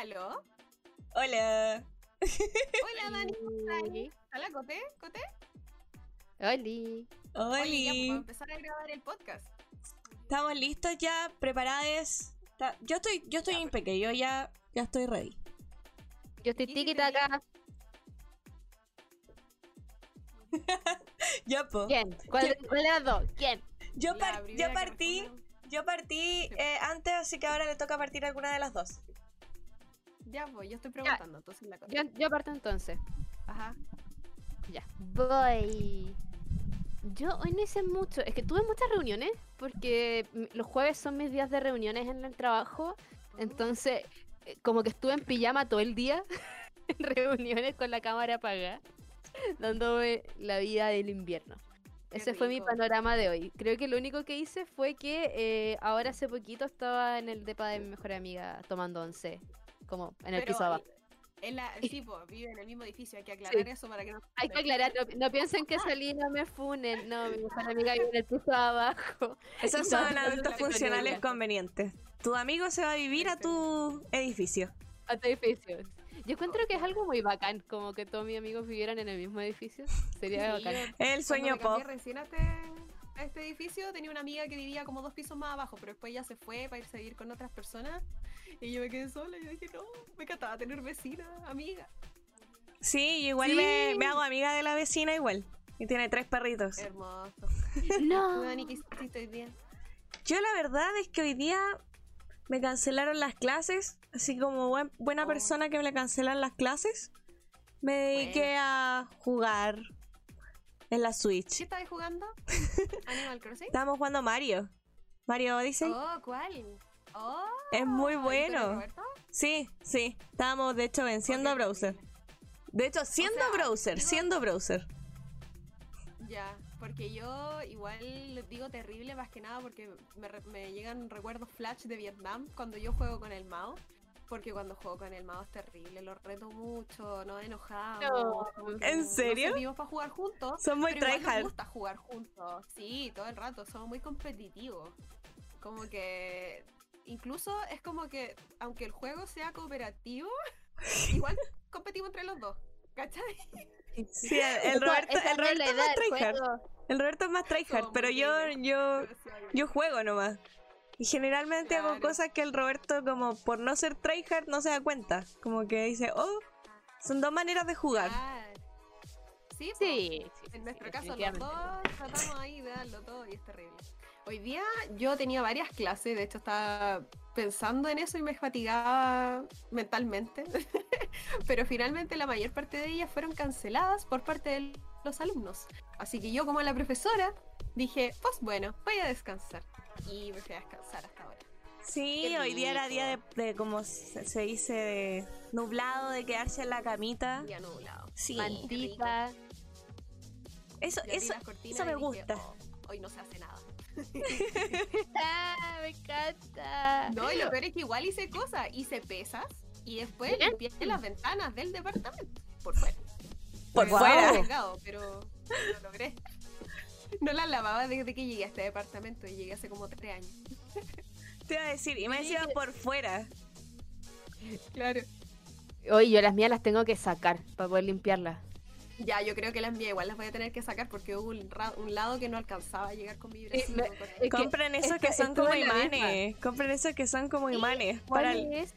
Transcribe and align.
¿Aló? 0.00 0.42
Hola. 1.14 1.84
Hola, 2.22 3.10
Dani. 3.10 4.10
Hola, 4.34 4.50
Cote. 4.50 4.80
¿Cote? 4.98 5.20
Oli. 6.40 7.06
Oye, 7.34 7.34
ya, 7.34 7.34
pues, 7.34 7.60
Oli. 7.60 8.08
vamos 8.08 8.16
a 8.16 8.20
empezar 8.20 8.50
a 8.50 8.56
grabar 8.56 8.90
el 8.90 9.00
podcast. 9.02 9.44
Estamos 10.22 10.54
listos 10.54 10.96
ya, 10.96 11.30
preparados. 11.38 12.32
Yo 12.80 12.96
estoy, 12.96 13.24
yo 13.28 13.40
estoy 13.40 13.54
Ya, 13.56 13.60
impecable, 13.60 13.98
yo 13.98 14.10
ya, 14.12 14.50
ya 14.74 14.84
estoy 14.84 15.04
ready. 15.04 15.36
Yo 16.44 16.52
estoy 16.52 16.66
sí, 16.68 16.90
acá. 16.98 17.42
Ya, 21.44 21.68
po. 21.68 21.86
¿Quién? 21.88 22.16
¿Cuál, 22.30 22.56
cuál 22.68 22.82
de 22.82 22.88
las 22.88 23.04
dos? 23.04 23.24
¿Quién? 23.36 23.62
Yo, 23.96 24.16
par- 24.16 24.46
yo 24.46 24.72
partí, 24.72 25.28
yo 25.68 25.84
partí 25.84 26.48
eh, 26.56 26.78
antes, 26.80 27.12
así 27.12 27.38
que 27.38 27.46
ahora 27.46 27.66
le 27.66 27.76
toca 27.76 27.98
partir 27.98 28.24
alguna 28.24 28.50
de 28.54 28.60
las 28.60 28.72
dos. 28.72 29.00
Ya, 30.30 30.46
pues, 30.46 30.68
yo 30.68 30.76
estoy 30.76 30.90
preguntando, 30.90 31.38
entonces 31.38 31.68
la. 31.68 31.78
Yo, 31.88 32.02
yo 32.18 32.30
parto 32.30 32.50
entonces. 32.50 32.98
Ajá. 33.46 33.74
Ya. 34.70 34.84
Voy. 34.98 36.14
Yo 37.14 37.28
hoy 37.42 37.52
no 37.52 37.62
hice 37.62 37.82
mucho. 37.82 38.20
Es 38.22 38.34
que 38.34 38.42
tuve 38.42 38.62
muchas 38.62 38.88
reuniones 38.90 39.30
porque 39.56 40.26
los 40.54 40.66
jueves 40.66 40.98
son 40.98 41.16
mis 41.16 41.32
días 41.32 41.50
de 41.50 41.60
reuniones 41.60 42.08
en 42.08 42.24
el 42.24 42.34
trabajo. 42.34 42.96
Entonces, 43.38 44.04
eh, 44.46 44.56
como 44.62 44.82
que 44.82 44.90
estuve 44.90 45.14
en 45.14 45.20
pijama 45.20 45.68
todo 45.68 45.80
el 45.80 45.94
día 45.94 46.24
en 46.88 46.98
reuniones 46.98 47.74
con 47.74 47.90
la 47.90 48.00
cámara 48.00 48.36
apagada, 48.36 48.80
dándome 49.58 50.22
la 50.38 50.58
vida 50.58 50.88
del 50.88 51.08
invierno. 51.08 51.56
Qué 52.10 52.18
Ese 52.18 52.34
fue 52.34 52.48
mi 52.48 52.60
panorama 52.60 53.16
de 53.16 53.28
hoy. 53.28 53.50
Creo 53.56 53.76
que 53.76 53.86
lo 53.86 53.96
único 53.96 54.24
que 54.24 54.36
hice 54.36 54.66
fue 54.66 54.94
que 54.94 55.30
eh, 55.32 55.78
ahora 55.80 56.10
hace 56.10 56.28
poquito 56.28 56.64
estaba 56.64 57.18
en 57.20 57.28
el 57.28 57.44
depa 57.44 57.68
de 57.68 57.78
mi 57.78 57.86
mejor 57.86 58.12
amiga 58.12 58.60
tomando 58.66 59.00
once, 59.00 59.40
como 59.90 60.14
en 60.24 60.34
el 60.34 60.40
Pero, 60.40 60.52
piso 60.52 60.64
abajo. 60.64 60.84
En 61.42 61.56
la, 61.56 61.70
sí, 61.82 62.02
pues, 62.02 62.26
vive 62.28 62.50
en 62.50 62.58
el 62.58 62.66
mismo 62.66 62.84
edificio, 62.84 63.18
hay 63.18 63.24
que 63.24 63.32
aclarar 63.32 63.68
eso 63.68 63.88
para 63.88 64.04
que 64.04 64.12
no... 64.12 64.20
Hay 64.36 64.48
que 64.48 64.58
aclarar, 64.58 64.92
no, 64.94 65.18
no 65.18 65.30
piensen 65.30 65.66
que 65.66 65.78
salí 65.78 66.10
y 66.10 66.14
no 66.14 66.30
me 66.30 66.46
funen. 66.46 67.08
No, 67.08 67.28
mi 67.28 67.38
mejor 67.38 67.70
amiga 67.70 67.92
vive 67.92 68.08
en 68.08 68.16
el 68.16 68.24
piso 68.24 68.44
de 68.46 68.56
abajo. 68.56 69.36
Esos 69.62 69.90
No, 69.90 69.98
son 69.98 70.16
adultos 70.16 70.54
funcionales 70.54 71.18
convenientes. 71.20 71.92
Tu 72.22 72.34
amigo 72.34 72.70
se 72.70 72.82
va 72.82 72.92
a 72.92 72.96
vivir 72.96 73.28
a 73.28 73.38
tu 73.38 74.02
edificio. 74.12 74.70
A 75.06 75.16
tu 75.16 75.28
edificio. 75.28 75.78
Yo 76.26 76.32
encuentro 76.34 76.60
que 76.68 76.74
es 76.76 76.82
algo 76.82 77.04
muy 77.06 77.20
bacán, 77.20 77.60
como 77.68 77.92
que 77.94 78.06
todos 78.06 78.24
mis 78.26 78.38
amigos 78.38 78.66
vivieran 78.66 78.98
en 78.98 79.08
el 79.08 79.18
mismo 79.18 79.40
edificio. 79.40 79.84
Sería 80.18 80.56
Sí, 80.58 80.64
bacán. 80.64 80.94
El 80.98 81.24
sueño 81.24 81.58
pop. 81.58 81.82
recién 81.84 82.18
a 82.18 82.22
este, 82.22 82.36
a 83.16 83.24
este 83.24 83.46
edificio, 83.46 83.92
tenía 83.92 84.10
una 84.10 84.20
amiga 84.20 84.46
que 84.48 84.56
vivía 84.56 84.84
como 84.84 85.02
dos 85.02 85.12
pisos 85.12 85.36
más 85.36 85.52
abajo, 85.52 85.76
pero 85.80 85.92
después 85.92 86.12
ya 86.12 86.24
se 86.24 86.36
fue 86.36 86.66
para 86.68 86.78
irse 86.80 86.96
a 86.96 87.00
vivir 87.00 87.16
con 87.16 87.30
otras 87.30 87.50
personas. 87.50 88.02
Y 88.60 88.72
yo 88.72 88.80
me 88.80 88.90
quedé 88.90 89.08
sola 89.08 89.38
y 89.38 89.44
yo 89.44 89.50
dije, 89.50 89.66
no, 89.72 89.82
me 90.18 90.24
encantaba 90.24 90.58
tener 90.58 90.82
vecina, 90.82 91.26
amiga. 91.46 91.88
Sí, 92.80 93.22
yo 93.22 93.28
igual 93.30 93.50
Sí. 93.50 93.56
Me, 93.56 93.94
me 93.98 94.06
hago 94.06 94.20
amiga 94.20 94.54
de 94.54 94.62
la 94.62 94.74
vecina 94.74 95.14
igual. 95.14 95.44
Y 95.78 95.86
tiene 95.86 96.08
tres 96.10 96.26
perritos. 96.26 96.76
Hermoso. 96.78 97.32
No. 98.02 98.34
¿Tú, 98.34 98.42
Dani, 98.42 98.66
qué 98.66 98.74
hiciste 98.74 99.18
hoy 99.20 99.26
día? 99.26 99.48
Yo 100.26 100.38
la 100.40 100.52
verdad 100.62 100.88
es 101.00 101.08
que 101.08 101.22
hoy 101.22 101.34
día 101.34 101.58
me 102.48 102.60
cancelaron 102.60 103.20
las 103.20 103.34
clases, 103.34 103.98
así 104.12 104.38
como 104.38 104.68
buen- 104.68 104.90
buena 104.98 105.24
Oh. 105.24 105.26
persona 105.28 105.68
que 105.68 105.76
me 105.78 105.82
le 105.84 105.92
cancelan 105.92 106.40
las 106.40 106.52
clases, 106.52 107.12
me 107.80 107.92
dediqué 107.94 108.56
a 108.58 109.08
jugar 109.20 109.78
en 110.90 111.02
la 111.02 111.08
¿Qué 111.10 111.14
Switch. 111.14 111.60
estabas 111.60 111.88
jugando? 111.88 112.26
¿Animal 113.06 113.40
Crossing? 113.40 113.66
Estábamos 113.68 113.98
jugando 113.98 114.22
Mario. 114.22 114.68
Mario 115.26 115.56
Odyssey. 115.58 115.92
Oh, 115.94 116.20
¿cuál? 116.24 116.78
Oh, 117.14 117.46
es 117.72 117.86
muy 117.86 118.12
¿y 118.12 118.16
con 118.16 118.32
el 118.32 118.50
bueno. 118.50 118.82
Sí, 119.30 119.70
sí. 119.82 120.16
Estábamos 120.32 120.74
de 120.76 120.84
hecho 120.84 121.04
venciendo 121.04 121.50
a 121.50 121.54
qué 121.54 121.58
Browser. 121.62 121.96
De 122.72 122.86
hecho, 122.86 123.04
siendo 123.04 123.36
sea, 123.38 123.50
Browser, 123.52 124.00
siendo 124.00 124.40
Browser. 124.40 124.86
Ya, 126.28 126.56
porque 126.80 127.12
yo 127.12 127.62
igual 127.62 128.34
les 128.34 128.48
digo 128.48 128.70
terrible 128.70 129.14
más 129.14 129.28
que 129.28 129.40
nada 129.40 129.60
porque 129.60 129.88
me, 130.16 130.28
me 130.50 130.72
llegan 130.72 131.10
recuerdos 131.10 131.48
flash 131.50 131.84
de 131.84 131.96
Vietnam 131.96 132.48
cuando 132.56 132.78
yo 132.78 132.92
juego 132.94 133.20
con 133.20 133.30
el 133.32 133.44
Mao. 133.44 133.76
Porque 134.28 134.52
cuando 134.52 134.76
juego 134.76 134.96
con 134.96 135.12
el 135.12 135.24
Mao 135.24 135.42
es 135.42 135.50
terrible, 135.50 136.02
lo 136.02 136.14
reto 136.14 136.50
mucho, 136.50 137.24
nos 137.24 137.42
enojamos. 137.42 138.04
No. 138.56 138.78
¿En 138.80 139.04
serio? 139.04 139.48
servimos 139.48 139.76
para 139.76 139.88
jugar 139.88 140.10
juntos. 140.10 140.62
Son 140.62 140.78
muy 140.78 140.92
igual 140.92 141.10
nos 141.10 141.20
tryhard. 141.20 141.42
gusta 141.42 141.64
jugar 141.64 141.96
juntos. 141.96 142.64
Sí, 142.68 143.12
todo 143.14 143.26
el 143.26 143.36
rato, 143.36 143.64
somos 143.66 143.88
muy 143.88 143.98
competitivos. 143.98 144.88
Como 145.60 145.82
que 145.82 146.64
incluso 147.06 147.60
es 147.72 147.82
como 147.82 148.08
que 148.08 148.36
aunque 148.60 148.84
el 148.84 148.92
juego 148.92 149.26
sea 149.26 149.52
cooperativo, 149.52 150.30
igual 151.12 151.36
competimos 151.70 152.10
entre 152.10 152.24
los 152.24 152.38
dos. 152.38 152.56
¿Cachai? 152.94 153.36
Sí, 154.12 154.40
el, 154.64 154.80
Roberto, 154.80 155.18
el 155.18 155.36
Roberto 155.36 155.62
es 155.64 155.74
más 155.74 155.86
del 155.86 155.94
tryhard. 155.94 156.60
El 156.88 156.98
Roberto 156.98 157.24
es 157.24 157.30
más 157.30 157.44
tryhard, 157.44 157.92
pero 157.92 158.10
yo, 158.10 158.32
yo, 158.58 159.02
yo 159.52 159.68
juego 159.68 160.02
nomás. 160.02 160.38
Y 160.98 161.04
generalmente 161.04 161.76
hago 161.76 161.98
cosas 162.00 162.30
que 162.32 162.42
el 162.42 162.52
Roberto, 162.52 163.02
como 163.04 163.34
por 163.34 163.58
no 163.58 163.74
ser 163.76 163.94
tryhard, 163.94 164.46
no 164.48 164.60
se 164.60 164.70
da 164.70 164.80
cuenta. 164.80 165.24
Como 165.42 165.66
que 165.66 165.84
dice, 165.84 166.10
oh, 166.14 166.40
son 167.00 167.20
dos 167.20 167.32
maneras 167.32 167.66
de 167.66 167.74
jugar. 167.74 168.10
Claro. 168.10 168.60
Sí. 169.56 169.72
Sí, 169.78 169.78
sí, 169.78 170.30
En 170.52 170.52
sí, 170.52 170.58
nuestro 170.60 170.90
caso, 170.90 171.16
los 171.16 171.38
dos 171.38 171.82
tratamos 171.82 172.34
ahí 172.38 172.60
de 172.62 172.70
darlo 172.70 173.02
todo 173.02 173.26
y 173.26 173.34
es 173.34 173.44
terrible. 173.44 173.76
Hoy 174.30 174.38
día 174.38 174.62
yo 174.94 175.16
tenía 175.16 175.42
varias 175.42 175.68
clases, 175.70 176.16
de 176.16 176.22
hecho 176.22 176.38
estaba 176.38 177.04
pensando 177.34 177.88
en 177.88 177.98
eso 177.98 178.16
y 178.16 178.22
me 178.22 178.32
fatigaba 178.32 179.42
mentalmente. 179.72 180.44
Pero 181.48 181.66
finalmente 181.66 182.16
la 182.16 182.28
mayor 182.28 182.52
parte 182.52 182.76
de 182.76 182.86
ellas 182.90 183.10
fueron 183.10 183.32
canceladas 183.32 184.06
por 184.06 184.22
parte 184.22 184.50
de 184.50 184.72
los 185.04 185.20
alumnos. 185.20 185.66
Así 185.98 186.20
que 186.20 186.30
yo 186.30 186.46
como 186.46 186.62
la 186.62 186.72
profesora 186.72 187.34
dije, 187.74 188.14
pues 188.22 188.36
bueno, 188.40 188.72
voy 188.84 189.00
a 189.00 189.08
descansar. 189.08 189.64
Y 190.08 190.30
me 190.30 190.40
fui 190.40 190.54
a 190.54 190.60
descansar 190.60 191.04
hasta 191.04 191.24
ahora. 191.24 191.38
Sí, 191.82 192.26
Qué 192.28 192.38
hoy 192.38 192.54
día 192.54 192.70
era 192.70 192.86
día 192.86 193.06
de, 193.06 193.18
de 193.34 193.56
como 193.56 193.82
se, 193.82 194.24
se 194.28 194.42
dice, 194.42 194.74
de 194.74 195.24
nublado, 195.50 196.10
de 196.10 196.24
quedarse 196.24 196.62
en 196.62 196.70
la 196.70 196.82
camita. 196.82 197.42
Día 197.42 197.58
nublado. 197.58 198.06
Sí, 198.14 198.36
Mantita. 198.36 199.32
eso, 200.80 201.00
eso, 201.08 201.32
las 201.32 201.42
cortinas 201.42 201.80
eso 201.80 201.84
me 201.84 201.96
dije, 201.96 202.04
gusta. 202.06 202.36
"Oh, 202.36 202.54
hoy 202.90 203.00
no 203.00 203.08
se 203.08 203.18
hace 203.18 203.38
nada. 203.40 203.54
Ah, 205.22 205.78
me 205.82 205.88
encanta. 205.88 207.10
No, 207.10 207.30
y 207.32 207.36
lo 207.36 207.50
peor 207.50 207.64
es 207.64 207.74
que 207.74 207.80
igual 207.80 208.04
hice 208.06 208.28
cosas, 208.30 208.68
hice 208.72 209.00
pesas 209.00 209.44
y 209.84 209.98
después 210.00 210.36
Bien. 210.38 210.50
limpié 210.58 210.86
las 210.86 211.00
ventanas 211.00 211.54
del 211.54 211.72
departamento 211.72 212.40
por 212.62 212.76
fuera. 212.76 212.96
Por 213.72 213.88
Fue 213.88 213.98
fuera. 213.98 214.28
arriesgado, 214.30 214.78
pero 214.84 215.00
lo 215.20 215.80
logré. 215.82 216.14
No 217.20 217.32
las 217.32 217.48
lavaba 217.48 217.86
desde 217.88 218.14
que 218.14 218.26
llegué 218.26 218.44
a 218.44 218.48
este 218.48 218.62
departamento 218.62 219.26
y 219.26 219.34
llegué 219.36 219.52
hace 219.54 219.68
como 219.68 219.88
tres 219.88 220.14
años. 220.16 220.30
Te 221.46 221.54
iba 221.54 221.64
a 221.64 221.68
decir, 221.70 221.98
y 221.98 222.08
me 222.08 222.18
decía 222.18 222.46
por 222.54 222.72
fuera. 222.72 223.26
Claro. 224.72 225.00
Oye, 225.90 226.10
yo 226.10 226.20
las 226.22 226.34
mías 226.34 226.50
las 226.50 226.62
tengo 226.62 226.84
que 226.84 226.94
sacar 226.96 227.38
para 227.56 227.68
poder 227.68 227.84
limpiarlas. 227.84 228.38
Ya, 229.06 229.22
yo 229.22 229.34
creo 229.34 229.52
que 229.52 229.60
las 229.60 229.72
mías 229.72 229.90
igual 229.90 230.08
las 230.08 230.16
voy 230.16 230.26
a 230.26 230.32
tener 230.32 230.52
que 230.52 230.62
sacar 230.62 230.88
porque 230.88 231.16
hubo 231.16 231.30
un, 231.30 231.50
ra- 231.50 231.72
un 231.76 231.94
lado 231.94 232.18
que 232.18 232.28
no 232.28 232.36
alcanzaba 232.36 232.88
a 232.88 232.94
llegar 232.94 233.16
con 233.18 233.32
mi 233.32 233.46
bracito. 233.48 233.72
me- 233.82 233.88
con- 233.88 234.08
es 234.08 234.20
que 234.20 234.28
Compren 234.30 234.74
esos 234.74 234.98
que 234.98 235.12
son 235.12 235.34
como 235.34 235.54
imanes. 235.54 236.36
Compren 236.36 236.70
esos 236.70 236.94
que 236.94 237.06
son 237.06 237.28
como 237.28 237.50
imanes. 237.50 238.00
¿Cuál 238.06 238.24
Para 238.24 238.34
es 238.34 238.74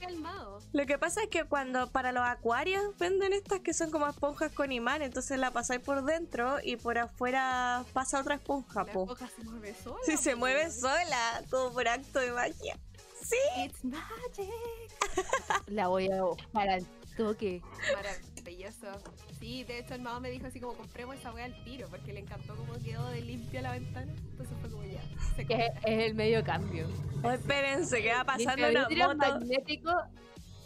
el 0.00 0.16
Mao. 0.18 0.58
Lo 0.72 0.86
que 0.86 0.98
pasa 0.98 1.22
es 1.22 1.28
que 1.28 1.44
cuando 1.44 1.90
para 1.90 2.12
los 2.12 2.22
acuarios 2.24 2.96
venden 2.98 3.32
estas 3.32 3.60
que 3.60 3.72
son 3.74 3.90
como 3.90 4.06
esponjas 4.06 4.52
con 4.52 4.70
imán, 4.72 5.02
entonces 5.02 5.38
la 5.38 5.50
pasáis 5.50 5.80
por 5.80 6.04
dentro 6.04 6.58
y 6.62 6.76
por 6.76 6.98
afuera 6.98 7.84
pasa 7.92 8.20
otra 8.20 8.36
esponja, 8.36 8.84
La 8.84 8.92
po. 8.92 9.02
esponja 9.02 9.28
se 9.28 9.42
mueve 9.44 9.74
sola. 9.82 9.98
Si 10.04 10.16
se 10.16 10.34
mueve 10.36 10.70
sola, 10.70 11.42
como 11.50 11.72
por 11.72 11.88
acto 11.88 12.18
de 12.20 12.32
magia. 12.32 12.78
Sí. 13.22 13.36
It's 13.64 13.84
magic. 13.84 14.50
La 15.66 15.88
voy 15.88 16.10
a 16.10 16.22
buscar 16.22 16.68
al 16.68 16.86
toque. 17.18 17.60
Maravilloso. 17.94 18.86
Sí, 19.38 19.64
de 19.64 19.80
hecho 19.80 19.94
el 19.94 20.00
Mao 20.00 20.20
me 20.20 20.30
dijo 20.30 20.46
así 20.46 20.60
como 20.60 20.74
compremos 20.74 21.16
esa 21.16 21.32
wea 21.32 21.44
al 21.44 21.64
tiro 21.64 21.88
porque 21.88 22.12
le 22.12 22.20
encantó 22.20 22.56
cómo 22.56 22.72
quedó 22.78 23.06
de 23.10 23.20
limpia 23.20 23.60
la 23.60 23.72
ventana. 23.72 24.10
Entonces 24.30 24.56
fue 24.60 24.70
como 24.70 24.84
ya. 24.84 25.02
Se 25.36 25.44
Que 25.44 25.66
es, 25.66 25.72
el 25.84 26.14
medio 26.14 26.42
cambio. 26.44 26.86
Oh, 27.22 27.30
espérense, 27.30 28.00
que 28.00 28.12
va 28.14 28.24
pasando 28.24 28.68
una 28.68 28.88
moto. 28.88 29.16
magnético 29.16 29.92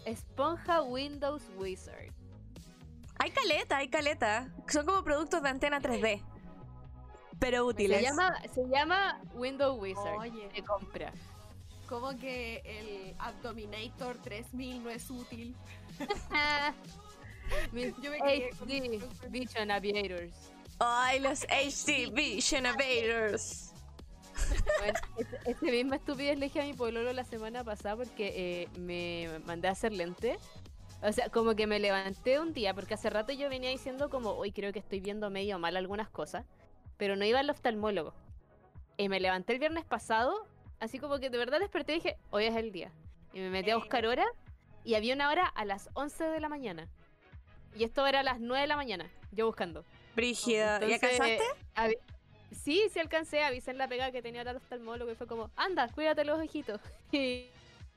esponja 0.04 0.82
Windows 0.82 1.42
Wizard. 1.56 2.12
Hay 3.18 3.30
caleta, 3.30 3.78
hay 3.78 3.88
caleta. 3.88 4.52
Son 4.68 4.84
como 4.84 5.02
productos 5.02 5.42
de 5.42 5.48
antena 5.48 5.80
3D. 5.80 6.22
Pero 7.38 7.66
útiles. 7.66 7.98
Se 7.98 8.04
llama, 8.04 8.42
se 8.54 8.68
llama 8.68 9.20
Windows 9.34 9.80
Wizard. 9.80 10.18
Oye. 10.18 10.48
Se 10.54 10.62
compra. 10.62 11.12
Como 11.88 12.16
que 12.16 12.62
el 12.64 13.14
Abdominator 13.18 14.16
3000 14.22 14.82
no 14.82 14.90
es 14.90 15.10
útil. 15.10 15.56
Yo 18.02 18.10
me 18.10 18.18
HD 18.18 19.02
Vision 19.28 19.70
Aviators. 19.70 20.52
Ay, 20.78 21.20
los 21.20 21.42
HD 21.48 22.12
Vision 22.12 22.66
Invaders. 22.66 23.72
Bueno, 24.78 24.98
este, 25.18 25.38
este 25.50 25.70
misma 25.70 25.96
estupidez 25.96 26.38
le 26.38 26.46
dije 26.46 26.60
a 26.60 26.64
mi 26.64 26.72
pololo 26.72 27.12
la 27.12 27.24
semana 27.24 27.62
pasada 27.62 27.96
porque 27.96 28.32
eh, 28.34 28.68
me 28.78 29.28
mandé 29.46 29.68
a 29.68 29.72
hacer 29.72 29.92
lente. 29.92 30.38
O 31.02 31.12
sea, 31.12 31.28
como 31.30 31.54
que 31.54 31.66
me 31.66 31.80
levanté 31.80 32.38
un 32.38 32.52
día, 32.52 32.74
porque 32.74 32.94
hace 32.94 33.10
rato 33.10 33.32
yo 33.32 33.48
venía 33.48 33.70
diciendo 33.70 34.08
como, 34.08 34.30
hoy 34.30 34.52
creo 34.52 34.72
que 34.72 34.78
estoy 34.78 35.00
viendo 35.00 35.30
medio 35.30 35.58
mal 35.58 35.76
algunas 35.76 36.08
cosas, 36.08 36.46
pero 36.96 37.16
no 37.16 37.24
iba 37.24 37.40
al 37.40 37.50
oftalmólogo. 37.50 38.14
Y 38.96 39.08
me 39.08 39.18
levanté 39.18 39.54
el 39.54 39.58
viernes 39.58 39.84
pasado, 39.84 40.46
así 40.78 41.00
como 41.00 41.18
que 41.18 41.28
de 41.28 41.38
verdad 41.38 41.58
desperté 41.58 41.92
y 41.92 41.96
dije, 41.96 42.16
hoy 42.30 42.44
es 42.44 42.54
el 42.54 42.70
día. 42.70 42.92
Y 43.32 43.40
me 43.40 43.50
metí 43.50 43.70
a 43.70 43.76
buscar 43.76 44.06
hora, 44.06 44.26
y 44.84 44.94
había 44.94 45.14
una 45.14 45.28
hora 45.30 45.46
a 45.46 45.64
las 45.64 45.88
11 45.94 46.24
de 46.24 46.40
la 46.40 46.48
mañana. 46.48 46.88
Y 47.74 47.84
esto 47.84 48.06
era 48.06 48.20
a 48.20 48.22
las 48.22 48.40
9 48.40 48.62
de 48.62 48.66
la 48.66 48.76
mañana, 48.76 49.10
yo 49.30 49.46
buscando. 49.46 49.84
Brígida. 50.14 50.78
¿Ya 50.80 50.98
avi- 51.74 51.98
Sí, 52.50 52.82
sí 52.92 52.98
alcancé, 53.00 53.42
avisé 53.44 53.70
en 53.70 53.78
la 53.78 53.88
pega 53.88 54.10
que 54.12 54.20
tenía 54.20 54.42
el 54.42 54.48
oftalmólogo 54.56 55.10
y 55.10 55.14
fue 55.14 55.26
como, 55.26 55.50
anda, 55.56 55.88
cuídate 55.88 56.24
los 56.24 56.38
ojitos. 56.38 56.80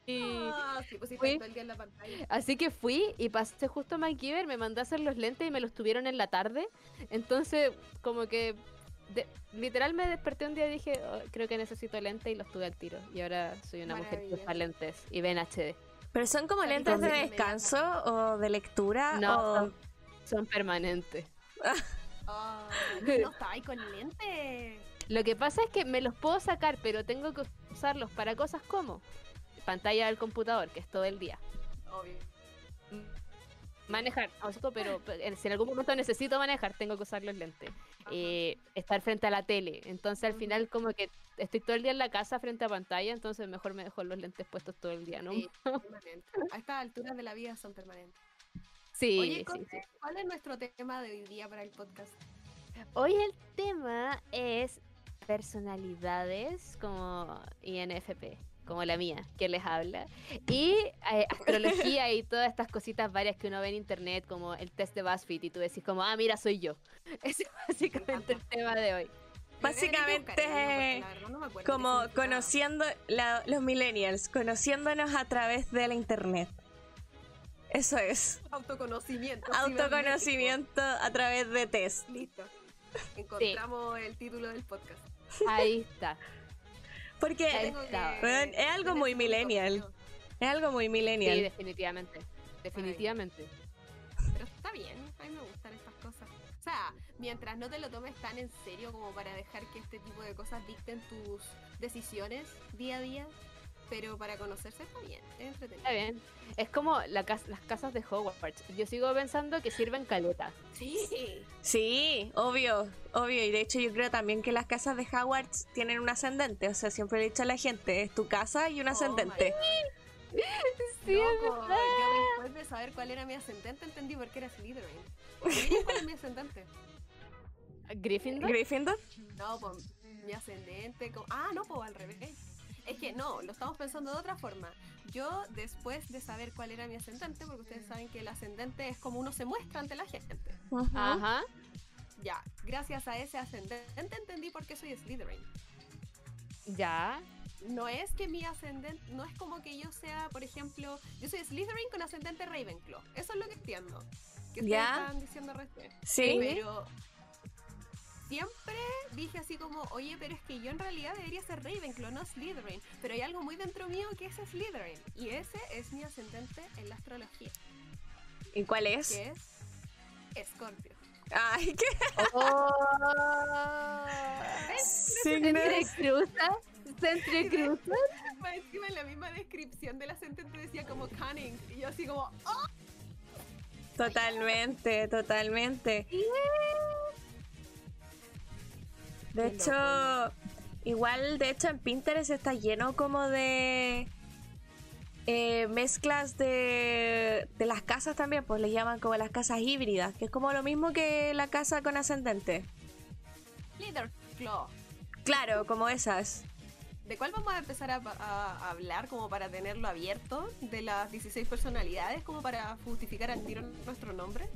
Y, 0.08 0.12
y- 0.14 0.22
Ah, 0.54 0.82
sí, 0.88 0.98
pusiste 1.00 1.18
fui- 1.18 1.36
todo 1.38 1.46
el 1.48 1.54
día 1.54 1.64
en 1.64 1.68
la 1.68 1.76
pantalla. 1.76 2.26
así 2.30 2.58
que 2.58 2.70
fui 2.70 3.16
y 3.18 3.30
pasé 3.30 3.68
justo 3.68 3.96
a 3.96 3.98
MacGyver, 3.98 4.46
me 4.46 4.56
mandé 4.56 4.80
a 4.80 4.84
hacer 4.84 5.00
los 5.00 5.18
lentes 5.18 5.48
y 5.48 5.52
me 5.52 5.60
los 5.60 5.74
tuvieron 5.74 6.06
en 6.06 6.18
la 6.18 6.28
tarde. 6.28 6.68
Entonces, 7.10 7.72
como 8.02 8.28
que 8.28 8.54
de- 9.16 9.26
literal 9.54 9.94
me 9.96 10.08
desperté 10.08 10.46
un 10.46 10.54
día 10.54 10.68
y 10.68 10.74
dije, 10.74 11.00
"Oh, 11.12 11.20
creo 11.32 11.48
que 11.48 11.58
necesito 11.58 12.00
lentes 12.00 12.32
y 12.32 12.36
los 12.36 12.48
tuve 12.52 12.66
al 12.68 12.76
tiro. 12.76 13.00
Y 13.16 13.22
ahora 13.22 13.56
soy 13.70 13.82
una 13.82 13.96
mujer 13.96 14.28
que 14.28 14.36
usa 14.36 14.54
lentes 14.54 14.96
y 15.10 15.22
ve 15.22 15.32
en 15.32 15.40
HD. 15.40 15.76
¿Pero 16.16 16.28
son 16.28 16.48
como 16.48 16.64
lentes 16.64 17.02
de 17.02 17.10
descanso 17.10 17.78
o 18.06 18.38
de 18.38 18.50
lectura? 18.50 19.20
No, 19.20 19.36
o- 19.38 19.56
son, 19.58 19.74
son 20.24 20.46
permanentes. 20.46 21.26
Ah, 22.28 22.68
no 23.06 23.30
estaba 23.30 23.52
ahí 23.52 23.62
con 23.62 23.78
lente. 23.92 24.80
Lo 25.10 25.24
que 25.24 25.36
pasa 25.36 25.62
es 25.64 25.70
que 25.70 25.86
me 25.86 26.02
los 26.02 26.16
puedo 26.16 26.40
sacar, 26.40 26.76
pero 26.82 27.06
tengo 27.06 27.36
que 27.36 27.44
usarlos 27.70 28.10
para 28.14 28.36
cosas 28.36 28.64
como 28.64 29.00
pantalla 29.64 30.08
del 30.08 30.18
computador, 30.18 30.70
que 30.70 30.80
es 30.80 30.88
todo 30.88 31.04
el 31.04 31.20
día. 31.20 31.38
Obvio. 31.92 32.16
Manejar, 33.88 34.32
esto, 34.50 34.72
pero 34.72 35.00
si 35.38 35.48
en 35.48 35.52
algún 35.52 35.68
momento 35.68 35.96
necesito 35.96 36.40
manejar, 36.40 36.74
tengo 36.76 36.98
que 36.98 37.04
usar 37.04 37.24
los 37.24 37.36
lentes. 37.36 37.70
Eh, 38.10 38.58
estar 38.74 39.02
frente 39.02 39.28
a 39.28 39.30
la 39.30 39.44
tele. 39.44 39.82
Entonces 39.86 40.24
al 40.24 40.34
final 40.34 40.68
como 40.68 40.94
que 40.94 41.12
estoy 41.38 41.60
todo 41.60 41.76
el 41.76 41.84
día 41.84 41.92
en 41.92 41.98
la 41.98 42.10
casa 42.10 42.40
frente 42.40 42.66
a 42.66 42.70
pantalla, 42.70 43.12
entonces 43.12 43.48
mejor 43.48 43.74
me 43.74 43.84
dejo 43.84 44.04
los 44.04 44.18
lentes 44.18 44.48
puestos 44.48 44.76
todo 44.76 44.92
el 44.92 45.06
día, 45.06 45.22
¿no? 45.22 45.32
Sí, 45.32 45.50
permanente. 45.64 46.28
A 46.52 46.58
estas 46.58 46.82
alturas 46.82 47.16
de 47.18 47.24
la 47.24 47.34
vida 47.34 47.56
son 47.56 47.74
permanentes. 47.74 48.20
Sí, 48.94 49.20
Oye, 49.20 49.46
sí, 49.52 49.66
sí. 49.70 49.78
¿cuál 50.00 50.18
es 50.18 50.26
nuestro 50.26 50.58
tema 50.58 51.02
de 51.02 51.12
hoy 51.12 51.24
día 51.24 51.50
para 51.50 51.64
el 51.64 51.70
podcast? 51.70 52.14
Hoy 52.94 53.14
el 53.14 53.34
tema 53.56 54.22
es 54.32 54.80
personalidades 55.28 56.78
como 56.80 57.42
INFP, 57.62 58.38
como 58.66 58.86
la 58.86 58.98
mía, 58.98 59.18
que 59.38 59.50
les 59.50 59.66
habla. 59.66 60.08
Y 60.48 60.76
eh, 61.12 61.28
astrología 61.30 62.12
y 62.14 62.24
todas 62.24 62.50
estas 62.50 62.68
cositas 62.68 63.12
varias 63.12 63.36
que 63.36 63.48
uno 63.48 63.60
ve 63.60 63.70
en 63.70 63.76
internet, 63.76 64.26
como 64.28 64.54
el 64.56 64.72
test 64.72 64.96
de 64.96 65.04
BuzzFeed, 65.04 65.44
y 65.44 65.50
tú 65.50 65.60
decís 65.60 65.84
como, 65.84 66.04
ah, 66.04 66.16
mira, 66.16 66.38
soy 66.38 66.60
yo. 66.60 66.76
Ese 67.24 67.44
es 67.44 67.50
básicamente 67.68 68.34
el 68.34 68.42
tema 68.46 68.76
de 68.76 68.94
hoy. 68.94 69.12
Básicamente, 69.62 71.02
buscar 71.02 71.30
no 71.32 71.44
acuerdo 71.44 71.72
Como 71.74 72.04
conociendo 72.14 72.86
la- 73.08 73.44
los 73.48 73.62
millennials, 73.62 74.30
conociéndonos 74.30 75.14
a 75.16 75.26
través 75.26 75.72
de 75.72 75.88
la 75.88 75.94
internet. 75.94 76.50
Eso 77.72 77.98
es. 77.98 78.42
Autoconocimiento. 78.52 79.52
Autoconocimiento 79.54 80.82
a 80.82 81.12
través 81.12 81.50
de 81.50 81.68
test. 81.68 82.08
Listo. 82.10 82.44
Encontramos 83.18 84.00
el 84.00 84.16
título 84.18 84.48
del 84.50 84.64
podcast. 84.64 85.00
Ahí 85.48 85.82
está. 85.92 86.18
Porque 87.20 87.46
Ahí 87.48 87.66
Tengo 87.68 87.80
que 87.82 87.86
está. 87.88 88.18
Bueno, 88.22 88.52
es 88.56 88.68
algo 88.68 88.96
muy 88.96 89.16
millennial. 89.16 89.86
es 90.40 90.48
algo 90.48 90.72
muy 90.72 90.86
Sí, 90.86 90.90
millennial. 90.90 91.42
definitivamente. 91.42 92.20
Definitivamente. 92.64 93.46
Pero 94.34 94.46
está 94.46 94.72
bien, 94.72 94.98
a 95.20 95.24
mí 95.24 95.30
me 95.32 95.42
gustan 95.42 95.74
estas 95.74 95.94
sea, 96.66 96.94
mientras 97.20 97.58
no 97.58 97.70
te 97.70 97.80
lo 97.80 97.90
tomes 97.90 98.14
tan 98.16 98.38
en 98.38 98.50
serio 98.66 98.92
como 98.92 99.12
para 99.12 99.34
dejar 99.34 99.64
que 99.68 99.80
este 99.80 100.00
tipo 100.00 100.22
de 100.22 100.34
cosas 100.36 100.66
dicten 100.68 101.02
tus 101.10 101.42
decisiones 101.80 102.48
día 102.74 102.98
a 102.98 103.02
día, 103.02 103.26
pero 103.90 104.18
para 104.18 104.38
conocerse 104.38 104.82
está 104.84 105.00
bien, 105.02 105.22
es 105.38 105.48
entretenido. 105.54 105.78
Está 105.78 105.92
bien. 105.92 106.22
Es 106.58 106.70
como 106.70 107.00
la 107.08 107.24
cas- 107.24 107.48
las 107.48 107.60
casas 107.62 107.94
de 107.94 108.04
Hogwarts. 108.10 108.64
Yo 108.76 108.86
sigo 108.88 109.14
pensando 109.14 109.62
que 109.62 109.70
sirven 109.72 110.06
caleta. 110.06 110.52
Sí, 110.74 110.98
Sí, 111.62 112.32
obvio, 112.36 112.88
obvio. 113.14 113.44
Y 113.44 113.52
de 113.52 113.62
hecho 113.62 113.80
yo 113.80 113.92
creo 113.92 114.10
también 114.12 114.42
que 114.42 114.52
las 114.52 114.66
casas 114.66 114.98
de 114.98 115.04
Hogwarts 115.12 115.68
tienen 115.74 116.00
un 116.00 116.10
ascendente. 116.10 116.68
O 116.68 116.74
sea, 116.74 116.90
siempre 116.92 117.20
le 117.20 117.26
he 117.26 117.30
dicho 117.30 117.44
a 117.44 117.46
la 117.46 117.58
gente, 117.58 118.02
es 118.04 118.14
tu 118.14 118.28
casa 118.28 118.70
y 118.70 118.82
un 118.82 118.88
Oh 118.88 118.92
ascendente. 118.92 119.54
Sí, 121.06 121.14
Loco, 121.14 121.68
yo 121.68 121.76
después 122.30 122.54
de 122.54 122.66
saber 122.66 122.94
cuál 122.94 123.12
era 123.12 123.26
mi 123.26 123.36
ascendente 123.36 123.86
entendí 123.86 124.16
por 124.16 124.28
qué 124.30 124.40
era 124.40 124.50
Slytherin. 124.50 124.98
¿Cuál 125.40 125.98
es 125.98 126.04
mi 126.04 126.14
ascendente? 126.14 126.66
Gryffindor. 127.96 128.50
Gryffindor. 128.50 129.00
No, 129.36 129.60
pues 129.60 129.94
mi 130.26 130.34
ascendente. 130.34 131.12
Ah, 131.30 131.52
no, 131.54 131.64
pues 131.66 131.88
al 131.88 131.96
revés. 131.96 132.36
Es 132.88 133.00
que 133.00 133.14
no, 133.14 133.42
lo 133.42 133.52
estamos 133.52 133.78
pensando 133.78 134.12
de 134.12 134.18
otra 134.18 134.36
forma. 134.36 134.72
Yo, 135.12 135.44
después 135.52 136.10
de 136.10 136.22
saber 136.22 136.52
cuál 136.54 136.72
era 136.72 136.88
mi 136.88 136.96
ascendente, 136.96 137.46
porque 137.46 137.62
ustedes 137.62 137.86
saben 137.88 138.10
que 138.10 138.20
el 138.20 138.28
ascendente 138.28 138.90
es 138.90 138.98
como 138.98 139.20
uno 139.20 139.32
se 139.32 139.46
muestra 139.46 139.80
ante 139.80 139.96
la 139.96 140.06
gente. 140.06 140.52
Ajá. 140.94 141.42
Ya, 142.24 142.44
gracias 142.64 143.08
a 143.08 143.18
ese 143.18 143.38
ascendente 143.38 143.86
entendí 143.96 144.50
por 144.50 144.66
qué 144.66 144.76
soy 144.76 144.96
Slytherin. 144.96 145.40
Ya. 146.66 147.22
No 147.70 147.88
es 147.88 148.12
que 148.14 148.28
mi 148.28 148.44
ascendente, 148.46 149.02
no 149.12 149.24
es 149.26 149.36
como 149.38 149.62
que 149.62 149.78
yo 149.78 149.92
sea, 149.92 150.30
por 150.30 150.44
ejemplo, 150.44 151.00
yo 151.22 151.30
soy 151.30 151.44
Slytherin 151.44 151.90
con 151.92 152.02
ascendente 152.02 152.46
Ravenclaw. 152.46 153.02
Eso 153.16 153.34
es 153.34 153.40
lo 153.40 153.46
que 153.48 153.54
entiendo. 153.54 154.04
Que 154.54 154.62
Ya. 154.66 154.84
estaban 154.94 155.20
diciendo 155.20 155.54
recién. 155.54 155.92
Sí. 156.04 156.38
Pero 156.40 156.86
siempre 158.30 158.76
dije 159.14 159.38
así 159.40 159.58
como, 159.58 159.82
oye, 159.92 160.16
pero 160.20 160.34
es 160.36 160.42
que 160.42 160.60
yo 160.60 160.72
en 160.72 160.80
realidad 160.80 161.14
debería 161.16 161.42
ser 161.44 161.64
Ravenclaw, 161.64 162.12
no 162.12 162.26
Slytherin. 162.26 162.82
Pero 163.02 163.14
hay 163.14 163.22
algo 163.22 163.42
muy 163.42 163.56
dentro 163.56 163.88
mío 163.90 164.08
que 164.18 164.26
es 164.28 164.36
Slytherin. 164.36 165.00
Y 165.16 165.30
ese 165.30 165.60
es 165.72 165.92
mi 165.92 166.04
ascendente 166.04 166.64
en 166.78 166.90
la 166.90 166.96
astrología, 166.96 167.52
¿Y 168.54 168.64
cuál 168.64 168.88
es? 168.88 169.10
que 169.10 169.34
es 170.36 170.48
Scorpio. 170.50 170.94
Ay, 171.32 171.76
qué 171.76 171.86
Oh. 172.34 172.72
Más 178.40 178.54
encima 178.56 178.88
en 178.88 178.96
la 178.96 179.04
misma 179.04 179.32
descripción 179.32 180.00
del 180.00 180.12
ascendente 180.12 180.58
decía 180.58 180.86
como 180.86 181.08
cunning. 181.08 181.58
Y 181.76 181.82
yo 181.82 181.88
así 181.88 182.06
como, 182.06 182.32
¡oh! 182.46 182.66
Totalmente, 183.98 185.08
totalmente. 185.08 186.06
De 189.34 189.42
Qué 189.42 189.48
hecho, 189.56 189.72
loco. 189.72 190.34
igual, 190.84 191.38
de 191.38 191.50
hecho, 191.50 191.70
en 191.70 191.80
Pinterest 191.80 192.30
está 192.30 192.54
lleno 192.54 192.96
como 192.96 193.28
de 193.30 194.08
eh, 195.28 195.68
mezclas 195.68 196.38
de, 196.38 197.48
de 197.58 197.66
las 197.66 197.82
casas 197.82 198.16
también, 198.16 198.44
pues 198.44 198.62
le 198.62 198.72
llaman 198.72 199.00
como 199.00 199.16
las 199.16 199.30
casas 199.32 199.60
híbridas, 199.60 200.14
que 200.16 200.26
es 200.26 200.32
como 200.32 200.52
lo 200.54 200.62
mismo 200.64 200.94
que 200.94 201.34
la 201.34 201.48
casa 201.48 201.82
con 201.82 201.98
ascendente. 201.98 202.64
Slytherin. 203.78 204.12
Claro, 205.24 205.66
como 205.66 205.90
esas. 205.90 206.44
¿De 207.08 207.18
cuál 207.18 207.32
vamos 207.32 207.54
a 207.54 207.60
empezar 207.60 207.92
a, 207.92 207.98
a 207.98 208.70
hablar 208.72 209.08
como 209.08 209.30
para 209.30 209.50
tenerlo 209.50 209.88
abierto? 209.88 210.50
¿De 210.62 210.82
las 210.82 211.12
16 211.12 211.48
personalidades 211.48 212.24
como 212.24 212.42
para 212.42 212.78
justificar 212.84 213.30
al 213.30 213.46
tiro 213.46 213.62
nuestro 213.86 214.12
nombre? 214.12 214.48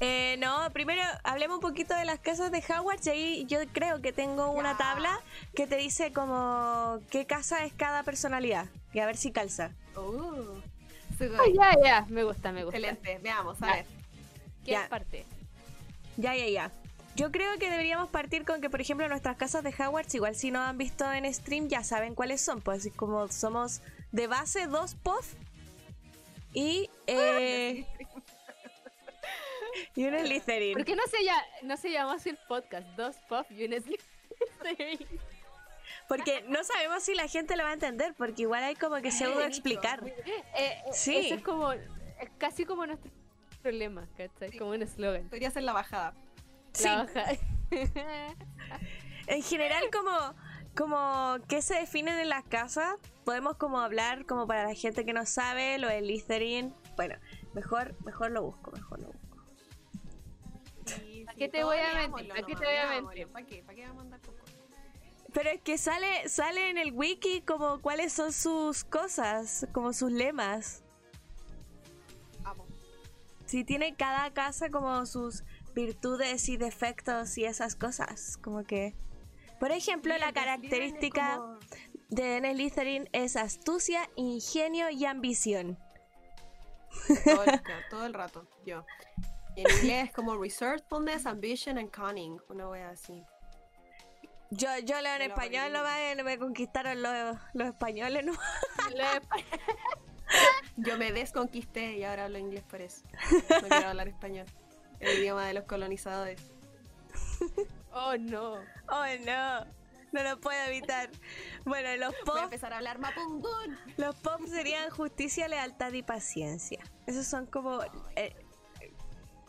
Eh, 0.00 0.36
no, 0.38 0.70
primero 0.72 1.02
hablemos 1.24 1.56
un 1.56 1.60
poquito 1.60 1.94
de 1.94 2.04
las 2.04 2.18
casas 2.20 2.52
de 2.52 2.62
Howard 2.68 3.00
y 3.04 3.08
ahí 3.10 3.44
yo 3.46 3.58
creo 3.72 4.00
que 4.02 4.12
tengo 4.12 4.50
una 4.50 4.72
Ya. 4.72 4.78
tabla 4.78 5.20
que 5.54 5.66
te 5.66 5.76
dice 5.76 6.12
como 6.12 6.98
qué 7.10 7.26
casa 7.26 7.64
es 7.64 7.72
cada 7.72 8.02
personalidad 8.02 8.66
y 8.92 9.00
a 9.00 9.06
ver 9.06 9.16
si 9.16 9.32
calza. 9.32 9.70
Uh. 9.96 10.60
Ah, 11.20 11.44
ya, 11.54 11.82
ya. 11.84 12.06
Me 12.08 12.24
gusta, 12.24 12.50
me 12.52 12.64
gusta. 12.64 12.76
Excelente, 12.76 13.18
veamos, 13.22 13.60
a 13.62 13.66
Ya. 13.66 13.72
ver. 13.74 13.86
¿Qué 14.64 14.70
Ya. 14.72 14.88
parte? 14.88 15.24
Ya, 16.16 16.34
ya, 16.36 16.46
ya. 16.48 16.70
Yo 17.16 17.30
creo 17.30 17.56
que 17.58 17.70
deberíamos 17.70 18.08
partir 18.08 18.44
con 18.44 18.60
que, 18.60 18.68
por 18.68 18.80
ejemplo, 18.80 19.06
nuestras 19.08 19.36
casas 19.36 19.62
de 19.62 19.70
Hogwarts, 19.70 20.14
igual 20.14 20.34
si 20.34 20.50
no 20.50 20.60
han 20.60 20.76
visto 20.78 21.10
en 21.12 21.32
stream, 21.32 21.68
ya 21.68 21.84
saben 21.84 22.14
cuáles 22.14 22.40
son. 22.40 22.60
Pues 22.60 22.88
como 22.96 23.28
somos 23.28 23.82
de 24.10 24.26
base 24.26 24.66
dos 24.66 24.96
POF 24.96 25.34
y, 26.52 26.90
eh, 27.06 27.86
y 29.94 30.06
un 30.06 30.18
Slytherin. 30.18 30.74
¿Por 30.74 30.84
qué 30.84 30.96
no 30.96 31.02
se, 31.10 31.24
llama, 31.24 31.42
no 31.62 31.76
se 31.76 31.90
llamó 31.90 32.12
así 32.12 32.30
el 32.30 32.38
podcast? 32.48 32.86
Dos 32.96 33.16
pop 33.28 33.46
y 33.50 33.64
un 33.64 33.72
Slytherin. 33.80 35.06
Porque 36.08 36.42
no 36.48 36.62
sabemos 36.64 37.02
si 37.02 37.14
la 37.14 37.28
gente 37.28 37.56
lo 37.56 37.64
va 37.64 37.70
a 37.70 37.74
entender, 37.74 38.14
porque 38.16 38.42
igual 38.42 38.62
hay 38.62 38.74
como 38.74 38.96
que 38.96 39.10
pseudo 39.10 39.36
nicho, 39.36 39.46
explicar. 39.48 40.06
Eh, 40.06 40.14
eh, 40.56 40.82
Sí. 40.92 41.16
Eso 41.16 41.34
es 41.36 41.42
como. 41.42 41.72
Es 41.72 42.30
casi 42.38 42.64
como 42.64 42.86
nuestro 42.86 43.10
problema, 43.62 44.06
¿cachai? 44.16 44.50
Sí. 44.50 44.58
Como 44.58 44.72
un 44.72 44.82
eslogan. 44.82 45.28
Podría 45.28 45.50
ser 45.50 45.62
la 45.62 45.72
bajada. 45.72 46.14
Sí, 46.74 46.84
La 46.84 47.38
en 49.26 49.42
general 49.42 49.84
como 49.90 50.34
como 50.76 51.36
qué 51.48 51.62
se 51.62 51.74
definen 51.74 52.18
en 52.18 52.28
las 52.28 52.44
casas. 52.44 52.96
Podemos 53.24 53.56
como 53.56 53.80
hablar 53.80 54.26
como 54.26 54.46
para 54.46 54.64
la 54.64 54.74
gente 54.74 55.04
que 55.04 55.12
no 55.12 55.24
sabe 55.24 55.78
lo 55.78 55.88
del 55.88 56.06
Listerine. 56.06 56.72
Bueno, 56.96 57.16
mejor, 57.54 57.94
mejor 58.04 58.32
lo 58.32 58.42
busco, 58.42 58.70
mejor 58.72 59.00
lo 59.00 59.06
busco. 59.06 59.44
Sí, 60.86 61.24
¿A 61.28 61.34
qué 61.34 61.48
te 61.48 61.64
voy 61.64 61.78
a 61.78 61.94
mentir? 61.94 62.32
¿A 62.32 62.42
qué 62.44 62.54
te 62.54 62.64
voy 62.64 62.76
a 62.76 63.00
mentir? 63.00 63.28
¿Para 63.28 63.46
qué? 63.46 63.62
¿Para 63.62 63.74
qué 63.76 63.86
vamos 63.86 63.98
a 63.98 64.02
andar 64.02 64.20
con? 64.20 64.34
Pero 65.32 65.50
es 65.50 65.60
que 65.62 65.78
sale, 65.78 66.28
sale 66.28 66.70
en 66.70 66.78
el 66.78 66.92
wiki 66.92 67.40
como 67.40 67.80
cuáles 67.80 68.12
son 68.12 68.32
sus 68.32 68.84
cosas, 68.84 69.66
como 69.72 69.92
sus 69.92 70.12
lemas. 70.12 70.84
Vamos. 72.42 72.68
Sí, 73.44 73.64
tiene 73.64 73.96
cada 73.96 74.32
casa 74.32 74.70
como 74.70 75.04
sus 75.06 75.42
virtudes 75.74 76.48
y 76.48 76.56
defectos 76.56 77.36
y 77.38 77.44
esas 77.44 77.74
cosas. 77.76 78.36
Como 78.38 78.64
que. 78.64 78.94
Por 79.60 79.70
ejemplo, 79.72 80.14
Sí, 80.14 80.20
la 80.20 80.28
el 80.28 80.34
Slytherin 80.34 80.54
es 80.54 80.60
característica 80.70 81.36
como- 81.36 81.58
de 82.10 82.40
Slytherin 82.54 83.08
es 83.12 83.36
astucia, 83.36 84.08
ingenio 84.16 84.90
y 84.90 85.04
ambición. 85.06 85.78
Todo 87.24 87.44
el, 87.44 87.62
todo 87.90 88.06
el 88.06 88.14
rato, 88.22 88.48
yo. 88.64 88.84
Y 89.56 89.60
en 89.62 89.70
inglés 89.78 90.04
es 90.08 90.12
como 90.12 90.36
resourcefulness, 90.36 91.26
ambition 91.26 91.78
and 91.78 91.90
cunning. 91.90 92.38
Una 92.48 92.68
wea 92.68 92.90
así. 92.90 93.22
Yo, 94.50 94.68
yo 94.84 95.00
leo 95.00 95.12
en 95.14 95.18
Me 95.20 95.28
lo 95.28 95.34
español, 95.34 95.74
aprendí. 95.76 96.16
nomás, 96.16 96.24
me 96.24 96.38
conquistaron 96.38 97.02
los, 97.02 97.36
los 97.54 97.68
españoles, 97.68 98.24
¿no? 98.24 98.32
Yo 100.76 100.98
me 100.98 101.12
desconquisté 101.12 101.96
y 101.98 102.04
ahora 102.04 102.24
hablo 102.24 102.38
inglés 102.38 102.64
por 102.64 102.80
eso. 102.80 103.02
No 103.62 103.68
quiero 103.68 103.88
hablar 103.88 104.08
español. 104.08 104.46
El 105.04 105.18
idioma 105.20 105.46
de 105.46 105.54
los 105.54 105.64
colonizadores. 105.64 106.40
oh 107.92 108.16
no. 108.18 108.54
Oh, 108.88 109.04
no. 109.24 109.64
No 110.12 110.22
lo 110.22 110.38
puedo 110.40 110.62
evitar. 110.68 111.10
Bueno, 111.64 111.88
los 111.96 112.14
Voy 112.24 112.36
a 112.38 112.42
pop, 112.42 112.44
empezar 112.44 112.72
a 112.72 112.76
hablar 112.76 112.98
mapungún. 113.00 113.76
los 113.96 114.14
pop 114.16 114.40
serían 114.46 114.88
justicia, 114.90 115.48
lealtad 115.48 115.92
y 115.92 116.02
paciencia. 116.04 116.78
Esos 117.06 117.26
son 117.26 117.46
como... 117.46 117.80
eh, 118.14 118.34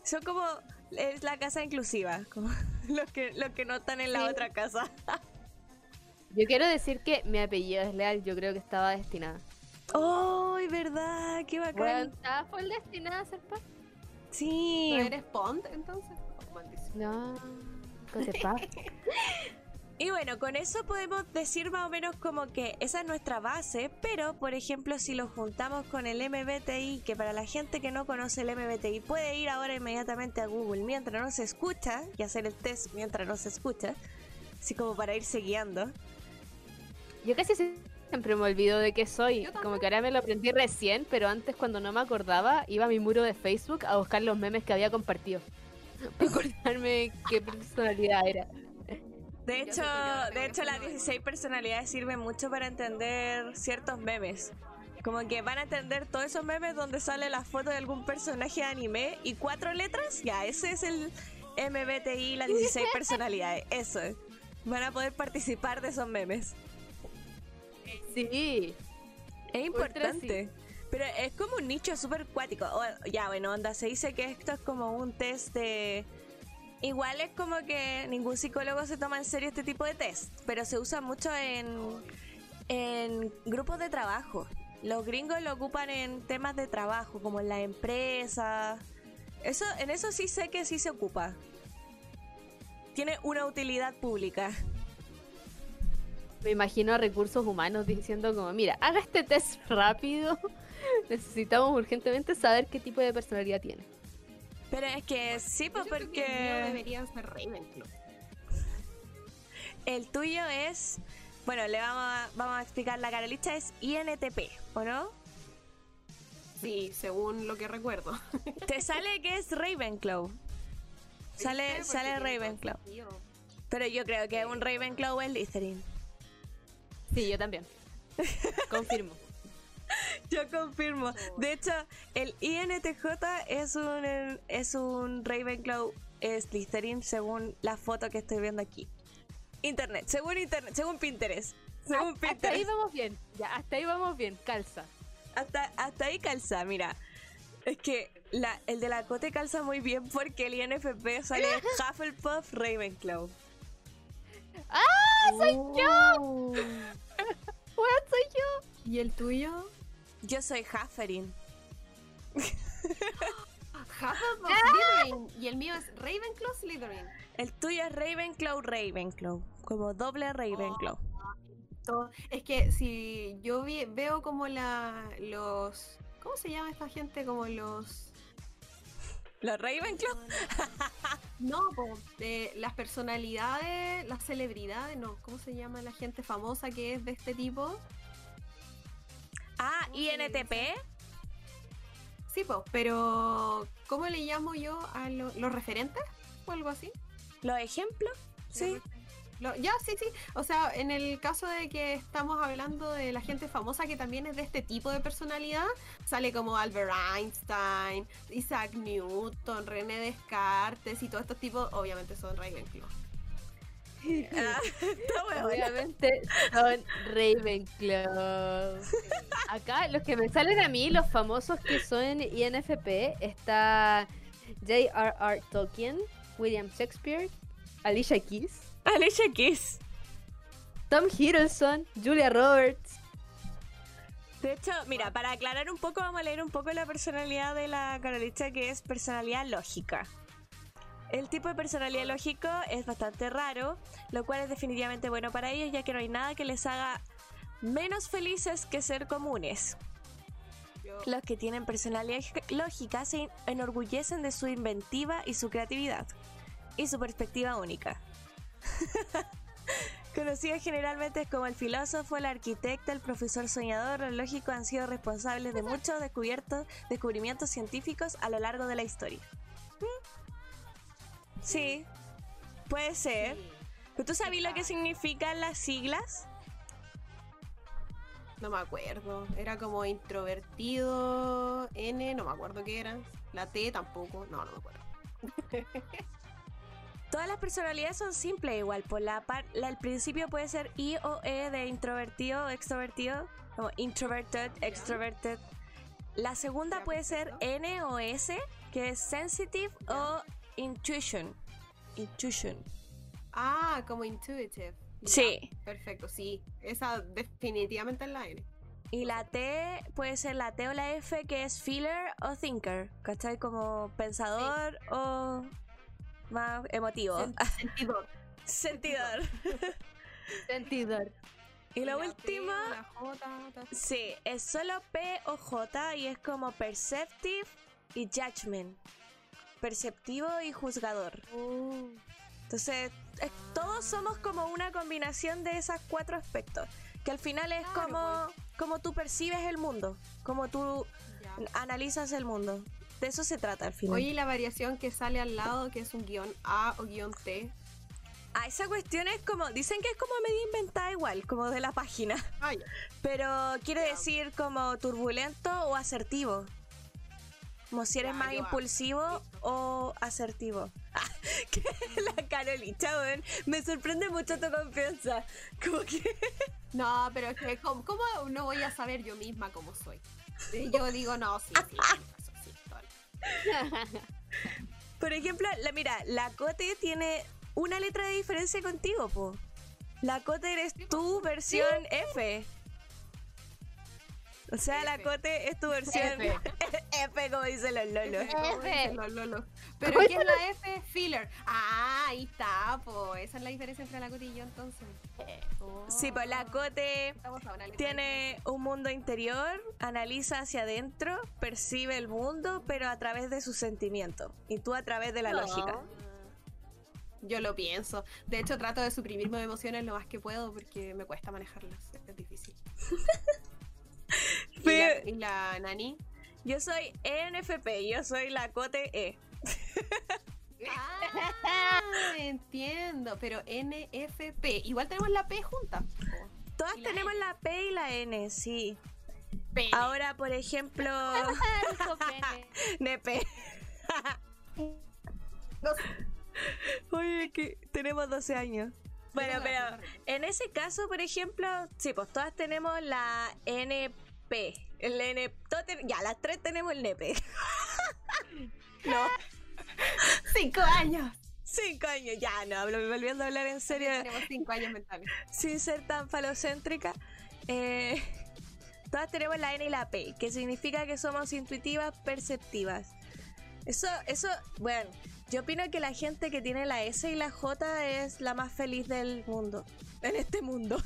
son 0.03 0.24
como... 0.24 0.43
Es 0.91 1.24
la 1.24 1.38
casa 1.38 1.63
inclusiva, 1.63 2.21
como 2.33 2.50
los 2.89 3.12
que, 3.12 3.31
los 3.33 3.50
que 3.51 3.65
no 3.65 3.75
están 3.75 4.01
en 4.01 4.12
la 4.13 4.21
Sí. 4.21 4.25
otra 4.29 4.50
casa. 4.53 4.91
Yo 6.31 6.45
quiero 6.47 6.67
decir 6.67 7.01
que 7.03 7.24
mi 7.25 7.39
apellido 7.39 7.83
es 7.83 7.93
Leal, 7.93 8.24
yo 8.24 8.35
creo 8.35 8.51
que 8.53 8.59
estaba 8.59 8.91
destinada. 8.91 9.39
¡Ay, 9.93 10.67
verdad! 10.67 11.43
¡Qué 11.47 11.59
Bueno, 11.59 11.74
bacán! 11.77 12.07
estaba 12.12 12.45
full 12.45 12.67
destinada 12.67 13.21
a 13.21 13.25
ser 13.25 13.39
paz. 13.41 13.62
Sí. 14.35 14.91
¿No 14.91 15.03
eres 15.03 15.23
Pond 15.23 15.65
entonces? 15.71 16.17
No. 16.93 17.35
Y 19.97 20.09
bueno, 20.09 20.37
con 20.39 20.57
eso 20.57 20.85
podemos 20.85 21.23
decir 21.31 21.71
más 21.71 21.87
o 21.87 21.89
menos 21.89 22.17
como 22.17 22.51
que 22.51 22.75
esa 22.81 22.99
es 22.99 23.07
nuestra 23.07 23.39
base, 23.39 23.89
pero 24.01 24.33
por 24.33 24.53
ejemplo 24.53 24.99
si 24.99 25.15
lo 25.15 25.29
juntamos 25.29 25.85
con 25.85 26.05
el 26.05 26.17
MBTI, 26.29 27.01
que 27.05 27.15
para 27.15 27.31
la 27.31 27.45
gente 27.45 27.79
que 27.79 27.91
no 27.91 28.05
conoce 28.05 28.41
el 28.41 28.53
MBTI 28.53 28.99
puede 28.99 29.37
ir 29.37 29.47
ahora 29.47 29.73
inmediatamente 29.73 30.41
a 30.41 30.47
Google 30.47 30.83
mientras 30.83 31.23
no 31.23 31.31
se 31.31 31.43
escucha 31.43 32.03
y 32.17 32.23
hacer 32.23 32.45
el 32.45 32.53
test 32.53 32.93
mientras 32.93 33.25
no 33.25 33.37
se 33.37 33.47
escucha, 33.47 33.95
así 34.59 34.75
como 34.75 34.97
para 34.97 35.15
irse 35.15 35.39
guiando. 35.39 35.89
Yo 37.25 37.33
casi 37.33 37.53
siempre 38.09 38.35
me 38.35 38.43
olvido 38.43 38.79
de 38.79 38.91
qué 38.91 39.05
soy. 39.05 39.45
Como 39.62 39.79
que 39.79 39.85
ahora 39.85 40.01
me 40.01 40.12
lo 40.12 40.19
aprendí 40.19 40.51
recién, 40.51 41.05
pero 41.09 41.27
antes 41.27 41.55
cuando 41.55 41.79
no 41.79 41.91
me 41.91 42.00
acordaba, 42.00 42.65
iba 42.67 42.85
a 42.85 42.88
mi 42.88 43.00
muro 43.00 43.24
de 43.24 43.33
Facebook 43.33 43.85
a 43.85 43.97
buscar 43.97 44.21
los 44.21 44.38
memes 44.38 44.63
que 44.63 44.74
había 44.74 44.89
compartido. 44.89 45.41
Para 46.17 46.29
acordarme 46.29 47.12
qué 47.29 47.41
personalidad 47.41 48.27
era. 48.27 48.47
De 49.45 49.57
Yo 49.57 49.63
hecho, 49.63 49.83
de 50.33 50.45
hecho 50.45 50.63
las 50.63 50.75
hacerlo 50.75 50.85
de 50.85 50.89
16 50.89 51.21
personalidades 51.21 51.89
sirven 51.89 52.19
mucho 52.19 52.50
para 52.50 52.65
entender 52.65 53.55
ciertos 53.55 54.00
memes. 54.00 54.51
Como 55.03 55.19
que 55.27 55.43
van 55.43 55.59
a 55.59 55.63
entender 55.63 56.07
todos 56.07 56.25
esos 56.25 56.43
memes 56.43 56.75
donde 56.75 57.00
sale 57.00 57.29
la 57.29 57.43
foto 57.43 57.69
de 57.69 57.77
algún 57.77 58.07
personaje 58.07 58.62
de 58.62 58.65
anime 58.65 59.19
y 59.24 59.35
cuatro 59.35 59.71
letras. 59.74 60.24
Ya, 60.24 60.45
ese 60.45 60.71
es 60.71 60.81
el 60.81 61.12
MBTI, 61.57 62.38
las 62.38 62.47
16 62.47 62.88
personalidades. 62.93 63.65
Eso. 63.69 64.00
Van 64.65 64.81
a 64.81 64.91
poder 64.91 65.13
participar 65.13 65.79
de 65.81 65.89
esos 65.89 66.07
memes. 66.07 66.55
Sí. 68.15 68.74
Es 69.53 69.69
Ultra 69.69 69.88
importante. 69.88 70.50
Pero 70.89 71.05
es 71.19 71.34
como 71.34 71.57
un 71.57 71.67
nicho 71.67 71.95
súper 71.98 72.25
cuático. 72.25 72.65
Ya, 73.12 73.27
bueno, 73.27 73.51
onda, 73.51 73.74
se 73.74 73.88
dice 73.88 74.13
que 74.13 74.24
esto 74.31 74.53
es 74.53 74.60
como 74.60 74.98
un 74.98 75.13
test 75.13 75.53
de... 75.53 76.05
Igual 76.81 77.19
es 77.22 77.31
como 77.31 77.57
que 77.65 78.07
ningún 78.10 78.38
psicólogo 78.38 78.86
se 78.86 78.98
toma 78.98 79.17
en 79.17 79.25
serio 79.25 79.50
este 79.50 79.63
tipo 79.63 79.86
de 79.86 79.95
test, 79.95 80.31
pero 80.45 80.65
se 80.65 80.77
usa 80.77 81.01
mucho 81.01 81.34
en, 81.36 82.03
en 82.67 83.34
grupos 83.45 83.79
de 83.79 83.89
trabajo. 83.89 84.48
Los 84.84 85.05
gringos 85.05 85.41
lo 85.41 85.53
ocupan 85.53 85.89
en 85.89 86.22
temas 86.27 86.55
de 86.55 86.67
trabajo, 86.67 87.22
como 87.22 87.39
en 87.39 87.50
la 87.50 87.62
empresa. 87.62 88.77
Eso, 89.43 89.65
en 89.79 89.89
eso 89.89 90.12
sí 90.12 90.27
sé 90.27 90.50
que 90.50 90.63
sí 90.63 90.79
se 90.79 90.91
ocupa. 90.91 91.34
Tiene 92.93 93.17
una 93.24 93.45
utilidad 93.45 93.95
pública. 93.95 94.51
Me 96.45 96.51
imagino 96.51 96.93
a 96.93 96.99
recursos 96.99 97.43
humanos 97.43 97.87
diciendo 97.87 98.35
como, 98.35 98.53
mira, 98.53 98.77
haga 98.79 98.99
este 98.99 99.23
test 99.23 99.59
rápido. 99.67 100.37
Necesitamos 101.09 101.75
urgentemente 101.75 102.35
saber 102.35 102.67
qué 102.67 102.79
tipo 102.79 103.01
de 103.01 103.11
personalidad 103.11 103.59
tiene. 103.59 103.83
Pero 104.69 104.85
es 104.85 105.03
que 105.05 105.39
sí, 105.39 105.71
pues 105.71 105.85
siento 105.85 106.11
que 106.11 106.21
el 106.21 106.27
porque... 106.27 106.63
debería 106.67 107.03
ser 107.07 107.25
Ravenclaw. 107.25 107.87
El 109.87 110.07
tuyo 110.07 110.45
es. 110.45 110.99
Bueno, 111.47 111.67
le 111.67 111.79
vamos 111.79 112.03
a, 112.03 112.29
vamos 112.35 112.59
a 112.59 112.61
explicar. 112.61 112.99
La 112.99 113.09
carolista 113.09 113.55
es 113.55 113.73
INTP, 113.81 114.51
¿o 114.75 114.83
no? 114.83 115.09
Sí, 116.61 116.91
según 116.93 117.47
lo 117.47 117.55
que 117.55 117.67
recuerdo. 117.67 118.19
Te 118.67 118.81
sale 118.81 119.19
que 119.23 119.35
es 119.35 119.49
Ravenclaw. 119.51 120.29
Sale, 121.37 121.83
sale 121.83 122.13
Porque 122.19 122.37
Ravenclaw. 122.37 122.77
Pero 123.69 123.87
yo 123.87 124.05
creo 124.05 124.29
que 124.29 124.45
un 124.45 124.61
Ravenclaw 124.61 125.21
es 125.21 125.31
Listerin. 125.31 125.94
Sí, 127.15 127.29
yo 127.29 127.38
también. 127.39 127.65
Confirmo. 128.69 129.15
Yo 130.29 130.50
confirmo. 130.50 131.13
De 131.38 131.53
hecho, 131.53 131.72
el 132.15 132.34
INTJ 132.41 133.05
es 133.48 133.75
un 133.75 134.39
es 134.48 134.74
un 134.74 135.24
Ravenclaw 135.24 135.93
es 136.22 136.51
Listerin 136.51 137.03
según 137.03 137.55
la 137.62 137.77
foto 137.77 138.10
que 138.10 138.17
estoy 138.17 138.41
viendo 138.41 138.62
aquí. 138.62 138.88
Internet, 139.62 140.05
según 140.07 140.38
internet, 140.38 140.74
según 140.75 140.98
Pinterest. 140.98 141.55
Según 141.88 142.17
Hasta 142.22 142.50
ahí 142.50 142.63
vamos 142.63 142.91
bien. 142.91 143.17
Ya, 143.38 143.55
hasta 143.55 143.75
ahí 143.75 143.86
vamos 143.86 144.17
bien. 144.17 144.38
Calza. 144.43 144.86
Hasta, 145.36 145.72
hasta 145.77 146.05
ahí 146.05 146.19
calza, 146.19 146.65
mira. 146.65 146.95
Es 147.65 147.77
que 147.77 148.10
la, 148.31 148.60
el 148.67 148.79
de 148.79 148.89
la 148.89 149.03
Cote 149.05 149.31
calza 149.31 149.62
muy 149.62 149.79
bien 149.79 150.07
porque 150.10 150.48
el 150.48 150.55
INFP 150.55 151.24
sale 151.24 151.48
Hufflepuff 151.79 152.53
Ravenclaw. 152.53 153.29
¡Ah! 154.69 155.29
¡Soy 155.38 155.53
yo! 155.53 156.21
Oh. 156.21 156.51
¡Weón, 156.53 158.03
soy 158.09 158.24
yo! 158.33 158.91
¿Y 158.91 159.00
el 159.00 159.12
tuyo? 159.12 159.69
Yo 160.21 160.41
soy 160.41 160.62
Hufferin. 160.62 161.33
Hufflepuff 162.85 164.50
Slytherin. 164.50 165.27
Y 165.41 165.47
el 165.47 165.57
mío 165.57 165.74
es 165.75 165.88
Ravenclaw 165.95 166.53
Slytherin. 166.59 167.05
El 167.38 167.51
tuyo 167.53 167.83
es 167.83 167.91
Ravenclaw 167.93 168.62
Ravenclaw. 168.62 169.41
Como 169.63 169.93
doble 169.93 170.31
Ravenclaw. 170.33 170.97
Todo- 171.85 172.09
Es 172.29 172.43
que 172.43 172.71
si 172.71 173.39
yo 173.43 173.62
vi- 173.63 173.85
veo 173.85 174.21
como 174.21 174.47
la 174.47 175.07
los 175.19 175.97
¿cómo 176.21 176.35
se 176.38 176.50
llama 176.50 176.71
esta 176.71 176.89
gente? 176.89 177.25
Como 177.25 177.45
los 177.45 178.12
¿Los 179.45 179.59
Ravenclaw? 179.59 180.17
no, 181.39 181.59
de 182.17 182.51
las 182.55 182.73
personalidades, 182.73 184.07
las 184.07 184.23
celebridades, 184.23 184.97
no, 184.97 185.17
¿cómo 185.21 185.37
se 185.37 185.53
llama 185.55 185.81
la 185.83 185.91
gente 185.91 186.23
famosa 186.23 186.71
que 186.71 186.95
es 186.95 187.05
de 187.05 187.11
este 187.11 187.35
tipo? 187.35 187.77
Ah, 189.59 189.81
¿Cómo 189.85 189.95
se 190.03 190.17
le 190.17 190.25
INTP. 190.25 190.53
Sí, 192.33 192.43
pues, 192.43 192.59
pero 192.71 193.67
¿cómo 193.87 194.07
le 194.07 194.19
llamo 194.25 194.55
yo 194.55 194.79
a 194.93 195.09
lo- 195.09 195.31
los 195.35 195.51
referentes 195.51 196.03
o 196.45 196.51
algo 196.51 196.69
así? 196.69 196.91
¿Los 197.43 197.57
ejemplos? 197.59 198.11
Sí. 198.51 198.77
Lo- 199.45 199.55
ya, 199.57 199.71
sí, 199.85 199.93
sí. 199.99 200.05
O 200.33 200.43
sea, 200.43 200.71
en 200.73 200.89
el 200.89 201.19
caso 201.19 201.45
de 201.47 201.69
que 201.69 201.93
estamos 201.93 202.43
hablando 202.43 202.89
de 202.91 203.11
la 203.13 203.21
gente 203.21 203.47
famosa 203.47 203.85
que 203.85 203.95
también 203.95 204.25
es 204.25 204.35
de 204.35 204.41
este 204.41 204.61
tipo 204.63 204.89
de 204.89 204.99
personalidad, 204.99 205.67
sale 206.05 206.31
como 206.33 206.57
Albert 206.57 206.91
Einstein, 207.15 208.07
Isaac 208.31 208.73
Newton, 208.73 209.67
René 209.67 209.99
Descartes 209.99 211.03
y 211.03 211.07
todos 211.09 211.21
estos 211.21 211.37
tipos, 211.37 211.69
obviamente 211.73 212.15
son 212.15 212.35
Ravenclaw. 212.35 212.87
Ah, 214.07 214.59
está. 214.81 215.45
Obviamente 215.45 216.21
son 216.51 216.83
Ravenclaw. 217.13 218.77
Acá, 219.49 219.87
los 219.89 220.01
que 220.03 220.15
me 220.17 220.29
salen 220.29 220.59
a 220.59 220.67
mí, 220.69 220.89
los 220.89 221.07
famosos 221.11 221.59
que 221.59 221.79
son 221.79 222.21
INFP, 222.21 223.15
está 223.19 224.07
J.R.R. 224.61 225.41
Tolkien, 225.51 225.97
William 226.39 226.69
Shakespeare, 226.77 227.29
Alicia 227.83 228.19
Keys. 228.19 228.64
Alicia 228.85 229.31
Keys. 229.33 229.79
Tom 230.89 231.05
Hiddleston, 231.09 231.85
Julia 232.01 232.29
Roberts. 232.29 232.99
De 234.41 234.53
hecho, 234.53 234.71
mira, 234.87 235.11
para 235.11 235.31
aclarar 235.31 235.71
un 235.71 235.77
poco, 235.77 236.01
vamos 236.01 236.21
a 236.21 236.23
leer 236.23 236.43
un 236.43 236.51
poco 236.51 236.71
la 236.71 236.85
personalidad 236.85 237.55
de 237.55 237.67
la 237.67 237.99
Carolista, 238.01 238.51
que 238.51 238.69
es 238.69 238.83
personalidad 238.83 239.47
lógica. 239.47 240.05
El 241.11 241.29
tipo 241.29 241.47
de 241.47 241.55
personalidad 241.55 242.05
lógico 242.05 242.47
es 242.69 242.85
bastante 242.85 243.29
raro, 243.29 243.77
lo 244.11 244.23
cual 244.23 244.41
es 244.41 244.49
definitivamente 244.49 245.09
bueno 245.09 245.31
para 245.31 245.51
ellos, 245.51 245.71
ya 245.71 245.81
que 245.81 245.93
no 245.93 245.99
hay 245.99 246.09
nada 246.09 246.35
que 246.35 246.45
les 246.45 246.65
haga 246.67 247.01
menos 247.61 248.07
felices 248.07 248.67
que 248.67 248.81
ser 248.81 249.07
comunes. 249.07 249.77
Los 251.05 251.21
que 251.23 251.37
tienen 251.37 251.65
personalidad 251.65 252.21
lógica 252.49 253.05
se 253.05 253.29
enorgullecen 253.47 254.21
de 254.21 254.31
su 254.31 254.47
inventiva 254.47 255.23
y 255.25 255.33
su 255.33 255.49
creatividad 255.49 256.05
y 256.77 256.87
su 256.87 256.99
perspectiva 256.99 257.57
única. 257.57 257.99
Conocidos 260.15 260.63
generalmente 260.63 261.25
como 261.25 261.45
el 261.45 261.55
filósofo, 261.55 262.15
el 262.15 262.25
arquitecto, 262.25 262.91
el 262.91 263.01
profesor 263.01 263.50
soñador, 263.50 264.01
el 264.01 264.17
lógico 264.17 264.51
han 264.51 264.63
sido 264.63 264.88
responsables 264.88 265.53
de 265.53 265.62
muchos 265.62 266.00
descubiertos, 266.00 266.65
descubrimientos 266.89 267.50
científicos 267.50 268.17
a 268.21 268.29
lo 268.29 268.39
largo 268.39 268.65
de 268.65 268.75
la 268.75 268.83
historia. 268.83 269.19
¿Mm? 269.81 271.41
Sí, 271.41 271.85
puede 272.69 272.95
ser. 272.95 273.35
Sí. 273.35 273.51
¿Pero 273.95 274.05
tú 274.05 274.15
sabes 274.15 274.41
lo 274.41 274.53
que 274.53 274.63
significan 274.63 275.39
las 275.39 275.57
siglas? 275.57 276.27
No 278.41 278.50
me 278.50 278.57
acuerdo. 278.57 279.25
Era 279.38 279.57
como 279.57 279.85
introvertido, 279.85 281.69
N, 281.74 282.13
no 282.15 282.25
me 282.25 282.31
acuerdo 282.31 282.63
qué 282.63 282.79
era. 282.81 282.97
La 283.33 283.47
T 283.47 283.71
tampoco. 283.71 284.25
No, 284.29 284.43
no 284.43 284.51
me 284.51 284.57
acuerdo. 284.57 284.81
Todas 287.15 287.29
las 287.29 287.38
personalidades 287.39 287.95
son 287.95 288.13
simples 288.13 288.57
igual. 288.60 288.84
Por 288.84 289.00
la, 289.01 289.22
par- 289.22 289.45
la- 289.53 289.69
el 289.69 289.77
principio 289.77 290.27
puede 290.27 290.50
ser 290.50 290.69
I 290.75 290.98
o 291.01 291.22
E 291.24 291.50
de 291.50 291.65
introvertido 291.67 292.43
o 292.43 292.50
extrovertido. 292.50 293.25
Como 293.55 293.69
introverted, 293.77 294.51
extroverted. 294.60 295.39
La 296.17 296.36
segunda 296.36 296.84
puede 296.84 297.05
ser. 297.05 297.34
N 297.39 297.84
o 297.84 298.00
S, 298.00 298.38
que 298.74 298.89
es 298.89 299.00
sensitive 299.00 299.74
o 299.88 300.22
intuition. 300.57 301.34
Intuition. 301.95 302.57
Ah, 303.31 303.81
como 303.88 304.03
intuitive. 304.03 304.74
Ya, 305.00 305.07
Sí. 305.10 305.50
Perfecto, 305.63 306.10
sí. 306.10 306.43
Esa 306.62 307.00
definitivamente 307.00 308.03
es 308.03 308.12
la 308.12 308.27
N. 308.27 308.43
Y 308.91 309.05
la 309.05 309.24
T 309.24 309.86
puede 309.93 310.17
ser 310.17 310.36
la 310.36 310.53
T 310.53 310.67
o 310.67 310.74
la 310.74 310.91
F, 310.95 311.24
que 311.25 311.45
es 311.45 311.62
feeler 311.63 312.12
o 312.22 312.36
thinker. 312.36 312.89
¿Cachai? 313.03 313.39
Como 313.39 313.93
pensador 313.95 314.77
o 314.91 315.45
más 316.29 316.65
emotivo. 316.70 317.17
Sen- 317.20 317.36
Sentidor. 317.58 318.08
Sentidor. 318.46 319.22
Sentidor. 320.48 321.12
Y 321.74 321.84
la 321.86 321.98
P, 321.98 322.08
última. 322.08 322.70
La 322.70 322.84
J. 322.84 323.27
Sí, 323.72 324.13
es 324.24 324.41
solo 324.44 324.82
P 324.91 325.20
o 325.25 325.38
J 325.38 325.96
y 325.98 326.08
es 326.08 326.17
como 326.20 326.51
perceptive 326.53 327.46
y 327.94 328.08
judgment. 328.08 328.77
Perceptivo 329.62 330.27
y 330.41 330.51
juzgador. 330.51 331.20
Oh. 331.34 331.88
Entonces, 332.44 332.91
es- 333.22 333.32
todos 333.53 333.84
somos 333.84 334.17
como 334.20 334.46
una 334.48 334.72
combinación 334.72 335.44
de 335.44 335.58
esos 335.58 335.79
cuatro 335.89 336.15
aspectos. 336.17 336.67
Que 337.03 337.12
al 337.12 337.20
final 337.20 337.51
es 337.51 337.65
Claro, 337.67 337.82
como, 337.84 338.27
como 338.58 338.79
tú 338.79 338.94
percibes 338.94 339.39
el 339.41 339.58
mundo, 339.58 339.98
como 340.24 340.48
tú 340.48 340.86
Ya. 341.22 341.36
analizas 341.62 342.12
el 342.13 342.25
mundo. 342.25 342.63
De 343.01 343.07
eso 343.07 343.23
se 343.23 343.37
trata 343.37 343.67
al 343.67 343.73
final. 343.73 343.95
Oye, 343.95 344.09
y 344.09 344.13
la 344.13 344.25
variación 344.25 344.77
que 344.77 344.89
sale 344.91 345.19
al 345.19 345.35
lado, 345.35 345.69
que 345.71 345.79
es 345.79 345.93
un 345.93 346.05
guion 346.05 346.33
A 346.43 346.75
o 346.77 346.83
guion 346.83 347.11
T. 347.23 347.49
Ah, 348.33 348.47
esa 348.47 348.67
cuestión 348.67 349.07
es 349.07 349.21
como, 349.21 349.49
dicen 349.51 349.81
que 349.81 349.89
es 349.89 349.97
como 349.97 350.13
medio 350.27 350.43
inventada 350.47 350.91
igual, 350.91 351.25
como 351.25 351.49
de 351.49 351.59
la 351.61 351.71
página. 351.71 352.15
Ah, 352.41 352.53
ya. 352.53 352.65
Pero 353.01 353.27
quiere 353.63 353.81
Ya. 353.85 353.91
decir 353.91 354.31
como 354.35 354.77
turbulento 354.77 355.49
o 355.67 355.75
asertivo. 355.75 356.45
Como 357.69 357.85
si 357.85 357.99
eres 357.99 358.13
más 358.13 358.29
ah, 358.29 358.35
impulsivo 358.35 359.21
o 359.41 359.93
asertivo. 360.01 360.70
Ah, 360.98 361.03
que 361.51 361.61
la 362.15 362.27
Carolita, 362.29 362.89
weón. 363.01 363.22
Me 363.46 363.61
sorprende 363.61 364.07
mucho 364.09 364.39
tu 364.39 364.50
confianza. 364.50 365.25
Como 365.63 365.79
que. 365.81 366.01
No, 366.72 367.09
pero 367.13 367.27
es 367.29 367.37
que, 367.37 367.57
¿cómo, 367.57 367.83
cómo 367.85 368.01
no 368.29 368.46
voy 368.46 368.61
a 368.63 368.70
saber 368.74 369.01
yo 369.03 369.15
misma 369.15 369.50
cómo 369.51 369.74
soy? 369.75 370.00
Yo 370.72 370.91
digo, 370.91 371.15
no, 371.17 371.39
sí, 371.39 371.53
sí, 371.70 371.77
Por 375.00 375.14
ejemplo, 375.14 375.48
la, 375.61 375.72
mira, 375.72 375.98
la 376.05 376.29
Cote 376.31 376.75
tiene 376.79 377.24
una 377.53 377.79
letra 377.79 378.07
de 378.07 378.14
diferencia 378.16 378.61
contigo, 378.61 379.09
po. 379.09 379.35
La 380.01 380.20
Cote 380.22 380.51
eres 380.51 380.74
tu 380.90 381.22
versión 381.22 381.85
F. 381.90 382.46
O 384.51 384.57
sea, 384.57 384.83
la. 384.83 385.00
Cote 385.00 385.50
es 385.50 385.59
tu 385.59 385.70
versión 385.70 386.22
F. 386.22 386.40
F, 387.03 387.29
como 387.31 387.44
dicen 387.44 387.75
los 387.75 387.88
lolos. 387.88 388.24
F, 388.24 388.94
los 388.94 389.11
lolos. 389.11 389.44
Pero 389.79 390.00
¿qué 390.00 390.16
es 390.16 390.25
la 390.25 390.50
F? 390.50 390.81
Filler. 390.92 391.29
Ah, 391.46 392.05
ahí 392.09 392.24
está, 392.24 392.79
po. 392.83 393.16
Esa 393.16 393.38
es 393.38 393.44
la 393.44 393.50
diferencia 393.50 393.83
entre 393.83 394.00
la 394.00 394.09
Coti 394.09 394.25
y 394.25 394.35
yo 394.35 394.44
entonces. 394.44 394.88
Sí, 395.87 396.11
pues 396.11 396.27
la 396.27 396.45
Cote 396.45 397.13
tiene 397.77 398.39
un 398.45 398.61
mundo 398.61 398.89
interior, 398.89 399.61
analiza 399.79 400.39
hacia 400.39 400.61
adentro, 400.63 401.19
percibe 401.39 401.97
el 401.97 402.07
mundo, 402.07 402.63
pero 402.67 402.87
a 402.89 402.97
través 402.97 403.29
de 403.29 403.39
sus 403.41 403.55
sentimientos. 403.57 404.31
Y 404.47 404.59
tú 404.59 404.73
a 404.73 404.81
través 404.83 405.13
de 405.13 405.21
la 405.21 405.31
No. 405.31 405.41
lógica. 405.41 405.79
Yo 407.21 407.39
lo 407.39 407.55
pienso. 407.55 408.03
De 408.27 408.39
hecho, 408.39 408.57
trato 408.57 408.81
de 408.81 408.91
suprimir 408.91 409.29
mis 409.29 409.41
emociones 409.41 409.83
lo 409.83 409.93
más 409.93 410.05
que 410.05 410.19
puedo 410.19 410.53
porque 410.53 410.93
me 410.93 411.05
cuesta 411.05 411.31
manejarlas. 411.31 411.79
Es 412.07 412.15
difícil. 412.15 412.53
¿Y, 414.51 414.57
la, 414.57 414.63
Pero- 414.63 415.09
y 415.09 415.13
la 415.15 415.59
Nani? 415.59 415.97
Yo 416.43 416.59
soy 416.59 416.93
ENFP, 417.03 417.87
yo 417.91 418.03
soy 418.03 418.29
la 418.29 418.51
Cote 418.51 418.89
E. 418.93 419.17
Entiendo. 422.17 423.17
Pero 423.19 423.41
NFP. 423.41 424.61
Igual 424.65 424.87
tenemos 424.87 425.09
la 425.09 425.27
P 425.27 425.41
junta. 425.43 425.81
po. 425.81 426.29
Todas 426.57 426.75
tenemos 426.75 427.13
la 427.15 427.37
P 427.41 427.63
y 427.67 427.71
la 427.71 427.93
N, 427.93 428.29
sí. 428.29 428.77
Ahora, 429.73 430.15
por 430.15 430.31
ejemplo. 430.31 430.89
Nepe. 432.79 433.25
Oye, 436.91 437.31
que 437.31 437.57
tenemos 437.71 438.09
12 438.09 438.35
años. 438.35 438.73
Bueno, 439.13 439.39
pero 439.43 439.59
en 440.05 440.23
ese 440.25 440.51
caso, 440.51 440.87
por 440.89 440.99
ejemplo, 440.99 441.47
sí, 441.77 441.93
pues 441.93 442.09
todas 442.09 442.33
tenemos 442.35 442.81
la 442.81 443.29
NP. 443.45 444.53
El 444.79 444.99
N, 444.99 445.33
ten- 445.65 445.87
ya, 445.87 446.01
las 446.01 446.19
tres 446.21 446.39
tenemos 446.41 446.71
el 446.73 446.79
NP. 446.85 447.13
No. 448.85 449.07
Cinco 450.35 450.61
años. 450.61 451.11
Cinco 451.63 451.87
años, 451.87 452.15
ya, 452.20 452.46
no, 452.48 452.55
hablo- 452.57 452.89
volviendo 452.89 453.24
a 453.24 453.27
hablar 453.27 453.48
en 453.48 453.61
serio, 453.61 453.89
Tenemos 453.89 454.24
cinco 454.27 454.51
años 454.51 454.72
mentales. 454.74 455.07
sin 455.31 455.59
ser 455.59 455.85
tan 455.87 456.09
falocéntrica. 456.09 456.94
eh, 457.48 458.01
todas 458.91 459.09
tenemos 459.11 459.37
la 459.37 459.53
N 459.55 459.65
y 459.65 459.70
la 459.70 459.89
P, 459.89 460.15
que 460.20 460.31
significa 460.31 460.85
que 460.85 460.98
somos 460.98 461.31
intuitivas, 461.33 461.94
perceptivas. 462.03 462.87
Eso, 463.65 463.87
eso, 464.07 464.27
bueno, 464.59 464.89
yo 465.29 465.41
opino 465.41 465.63
que 465.72 465.79
la 465.79 465.91
gente 465.94 466.29
que 466.31 466.41
tiene 466.41 466.65
la 466.65 466.83
S 466.83 467.09
y 467.09 467.15
la 467.15 467.31
J 467.31 467.87
es 468.03 468.22
la 468.22 468.33
más 468.33 468.51
feliz 468.51 468.87
del 468.87 469.24
mundo, 469.27 469.65
en 470.01 470.15
este 470.15 470.41
mundo. 470.41 470.81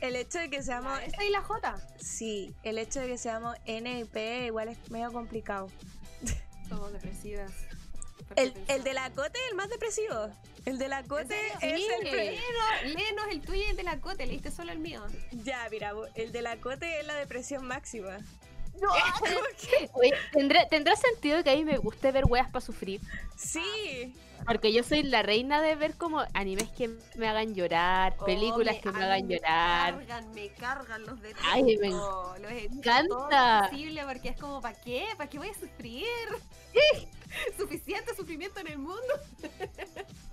El 0.00 0.16
hecho 0.16 0.38
de 0.38 0.50
que 0.50 0.62
seamos, 0.62 0.98
La 0.98 1.04
S 1.06 1.24
y 1.26 1.30
la 1.30 1.40
J. 1.40 1.76
sí, 1.98 2.54
el 2.62 2.76
hecho 2.78 3.00
de 3.00 3.06
que 3.08 3.16
seamos 3.18 3.56
N 3.64 4.00
y 4.00 4.04
P 4.04 4.46
igual 4.46 4.68
es 4.68 4.90
medio 4.90 5.10
complicado. 5.12 5.68
Somos 6.68 6.92
depresivas. 6.92 7.52
El, 8.36 8.54
el 8.68 8.84
de 8.84 8.94
la 8.94 9.10
Cote 9.10 9.38
es 9.38 9.50
el 9.50 9.56
más 9.56 9.68
depresivo. 9.68 10.30
El 10.64 10.78
de 10.78 10.88
la 10.88 11.02
Cote 11.02 11.36
es 11.60 11.76
Sí, 11.76 11.86
el 11.98 12.04
léenos, 12.04 12.94
léenos 12.94 13.26
el 13.30 13.40
tuyo 13.42 13.60
y 13.60 13.70
el 13.70 13.76
de 13.76 13.82
la 13.82 14.00
Cote. 14.00 14.26
Leíste 14.26 14.50
solo 14.50 14.72
el 14.72 14.78
mío. 14.78 15.02
Ya, 15.30 15.66
mira, 15.70 15.92
el 16.14 16.32
de 16.32 16.42
la 16.42 16.56
Cote 16.56 17.00
es 17.00 17.06
la 17.06 17.14
depresión 17.16 17.66
máxima. 17.66 18.18
Oye, 19.94 20.12
¿tendrá, 20.32 20.68
¿Tendrá 20.68 20.96
sentido 20.96 21.42
que 21.42 21.50
a 21.50 21.54
mí 21.54 21.64
me 21.64 21.78
guste 21.78 22.10
ver 22.12 22.24
weas 22.26 22.50
para 22.50 22.64
sufrir? 22.64 23.00
Sí. 23.36 24.14
Porque 24.46 24.72
yo 24.72 24.82
soy 24.82 25.02
la 25.04 25.22
reina 25.22 25.62
de 25.62 25.74
ver 25.74 25.94
como 25.96 26.22
animes 26.34 26.68
que 26.70 26.90
me 27.16 27.28
hagan 27.28 27.54
llorar, 27.54 28.14
películas 28.26 28.76
Oh, 28.78 28.82
que 28.82 28.92
me 28.92 28.98
ay, 28.98 29.04
hagan 29.04 29.28
llorar. 29.28 29.96
Me 29.96 30.06
cargan, 30.06 30.34
me 30.34 30.48
cargan 30.50 31.06
los 31.06 31.22
de 31.22 31.34
Ay, 31.42 31.62
me 31.78 31.88
Los 31.88 32.52
encanta. 32.52 33.68
posible 33.70 34.04
porque 34.04 34.28
es 34.30 34.36
como, 34.36 34.60
¿para 34.60 34.78
qué? 34.80 35.06
¿Para 35.16 35.30
qué 35.30 35.38
voy 35.38 35.48
a 35.48 35.54
sufrir? 35.54 36.04
Suficiente 37.56 38.14
sufrimiento 38.14 38.60
en 38.60 38.66
el 38.68 38.78
mundo. 38.78 39.00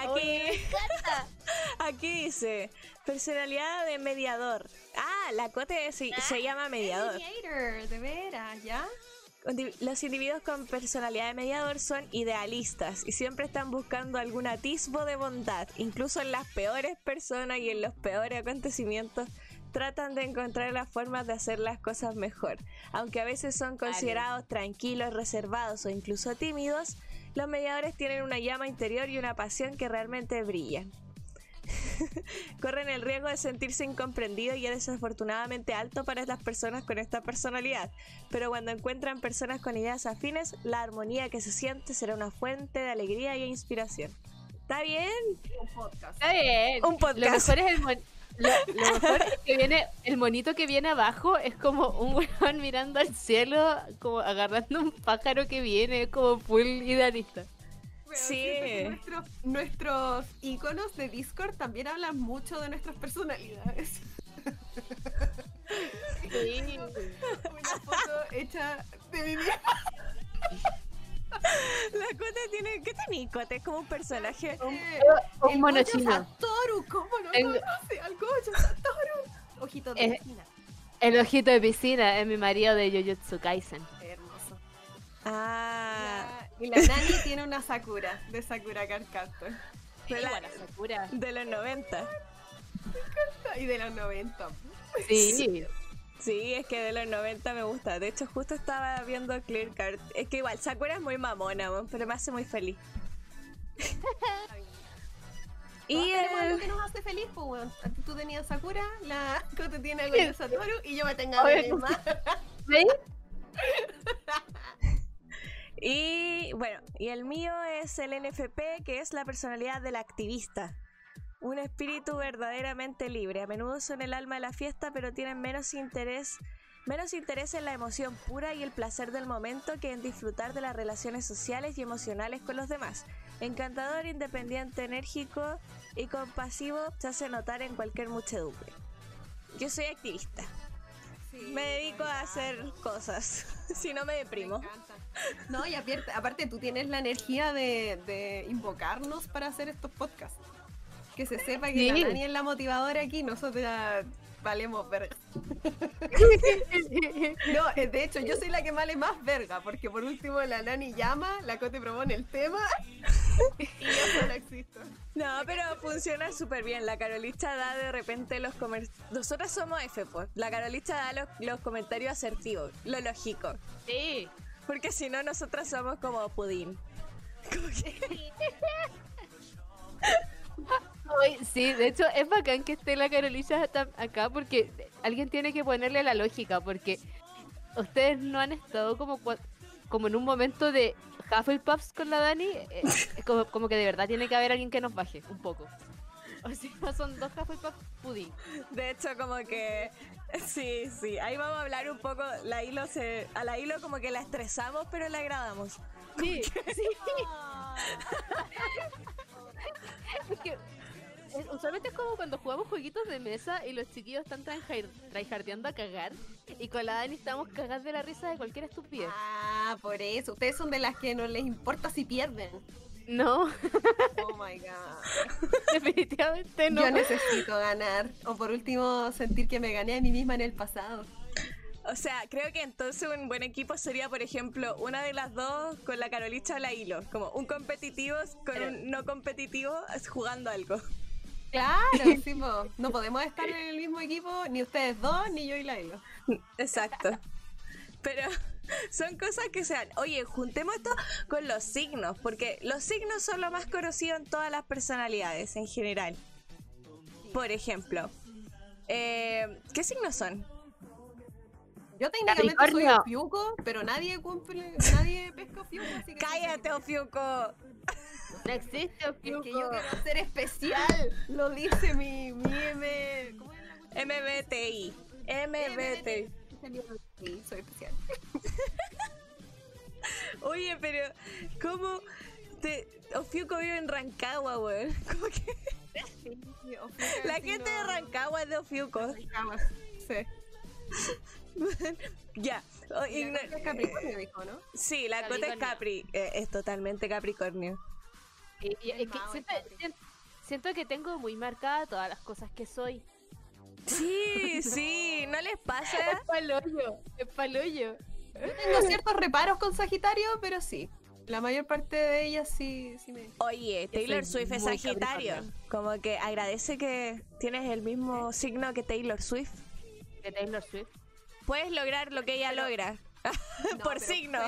Aquí, 0.00 0.40
aquí 1.78 2.24
dice 2.24 2.70
personalidad 3.04 3.86
de 3.86 3.98
mediador. 3.98 4.68
Ah, 4.96 5.32
la 5.32 5.50
Cote 5.50 5.90
se, 5.92 6.10
se 6.20 6.42
llama 6.42 6.68
mediador. 6.68 7.14
Mediator, 7.14 7.88
de 7.88 7.98
veras, 7.98 8.62
¿ya? 8.62 8.86
los 9.80 10.02
individuos 10.04 10.42
con 10.42 10.66
personalidad 10.66 11.28
de 11.28 11.34
mediador 11.34 11.78
son 11.78 12.04
idealistas 12.12 13.02
y 13.06 13.12
siempre 13.12 13.46
están 13.46 13.70
buscando 13.70 14.18
algún 14.18 14.46
atisbo 14.46 15.06
de 15.06 15.16
bondad, 15.16 15.66
incluso 15.76 16.20
en 16.20 16.30
las 16.30 16.46
peores 16.48 16.98
personas 17.04 17.58
y 17.58 17.70
en 17.70 17.80
los 17.80 17.94
peores 17.94 18.38
acontecimientos 18.40 19.28
tratan 19.72 20.14
de 20.14 20.24
encontrar 20.24 20.72
las 20.72 20.88
formas 20.88 21.26
de 21.26 21.32
hacer 21.32 21.58
las 21.58 21.78
cosas 21.78 22.16
mejor. 22.16 22.58
Aunque 22.92 23.20
a 23.20 23.24
veces 23.24 23.56
son 23.56 23.78
considerados 23.78 24.46
tranquilos, 24.46 25.14
reservados 25.14 25.86
o 25.86 25.90
incluso 25.90 26.34
tímidos, 26.34 26.96
los 27.34 27.48
mediadores 27.48 27.96
tienen 27.96 28.22
una 28.22 28.38
llama 28.38 28.68
interior 28.68 29.08
y 29.08 29.18
una 29.18 29.34
pasión 29.34 29.76
que 29.76 29.88
realmente 29.88 30.42
brillan. 30.42 30.90
Corren 32.60 32.88
el 32.88 33.02
riesgo 33.02 33.28
de 33.28 33.36
sentirse 33.36 33.84
incomprendidos 33.84 34.56
y 34.56 34.66
es 34.66 34.74
desafortunadamente 34.74 35.74
alto 35.74 36.04
para 36.04 36.24
las 36.24 36.42
personas 36.42 36.84
con 36.84 36.98
esta 36.98 37.20
personalidad. 37.22 37.90
Pero 38.30 38.48
cuando 38.48 38.70
encuentran 38.70 39.20
personas 39.20 39.60
con 39.60 39.76
ideas 39.76 40.06
afines, 40.06 40.56
la 40.64 40.82
armonía 40.82 41.28
que 41.28 41.40
se 41.40 41.52
siente 41.52 41.94
será 41.94 42.14
una 42.14 42.30
fuente 42.30 42.80
de 42.80 42.90
alegría 42.90 43.36
y 43.36 43.44
inspiración. 43.44 44.12
¿Está 44.62 44.82
bien? 44.82 45.10
Un 45.60 45.68
podcast. 45.68 46.14
Está 46.14 46.32
bien. 46.32 46.84
Un 46.84 46.96
podcast. 46.96 47.18
Lo 47.18 47.30
mejor 47.30 47.58
es 47.58 47.80
el, 47.80 48.04
lo, 48.40 48.48
lo 48.74 48.94
mejor 48.94 49.22
es 49.22 49.38
que 49.44 49.56
viene, 49.56 49.86
el 50.04 50.16
monito 50.16 50.54
que 50.54 50.66
viene 50.66 50.88
abajo 50.88 51.36
es 51.36 51.54
como 51.54 51.88
un 51.90 52.14
weón 52.14 52.60
mirando 52.60 52.98
al 52.98 53.14
cielo, 53.14 53.76
como 53.98 54.20
agarrando 54.20 54.80
un 54.80 54.92
pájaro 54.92 55.46
que 55.46 55.60
viene, 55.60 56.08
como 56.08 56.40
full 56.40 56.66
idealista. 56.66 57.44
Bueno, 58.06 58.22
Sí. 58.26 58.48
Nuestros, 58.84 59.24
nuestros 59.44 60.26
iconos 60.42 60.96
de 60.96 61.08
Discord 61.08 61.54
también 61.54 61.86
hablan 61.86 62.18
mucho 62.18 62.60
de 62.60 62.68
nuestras 62.70 62.96
personalidades. 62.96 64.00
Una 67.50 67.68
foto 67.84 68.12
hecha 68.32 68.84
de 69.12 69.22
mi 69.22 69.36
misma. 69.36 69.60
La 71.92 72.06
Cote 72.18 72.40
tiene. 72.50 72.82
¿Qué 72.82 72.94
tiene 73.08 73.30
Cote? 73.30 73.56
Es 73.56 73.62
como 73.64 73.78
un 73.78 73.86
personaje. 73.86 74.58
Un 74.62 74.78
el 75.50 75.58
mono 75.58 75.82
chino. 75.82 76.10
Satoru, 76.12 76.84
¿cómo 76.90 77.08
no 77.24 77.30
Tengo- 77.30 77.52
conoce 77.60 78.00
al 78.00 78.14
Goyo 78.14 78.52
Satoru? 78.56 79.32
Ojito 79.60 79.94
de 79.94 80.04
Eh, 80.04 80.08
vecina. 80.10 80.44
El 81.00 81.18
ojito 81.18 81.50
de 81.50 81.60
piscina 81.60 82.18
es 82.18 82.26
mi 82.26 82.36
marido 82.36 82.74
de 82.74 82.90
Jujutsu 82.90 83.38
Kaisen. 83.40 83.82
Hermoso. 84.02 84.58
Ah. 85.24 86.26
La- 86.58 86.66
y 86.66 86.68
la 86.68 86.76
Nani 86.76 87.12
tiene 87.24 87.42
una 87.44 87.62
Sakura, 87.62 88.20
de 88.30 88.42
Sakura 88.42 88.86
Card 88.86 89.04
Captor. 89.12 89.50
De, 90.08 90.20
la- 90.20 90.30
Sakura. 90.68 91.08
de 91.12 91.32
los 91.32 91.46
90. 91.46 92.08
Y 93.56 93.64
de 93.66 93.78
los 93.78 93.92
90. 93.92 94.48
Sí. 95.08 95.32
Sí, 95.36 95.64
es 96.28 96.66
que 96.66 96.80
de 96.80 96.92
los 96.92 97.06
90 97.06 97.54
me 97.54 97.62
gusta. 97.62 97.98
De 97.98 98.08
hecho, 98.08 98.26
justo 98.26 98.54
estaba 98.54 99.02
viendo 99.04 99.40
Clear 99.42 99.68
Card. 99.74 99.98
Es 100.14 100.28
que 100.28 100.38
igual, 100.38 100.58
Sakura 100.58 100.94
es 100.94 101.00
muy 101.00 101.18
mamona, 101.18 101.70
pero 101.90 102.06
me 102.06 102.14
hace 102.14 102.30
muy 102.30 102.44
feliz. 102.44 102.76
y 105.88 106.10
el- 106.10 106.60
que 106.60 106.68
nos 106.68 106.80
hace 106.82 107.02
feliz, 107.02 107.26
pues, 107.34 107.46
weón. 107.46 107.72
Tú 108.04 108.14
tenías 108.14 108.46
Sakura, 108.46 108.82
la 109.02 109.42
Cote 109.56 109.78
tiene 109.80 110.02
algo 110.04 110.16
de 110.16 110.34
Satoru 110.34 110.70
y 110.84 110.96
yo 110.96 111.04
me 111.04 111.14
tengo 111.14 111.38
a 111.38 111.44
misma. 111.44 112.00
¿Veis? 112.66 112.86
Y 115.82 116.52
bueno, 116.52 116.78
y 116.98 117.08
el 117.08 117.24
mío 117.24 117.52
es 117.82 117.98
el 117.98 118.10
NFP, 118.12 118.84
que 118.84 119.00
es 119.00 119.14
la 119.14 119.24
personalidad 119.24 119.80
del 119.80 119.96
activista. 119.96 120.76
Un 121.40 121.58
espíritu 121.58 122.16
verdaderamente 122.16 123.08
libre. 123.08 123.42
A 123.42 123.46
menudo 123.46 123.80
son 123.80 124.02
el 124.02 124.12
alma 124.12 124.34
de 124.36 124.42
la 124.42 124.52
fiesta, 124.52 124.90
pero 124.92 125.12
tienen 125.12 125.40
menos 125.40 125.72
interés, 125.72 126.36
menos 126.86 127.14
interés 127.14 127.54
en 127.54 127.64
la 127.64 127.72
emoción 127.72 128.14
pura 128.26 128.52
y 128.54 128.62
el 128.62 128.70
placer 128.70 129.10
del 129.10 129.26
momento 129.26 129.72
que 129.80 129.92
en 129.92 130.02
disfrutar 130.02 130.52
de 130.52 130.60
las 130.60 130.76
relaciones 130.76 131.24
sociales 131.24 131.78
y 131.78 131.82
emocionales 131.82 132.42
con 132.42 132.56
los 132.56 132.68
demás. 132.68 133.06
Encantador, 133.40 134.04
independiente, 134.04 134.84
enérgico 134.84 135.58
y 135.96 136.06
compasivo 136.08 136.78
se 136.98 137.08
hace 137.08 137.28
notar 137.30 137.62
en 137.62 137.74
cualquier 137.74 138.10
muchedumbre. 138.10 138.72
Yo 139.58 139.70
soy 139.70 139.86
activista. 139.86 140.42
Sí, 141.30 141.38
Me 141.54 141.62
dedico 141.62 142.02
a 142.04 142.20
hacer 142.20 142.70
cosas, 142.82 143.46
si 143.74 143.94
no 143.94 144.04
me 144.04 144.12
me 144.12 144.18
deprimo. 144.18 144.56
encanta. 144.56 144.94
No, 145.48 145.66
y 145.66 145.74
aparte, 145.74 146.12
aparte 146.12 146.46
tú 146.46 146.58
tienes 146.58 146.88
la 146.88 146.98
energía 146.98 147.52
de, 147.52 148.00
de 148.06 148.46
invocarnos 148.50 149.26
para 149.28 149.46
hacer 149.46 149.68
estos 149.68 149.90
podcasts. 149.92 150.38
Que 151.16 151.26
se 151.26 151.38
sepa 151.38 151.68
que 151.68 151.74
Sí. 151.74 151.90
la 151.90 152.08
Nani 152.08 152.24
es 152.24 152.30
la 152.30 152.42
motivadora 152.42 153.00
aquí, 153.02 153.22
nosotros 153.22 153.62
ya 153.62 154.02
valemos 154.42 154.88
verga. 154.88 155.14
No, 157.52 157.64
eh, 157.76 157.86
de 157.88 158.04
hecho, 158.04 158.20
yo 158.20 158.36
soy 158.36 158.48
la 158.48 158.62
que 158.62 158.72
vale 158.72 158.96
más 158.96 159.22
verga, 159.24 159.60
porque 159.60 159.90
por 159.90 160.02
último 160.04 160.40
la 160.42 160.62
Nani 160.62 160.94
llama, 160.94 161.40
la 161.42 161.58
Cote 161.58 161.80
propone 161.80 162.14
el 162.14 162.24
tema 162.24 162.58
y 163.58 163.66
yo 163.84 164.20
solo 164.20 164.32
existo. 164.32 164.80
No, 165.14 165.26
pero 165.46 165.62
funciona 165.80 166.32
súper 166.32 166.64
bien. 166.64 166.86
La 166.86 166.96
Carolista 166.96 167.54
da 167.56 167.76
de 167.76 167.92
repente 167.92 168.38
los 168.40 168.54
comentarios. 168.54 169.10
Nosotras 169.10 169.50
somos 169.50 169.82
F, 169.82 170.06
pues. 170.06 170.28
La 170.34 170.50
Carolista 170.50 170.94
da 170.94 171.12
los, 171.12 171.28
los 171.40 171.60
comentarios 171.60 172.12
asertivos, 172.12 172.70
lo 172.84 173.00
lógico. 173.00 173.54
Sí. 173.86 174.28
Porque 174.66 174.92
si 174.92 175.10
no, 175.10 175.22
nosotras 175.22 175.68
somos 175.68 175.98
como 175.98 176.28
pudín. 176.30 176.78
Como 177.52 177.66
que- 177.68 178.32
Ay, 181.22 181.38
sí, 181.52 181.72
de 181.72 181.88
hecho 181.88 182.04
es 182.14 182.28
bacán 182.28 182.62
que 182.62 182.72
esté 182.72 182.96
la 182.96 183.10
Carolina 183.10 183.68
acá 183.96 184.30
porque 184.30 184.70
alguien 185.02 185.28
tiene 185.28 185.52
que 185.52 185.64
ponerle 185.64 186.02
la 186.02 186.14
lógica 186.14 186.60
porque 186.60 186.98
ustedes 187.76 188.18
no 188.18 188.38
han 188.38 188.52
estado 188.52 188.96
como 188.96 189.20
como 189.88 190.06
en 190.06 190.16
un 190.16 190.24
momento 190.24 190.70
de 190.70 190.94
Hufflepuffs 191.36 191.92
con 191.92 192.10
la 192.10 192.20
Dani, 192.20 192.46
eh, 192.46 192.82
como, 193.26 193.44
como 193.46 193.68
que 193.68 193.76
de 193.76 193.84
verdad 193.84 194.06
tiene 194.06 194.28
que 194.28 194.36
haber 194.36 194.52
alguien 194.52 194.70
que 194.70 194.80
nos 194.80 194.94
baje 194.94 195.22
un 195.28 195.38
poco. 195.38 195.66
O 196.42 196.50
sea, 196.54 196.92
son 196.94 197.18
dos 197.18 197.30
Hufflepuffs 197.36 197.76
pudín. 198.02 198.32
De 198.70 198.90
hecho, 198.90 199.08
como 199.18 199.36
que. 199.38 199.90
Sí, 200.46 200.88
sí. 200.88 201.18
Ahí 201.18 201.36
vamos 201.36 201.58
a 201.58 201.62
hablar 201.62 201.90
un 201.90 201.98
poco. 201.98 202.22
La 202.44 202.62
hilo 202.62 202.86
se. 202.86 203.28
A 203.34 203.44
la 203.44 203.58
hilo 203.58 203.80
como 203.80 203.98
que 203.98 204.10
la 204.10 204.20
estresamos, 204.20 204.86
pero 204.90 205.08
la 205.08 205.18
agradamos. 205.18 205.78
Sí, 206.18 206.42
sí. 206.42 206.52
Es 210.28 210.40
que, 210.40 210.58
usualmente 211.52 211.88
es 211.88 211.94
como 211.94 212.16
cuando 212.16 212.38
jugamos 212.38 212.66
jueguitos 212.68 213.06
de 213.08 213.20
mesa 213.20 213.64
y 213.66 213.72
los 213.72 213.88
chiquillos 213.92 214.22
están 214.22 214.44
tryhardeando 215.12 215.68
a 215.68 215.72
cagar 215.72 216.12
y 216.58 216.68
con 216.68 216.84
la 216.84 216.94
Dani 216.94 217.14
estamos 217.14 217.48
cagadas 217.48 217.84
de 217.84 217.92
la 217.92 218.02
risa 218.02 218.30
de 218.30 218.36
cualquier 218.36 218.66
estupidez. 218.66 219.08
Ah, 219.10 219.76
por 219.80 220.00
eso. 220.02 220.32
Ustedes 220.32 220.56
son 220.56 220.70
de 220.70 220.78
las 220.78 220.96
que 220.96 221.14
no 221.14 221.26
les 221.26 221.44
importa 221.44 221.90
si 221.90 222.04
pierden. 222.04 222.50
No, 223.06 223.44
Oh 224.22 224.36
my 224.36 224.58
god. 224.58 225.50
definitivamente 225.72 226.70
no. 226.70 226.82
Yo 226.82 226.90
necesito 226.92 227.58
ganar. 227.58 228.08
O 228.24 228.36
por 228.36 228.50
último, 228.50 229.10
sentir 229.12 229.48
que 229.48 229.58
me 229.58 229.72
gané 229.72 229.96
a 229.96 230.00
mí 230.00 230.12
misma 230.12 230.36
en 230.36 230.42
el 230.42 230.52
pasado. 230.52 231.04
O 231.84 231.96
sea, 231.96 232.22
creo 232.28 232.52
que 232.52 232.62
entonces 232.62 233.08
un 233.08 233.26
buen 233.26 233.42
equipo 233.42 233.76
sería, 233.76 234.08
por 234.08 234.22
ejemplo, 234.22 234.76
una 234.76 235.02
de 235.02 235.12
las 235.12 235.34
dos 235.34 235.76
con 235.80 235.98
la 235.98 236.10
Carolista 236.10 236.54
o 236.54 236.58
la 236.58 236.72
hilo. 236.72 237.02
Como 237.10 237.30
un 237.30 237.46
competitivo 237.46 238.16
con 238.46 238.62
un 238.62 238.90
no 238.90 239.04
competitivo 239.04 239.74
jugando 240.08 240.50
algo. 240.50 240.80
Claro, 241.50 241.80
sí, 242.24 242.34
po. 242.34 242.68
no 242.78 242.90
podemos 242.90 243.22
estar 243.22 243.48
en 243.48 243.68
el 243.68 243.76
mismo 243.76 244.00
equipo, 244.00 244.30
ni 244.50 244.62
ustedes 244.62 245.00
dos, 245.00 245.30
ni 245.30 245.46
yo 245.46 245.56
y 245.56 245.64
la 245.64 245.80
Hilo. 245.80 246.00
Exacto. 246.58 247.18
Pero 248.02 248.30
son 248.90 249.18
cosas 249.18 249.48
que 249.52 249.64
sean. 249.64 249.88
Oye, 249.96 250.24
juntemos 250.24 250.74
esto 250.76 250.90
con 251.28 251.46
los 251.48 251.64
signos, 251.64 252.18
porque 252.18 252.58
los 252.62 252.82
signos 252.82 253.22
son 253.22 253.40
lo 253.40 253.50
más 253.50 253.66
conocido 253.66 254.16
en 254.16 254.24
todas 254.24 254.50
las 254.50 254.64
personalidades 254.64 255.56
en 255.56 255.66
general. 255.66 256.16
Por 257.32 257.50
ejemplo, 257.50 258.10
eh, 258.88 259.60
¿qué 259.72 259.84
signos 259.84 260.16
son? 260.16 260.44
Yo 261.98 262.10
técnicamente 262.10 262.54
soy. 262.70 262.86
Ofiuco, 262.86 263.54
pero 263.62 263.82
nadie 263.82 264.18
cumple, 264.20 264.74
nadie 264.94 265.32
pesca 265.32 265.60
Ofiuco, 265.60 265.86
así 265.98 266.14
que... 266.14 266.18
¡Cállate, 266.18 266.72
Ofiuco! 266.72 267.54
No 268.44 268.52
existe, 268.52 268.94
Es 269.00 269.16
que 269.22 269.30
yo 269.30 269.40
Ofiuco. 269.40 269.42
quiero 269.42 269.70
ser 270.04 270.16
especial, 270.18 271.26
lo 271.28 271.50
dice 271.50 271.94
mi, 271.94 272.32
mi 272.32 272.52
M... 272.52 273.34
¿Cómo 273.38 273.52
es 273.52 273.58
la 273.94 274.04
MBTI. 274.06 274.94
MBTI. 275.48 276.28
Soy 277.48 277.58
especial. 277.60 277.92
Oye, 280.42 280.76
pero 280.80 281.12
¿cómo 281.60 282.00
te... 282.60 282.88
Ofiuco 283.14 283.58
vive 283.58 283.76
en 283.76 283.88
Rancagua, 283.88 284.58
weón? 284.58 284.94
¿Cómo 285.10 285.26
que 285.26 285.56
Sí, 286.22 286.40
Ofiuco 286.76 287.26
la 287.26 287.34
gente 287.34 287.68
de 287.68 287.82
Rancagua 287.82 288.42
es 288.42 288.48
de 288.48 288.58
Ofiuco? 288.58 289.00
Rancagua, 289.00 289.56
Sí. 290.06 290.26
ya. 292.36 292.62
La 292.88 293.00
Cote 293.06 293.56
es 293.56 293.62
Capricornio 293.62 294.18
dijo, 294.18 294.44
¿no? 294.44 294.60
Sí, 294.74 295.08
la 295.08 295.26
Cota 295.28 295.52
es. 295.52 295.56
Capri. 295.58 296.06
eh, 296.12 296.30
es 296.34 296.48
totalmente 296.48 297.08
Capricornio. 297.08 297.78
Y- 298.60 298.76
y- 298.82 298.90
es 298.90 299.08
que 299.10 299.18
siento, 299.32 299.52
siento- 299.78 299.98
siento 300.42 300.74
que 300.74 300.84
tengo 300.84 301.18
muy 301.18 301.36
marcada 301.36 301.86
todas 301.86 302.08
las 302.08 302.20
cosas 302.20 302.50
que 302.52 302.66
soy. 302.66 303.02
Sí, 303.86 304.62
sí, 304.62 305.24
¿no 305.28 305.40
les 305.40 305.56
pasa? 305.64 305.96
Es 306.20 306.24
palollo, 306.26 306.98
es 307.18 307.26
palollo. 307.28 307.96
Yo 308.34 308.54
tengo 308.64 308.82
ciertos 308.86 309.14
reparos 309.14 309.58
con 309.58 309.74
Sagitario, 309.74 310.26
pero 310.40 310.60
sí. 310.60 310.88
La 311.26 311.40
mayor 311.40 311.66
parte 311.66 311.96
de 311.96 312.26
ellas 312.26 312.48
sí, 312.48 312.96
sí 313.04 313.12
me. 313.12 313.30
Oye, 313.38 313.88
Taylor 313.92 314.24
Swift 314.24 314.52
es 314.52 314.64
Sagitario. 314.64 315.34
Como 315.68 316.00
que 316.00 316.18
agradece 316.18 316.76
que 316.76 317.22
tienes 317.38 317.70
el 317.70 317.82
mismo 317.82 318.32
signo 318.32 318.72
que 318.74 318.82
Taylor 318.82 319.20
Swift. 319.22 319.52
De 320.22 320.32
Taylor 320.32 320.62
Swift. 320.62 320.88
Puedes 321.46 321.70
lograr 321.70 322.12
lo 322.12 322.22
que 322.24 322.34
ella 322.34 322.50
Pero- 322.50 322.62
logra. 322.68 322.96
No, 323.78 323.84
Por 323.84 324.00
signo. 324.00 324.38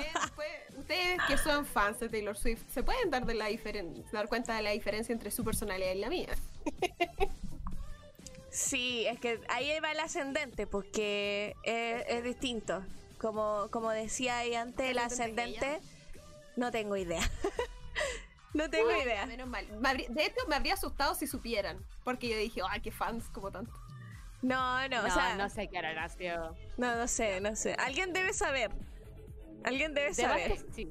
ustedes 0.77 1.19
que 1.27 1.37
son 1.37 1.65
fans 1.65 1.99
de 1.99 2.09
Taylor 2.09 2.35
Swift, 2.37 2.63
¿se 2.73 2.81
pueden 2.83 3.09
dar, 3.11 3.25
de 3.25 3.35
la 3.35 3.49
diferen- 3.49 4.03
dar 4.11 4.27
cuenta 4.27 4.55
de 4.55 4.61
la 4.63 4.71
diferencia 4.71 5.13
entre 5.13 5.29
su 5.31 5.43
personalidad 5.43 5.93
y 5.93 5.99
la 5.99 6.09
mía? 6.09 6.35
Sí, 8.49 9.07
es 9.07 9.19
que 9.19 9.39
ahí 9.49 9.79
va 9.79 9.91
el 9.91 9.99
ascendente, 9.99 10.67
porque 10.67 11.55
es, 11.63 12.03
es 12.07 12.23
distinto. 12.23 12.83
Como, 13.19 13.67
como 13.71 13.89
decía 13.89 14.37
ahí 14.37 14.53
antes, 14.53 14.87
el 14.91 14.97
¿Es 14.97 15.05
ascendente 15.05 15.79
no 16.55 16.69
tengo 16.69 16.95
idea. 16.95 17.27
no 18.53 18.69
tengo 18.69 18.91
idea. 18.91 19.25
Menos 19.25 19.47
mal. 19.47 19.65
De 20.09 20.25
hecho, 20.25 20.45
me 20.47 20.55
habría 20.55 20.75
asustado 20.75 21.15
si 21.15 21.25
supieran. 21.25 21.83
Porque 22.03 22.29
yo 22.29 22.37
dije, 22.37 22.61
ay, 22.69 22.81
qué 22.81 22.91
fans 22.91 23.23
como 23.33 23.49
tanto. 23.49 23.71
No, 24.43 24.87
no, 24.89 25.01
No, 25.01 25.07
o 25.07 25.09
sea, 25.09 25.35
no 25.35 25.49
sé 25.49 25.67
qué 25.69 25.77
hará 25.79 25.93
nació. 25.93 26.55
no, 26.77 26.95
no 26.95 27.07
sé, 27.07 27.39
no 27.41 27.55
sé. 27.55 27.73
Alguien 27.79 28.13
debe 28.13 28.33
saber. 28.33 28.71
Alguien 29.63 29.93
debe 29.93 30.09
De 30.09 30.13
saber. 30.13 30.57
sí. 30.73 30.89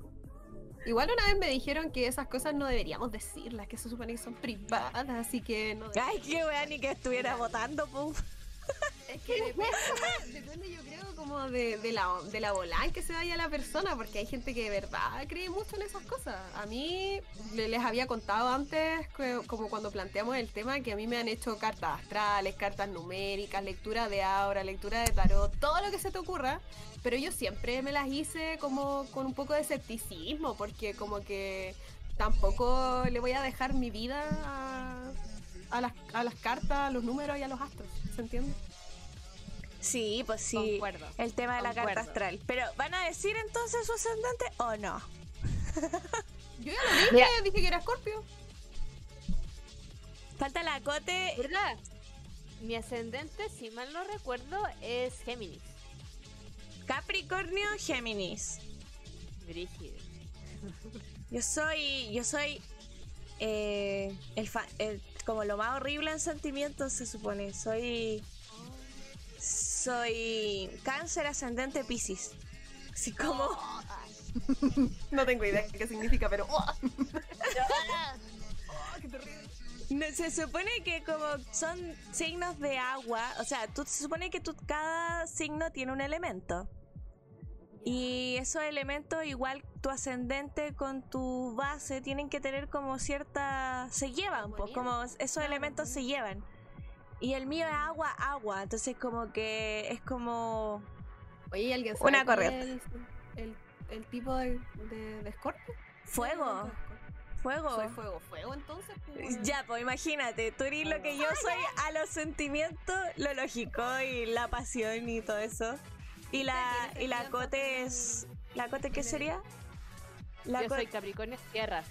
Igual 0.84 1.10
una 1.12 1.26
vez 1.28 1.38
me 1.38 1.48
dijeron 1.48 1.92
que 1.92 2.08
esas 2.08 2.26
cosas 2.26 2.54
no 2.54 2.66
deberíamos 2.66 3.12
decirlas, 3.12 3.68
que 3.68 3.76
se 3.76 3.88
supone 3.88 4.14
que 4.14 4.18
son 4.18 4.34
privadas, 4.34 5.08
así 5.10 5.40
que 5.40 5.76
no. 5.76 5.86
Ay, 6.02 6.18
qué 6.20 6.44
wea, 6.44 6.66
ni 6.66 6.80
que 6.80 6.90
estuviera 6.90 7.36
votando, 7.36 7.86
pum. 7.86 8.12
Es 9.08 9.20
que 9.22 9.42
depende, 10.32 10.72
yo 10.72 10.80
creo, 10.82 11.14
como 11.16 11.38
de, 11.50 11.92
la, 11.92 12.08
de 12.30 12.40
la 12.40 12.52
bola 12.52 12.76
en 12.84 12.92
que 12.92 13.02
se 13.02 13.12
vaya 13.12 13.36
la 13.36 13.48
persona, 13.50 13.94
porque 13.94 14.20
hay 14.20 14.26
gente 14.26 14.54
que 14.54 14.64
de 14.64 14.70
verdad 14.70 15.26
cree 15.28 15.50
mucho 15.50 15.76
en 15.76 15.82
esas 15.82 16.02
cosas. 16.04 16.36
A 16.54 16.64
mí 16.64 17.20
le- 17.52 17.68
les 17.68 17.80
había 17.84 18.06
contado 18.06 18.48
antes, 18.48 19.06
como 19.46 19.68
cuando 19.68 19.90
planteamos 19.90 20.36
el 20.36 20.48
tema, 20.48 20.80
que 20.80 20.92
a 20.92 20.96
mí 20.96 21.06
me 21.06 21.18
han 21.18 21.28
hecho 21.28 21.58
cartas 21.58 22.00
astrales, 22.00 22.54
cartas 22.54 22.88
numéricas, 22.88 23.62
lectura 23.62 24.08
de 24.08 24.22
aura, 24.22 24.64
lectura 24.64 25.02
de 25.04 25.10
tarot, 25.12 25.52
todo 25.60 25.78
lo 25.82 25.90
que 25.90 25.98
se 25.98 26.10
te 26.10 26.18
ocurra. 26.18 26.60
Pero 27.02 27.16
yo 27.18 27.32
siempre 27.32 27.82
me 27.82 27.92
las 27.92 28.08
hice 28.08 28.56
como 28.60 29.04
con 29.12 29.26
un 29.26 29.34
poco 29.34 29.52
de 29.52 29.60
escepticismo, 29.60 30.56
porque 30.56 30.94
como 30.94 31.20
que 31.20 31.74
tampoco 32.16 33.04
le 33.10 33.20
voy 33.20 33.32
a 33.32 33.42
dejar 33.42 33.74
mi 33.74 33.90
vida 33.90 34.24
a, 34.44 35.12
a 35.72 35.80
las, 35.80 35.92
a 36.12 36.22
las 36.24 36.34
cartas, 36.36 36.70
a 36.70 36.90
los 36.90 37.02
números 37.04 37.38
y 37.38 37.42
a 37.42 37.48
los 37.48 37.60
astros. 37.60 37.88
¿Se 38.14 38.20
entiende? 38.22 38.52
Sí, 39.80 40.22
pues 40.26 40.40
sí. 40.40 40.56
Concuerdo. 40.78 41.06
El 41.18 41.32
tema 41.34 41.56
de 41.56 41.62
la 41.62 41.74
carta 41.74 42.00
astral. 42.00 42.38
Pero, 42.46 42.64
¿van 42.76 42.94
a 42.94 43.04
decir 43.06 43.34
entonces 43.36 43.84
su 43.86 43.92
ascendente 43.92 44.44
o 44.58 44.76
no? 44.76 45.00
Yo 46.60 46.72
ya 46.72 46.82
lo 46.84 46.94
dije, 47.00 47.12
Mira. 47.12 47.26
dije 47.42 47.60
que 47.60 47.66
era 47.66 47.80
Scorpio. 47.82 48.22
Falta 50.38 50.62
la 50.62 50.80
cote. 50.80 51.34
¿Verdad? 51.38 51.76
Mi 52.62 52.76
ascendente, 52.76 53.48
si 53.50 53.70
mal 53.70 53.92
no 53.92 54.04
recuerdo, 54.04 54.62
es 54.80 55.14
Géminis. 55.24 55.60
Capricornio, 56.86 57.66
Géminis. 57.78 58.58
Brígido. 59.46 59.96
Yo 61.30 61.42
soy. 61.42 62.12
Yo 62.12 62.22
soy. 62.24 62.60
eh, 63.40 64.14
el, 64.36 64.48
fa- 64.48 64.66
el- 64.78 65.02
como 65.24 65.44
lo 65.44 65.56
más 65.56 65.76
horrible 65.76 66.10
en 66.10 66.20
sentimientos 66.20 66.92
se 66.92 67.06
supone. 67.06 67.52
Soy. 67.54 68.22
Soy. 69.38 70.70
Cáncer 70.82 71.26
ascendente 71.26 71.84
Pisces. 71.84 72.32
Así 72.92 73.12
como. 73.12 73.48
No 75.10 75.26
tengo 75.26 75.44
idea 75.44 75.66
qué 75.68 75.86
significa, 75.86 76.28
pero. 76.30 76.46
¡oh! 76.48 76.64
qué 79.00 79.08
terrible! 79.08 79.50
No, 79.90 80.06
se 80.14 80.30
supone 80.30 80.70
que 80.84 81.04
como 81.04 81.26
son 81.52 81.78
signos 82.12 82.58
de 82.58 82.78
agua, 82.78 83.22
o 83.40 83.44
sea, 83.44 83.66
tú, 83.68 83.84
se 83.86 84.04
supone 84.04 84.30
que 84.30 84.40
tú, 84.40 84.56
cada 84.64 85.26
signo 85.26 85.70
tiene 85.70 85.92
un 85.92 86.00
elemento. 86.00 86.66
Y 87.84 88.36
esos 88.38 88.62
elementos, 88.62 89.24
igual 89.24 89.64
tu 89.80 89.90
ascendente 89.90 90.74
con 90.74 91.02
tu 91.02 91.54
base, 91.56 92.00
tienen 92.00 92.28
que 92.28 92.40
tener 92.40 92.68
como 92.68 92.98
cierta... 92.98 93.88
Se 93.90 94.12
llevan, 94.12 94.52
pues, 94.52 94.72
como 94.72 95.02
esos 95.18 95.44
elementos 95.44 95.88
se 95.88 96.04
llevan. 96.04 96.44
Y 97.20 97.34
el 97.34 97.46
mío 97.46 97.66
es 97.66 97.72
agua, 97.72 98.10
agua, 98.18 98.62
entonces 98.62 98.96
como 98.96 99.32
que 99.32 99.88
es 99.90 100.00
como... 100.02 100.82
Oye, 101.52 101.62
¿y 101.62 101.72
¿alguien 101.72 101.96
sabe 101.96 102.10
Una 102.10 102.24
corriente. 102.24 102.80
El, 103.36 103.42
el, 103.42 103.56
el 103.90 104.06
tipo 104.06 104.34
de, 104.36 104.58
de, 104.90 105.22
de 105.22 105.32
Scorpio? 105.32 105.74
Fuego, 106.04 106.70
fuego. 107.42 107.70
Soy 107.76 107.88
fuego, 107.88 108.20
fuego 108.20 108.54
entonces. 108.54 108.96
pues, 109.12 109.42
Ya, 109.42 109.64
pues 109.66 109.82
imagínate, 109.82 110.52
tú 110.52 110.64
eres 110.64 110.86
lo 110.86 111.02
que 111.02 111.16
yo 111.16 111.24
soy 111.42 111.52
a 111.84 111.92
los 111.92 112.08
sentimientos, 112.08 112.96
lo 113.16 113.34
lógico 113.34 113.82
y 114.00 114.26
la 114.26 114.48
pasión 114.48 115.08
y 115.08 115.20
todo 115.20 115.38
eso. 115.38 115.76
Y 116.32 116.42
la, 116.44 116.90
y 117.00 117.06
la 117.06 117.28
cote 117.30 117.82
es... 117.82 118.26
¿La 118.54 118.68
cote 118.68 118.90
qué 118.90 119.02
sería? 119.02 119.40
La 120.44 120.62
Yo 120.62 120.68
cote... 120.68 120.82
soy 120.82 120.90
Capricornio, 120.90 121.38
tierra. 121.52 121.84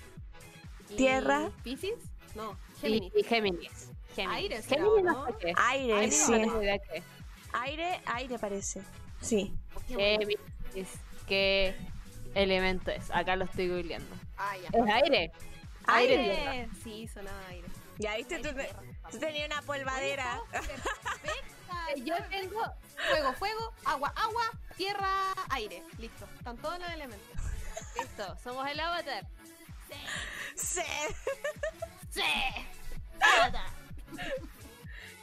¿Y 0.89 0.95
Tierra. 0.95 1.49
¿Piscis? 1.63 1.93
No, 2.35 2.57
Y, 2.77 2.81
Géminis. 2.81 3.11
y 3.15 3.23
Géminis. 3.23 3.89
Géminis. 4.15 4.67
Aire. 4.71 5.53
Aire, 5.57 6.11
sí. 6.11 6.33
Aire, 7.53 8.01
aire 8.05 8.39
parece. 8.39 8.81
Sí. 9.21 9.53
Géminis. 9.87 10.37
¿Qué 11.27 11.75
elemento 12.35 12.91
es? 12.91 13.09
Acá 13.11 13.35
lo 13.35 13.45
estoy 13.45 13.69
googleando. 13.69 14.13
Ah, 14.37 14.55
ya. 14.57 14.67
¿Es 14.67 15.03
aire? 15.03 15.31
Aire. 15.85 16.17
Aire. 16.47 16.69
Sí, 16.83 17.07
sonaba 17.07 17.39
aire. 17.47 17.67
Ya 17.99 18.15
viste, 18.17 18.37
tú, 18.39 18.49
te- 18.55 18.69
tú 19.11 19.19
tenías 19.19 19.45
una 19.47 19.61
polvadera. 19.61 20.39
Yo 22.03 22.15
tengo 22.29 22.61
Fuego, 23.09 23.33
fuego, 23.33 23.73
agua, 23.85 24.13
agua, 24.15 24.43
tierra, 24.77 25.33
aire. 25.49 25.83
Listo. 25.97 26.27
Están 26.37 26.57
todos 26.57 26.79
los 26.79 26.89
elementos. 26.89 27.27
Listo, 27.97 28.37
somos 28.43 28.67
el 28.69 28.79
avatar. 28.79 29.25
Sí. 30.55 30.81
¡Sí! 32.09 32.21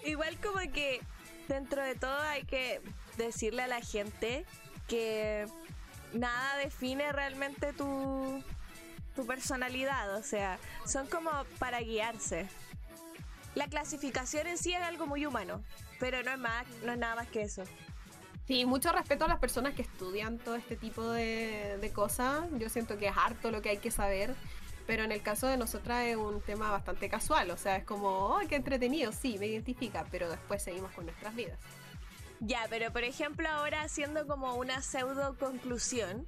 Igual 0.05 0.39
como 0.41 0.61
que 0.73 1.01
dentro 1.49 1.83
de 1.83 1.95
todo 1.95 2.19
hay 2.21 2.45
que 2.45 2.83
decirle 3.17 3.63
a 3.63 3.67
la 3.67 3.81
gente 3.81 4.45
que 4.87 5.47
nada 6.13 6.57
define 6.57 7.13
realmente 7.13 7.73
tu, 7.73 8.43
tu 9.15 9.27
personalidad, 9.27 10.17
o 10.17 10.23
sea, 10.23 10.59
son 10.87 11.07
como 11.07 11.31
para 11.59 11.81
guiarse. 11.81 12.49
La 13.55 13.67
clasificación 13.69 14.47
en 14.47 14.59
sí 14.59 14.73
es 14.73 14.83
algo 14.83 15.07
muy 15.07 15.27
humano, 15.27 15.63
pero 15.99 16.23
no 16.23 16.33
es 16.33 16.39
más, 16.39 16.67
no 16.85 16.93
es 16.93 16.99
nada 16.99 17.17
más 17.17 17.29
que 17.29 17.43
eso. 17.43 17.65
Sí, 18.47 18.65
mucho 18.65 18.91
respeto 18.93 19.27
a 19.27 19.29
las 19.29 19.39
personas 19.39 19.75
que 19.75 19.83
estudian 19.83 20.39
todo 20.39 20.57
este 20.57 20.75
tipo 20.75 21.11
de, 21.11 21.77
de 21.81 21.93
cosas. 21.93 22.47
Yo 22.59 22.71
siento 22.71 22.97
que 22.97 23.09
es 23.09 23.17
harto 23.17 23.51
lo 23.51 23.61
que 23.61 23.69
hay 23.69 23.79
que 23.79 23.91
saber, 23.91 24.35
pero 24.87 25.05
en 25.05 25.13
el 25.13 25.21
caso 25.21 25.47
de 25.49 25.59
nosotras 25.59 26.07
es 26.07 26.17
un 26.17 26.41
tema 26.41 26.71
bastante 26.71 27.11
casual. 27.11 27.51
O 27.51 27.59
sea, 27.59 27.77
es 27.77 27.85
como, 27.85 28.09
oh, 28.09 28.41
qué 28.49 28.57
entretenido, 28.57 29.13
sí, 29.13 29.37
me 29.39 29.49
identifica, 29.49 30.07
pero 30.11 30.31
después 30.31 30.63
seguimos 30.63 30.91
con 30.93 31.05
nuestras 31.05 31.35
vidas. 31.35 31.59
Ya, 32.41 32.67
pero 32.71 32.93
por 32.93 33.05
ejemplo 33.05 33.49
ahora 33.49 33.83
haciendo 33.83 34.27
como 34.27 34.55
una 34.55 34.81
pseudo 34.81 35.37
conclusión, 35.37 36.27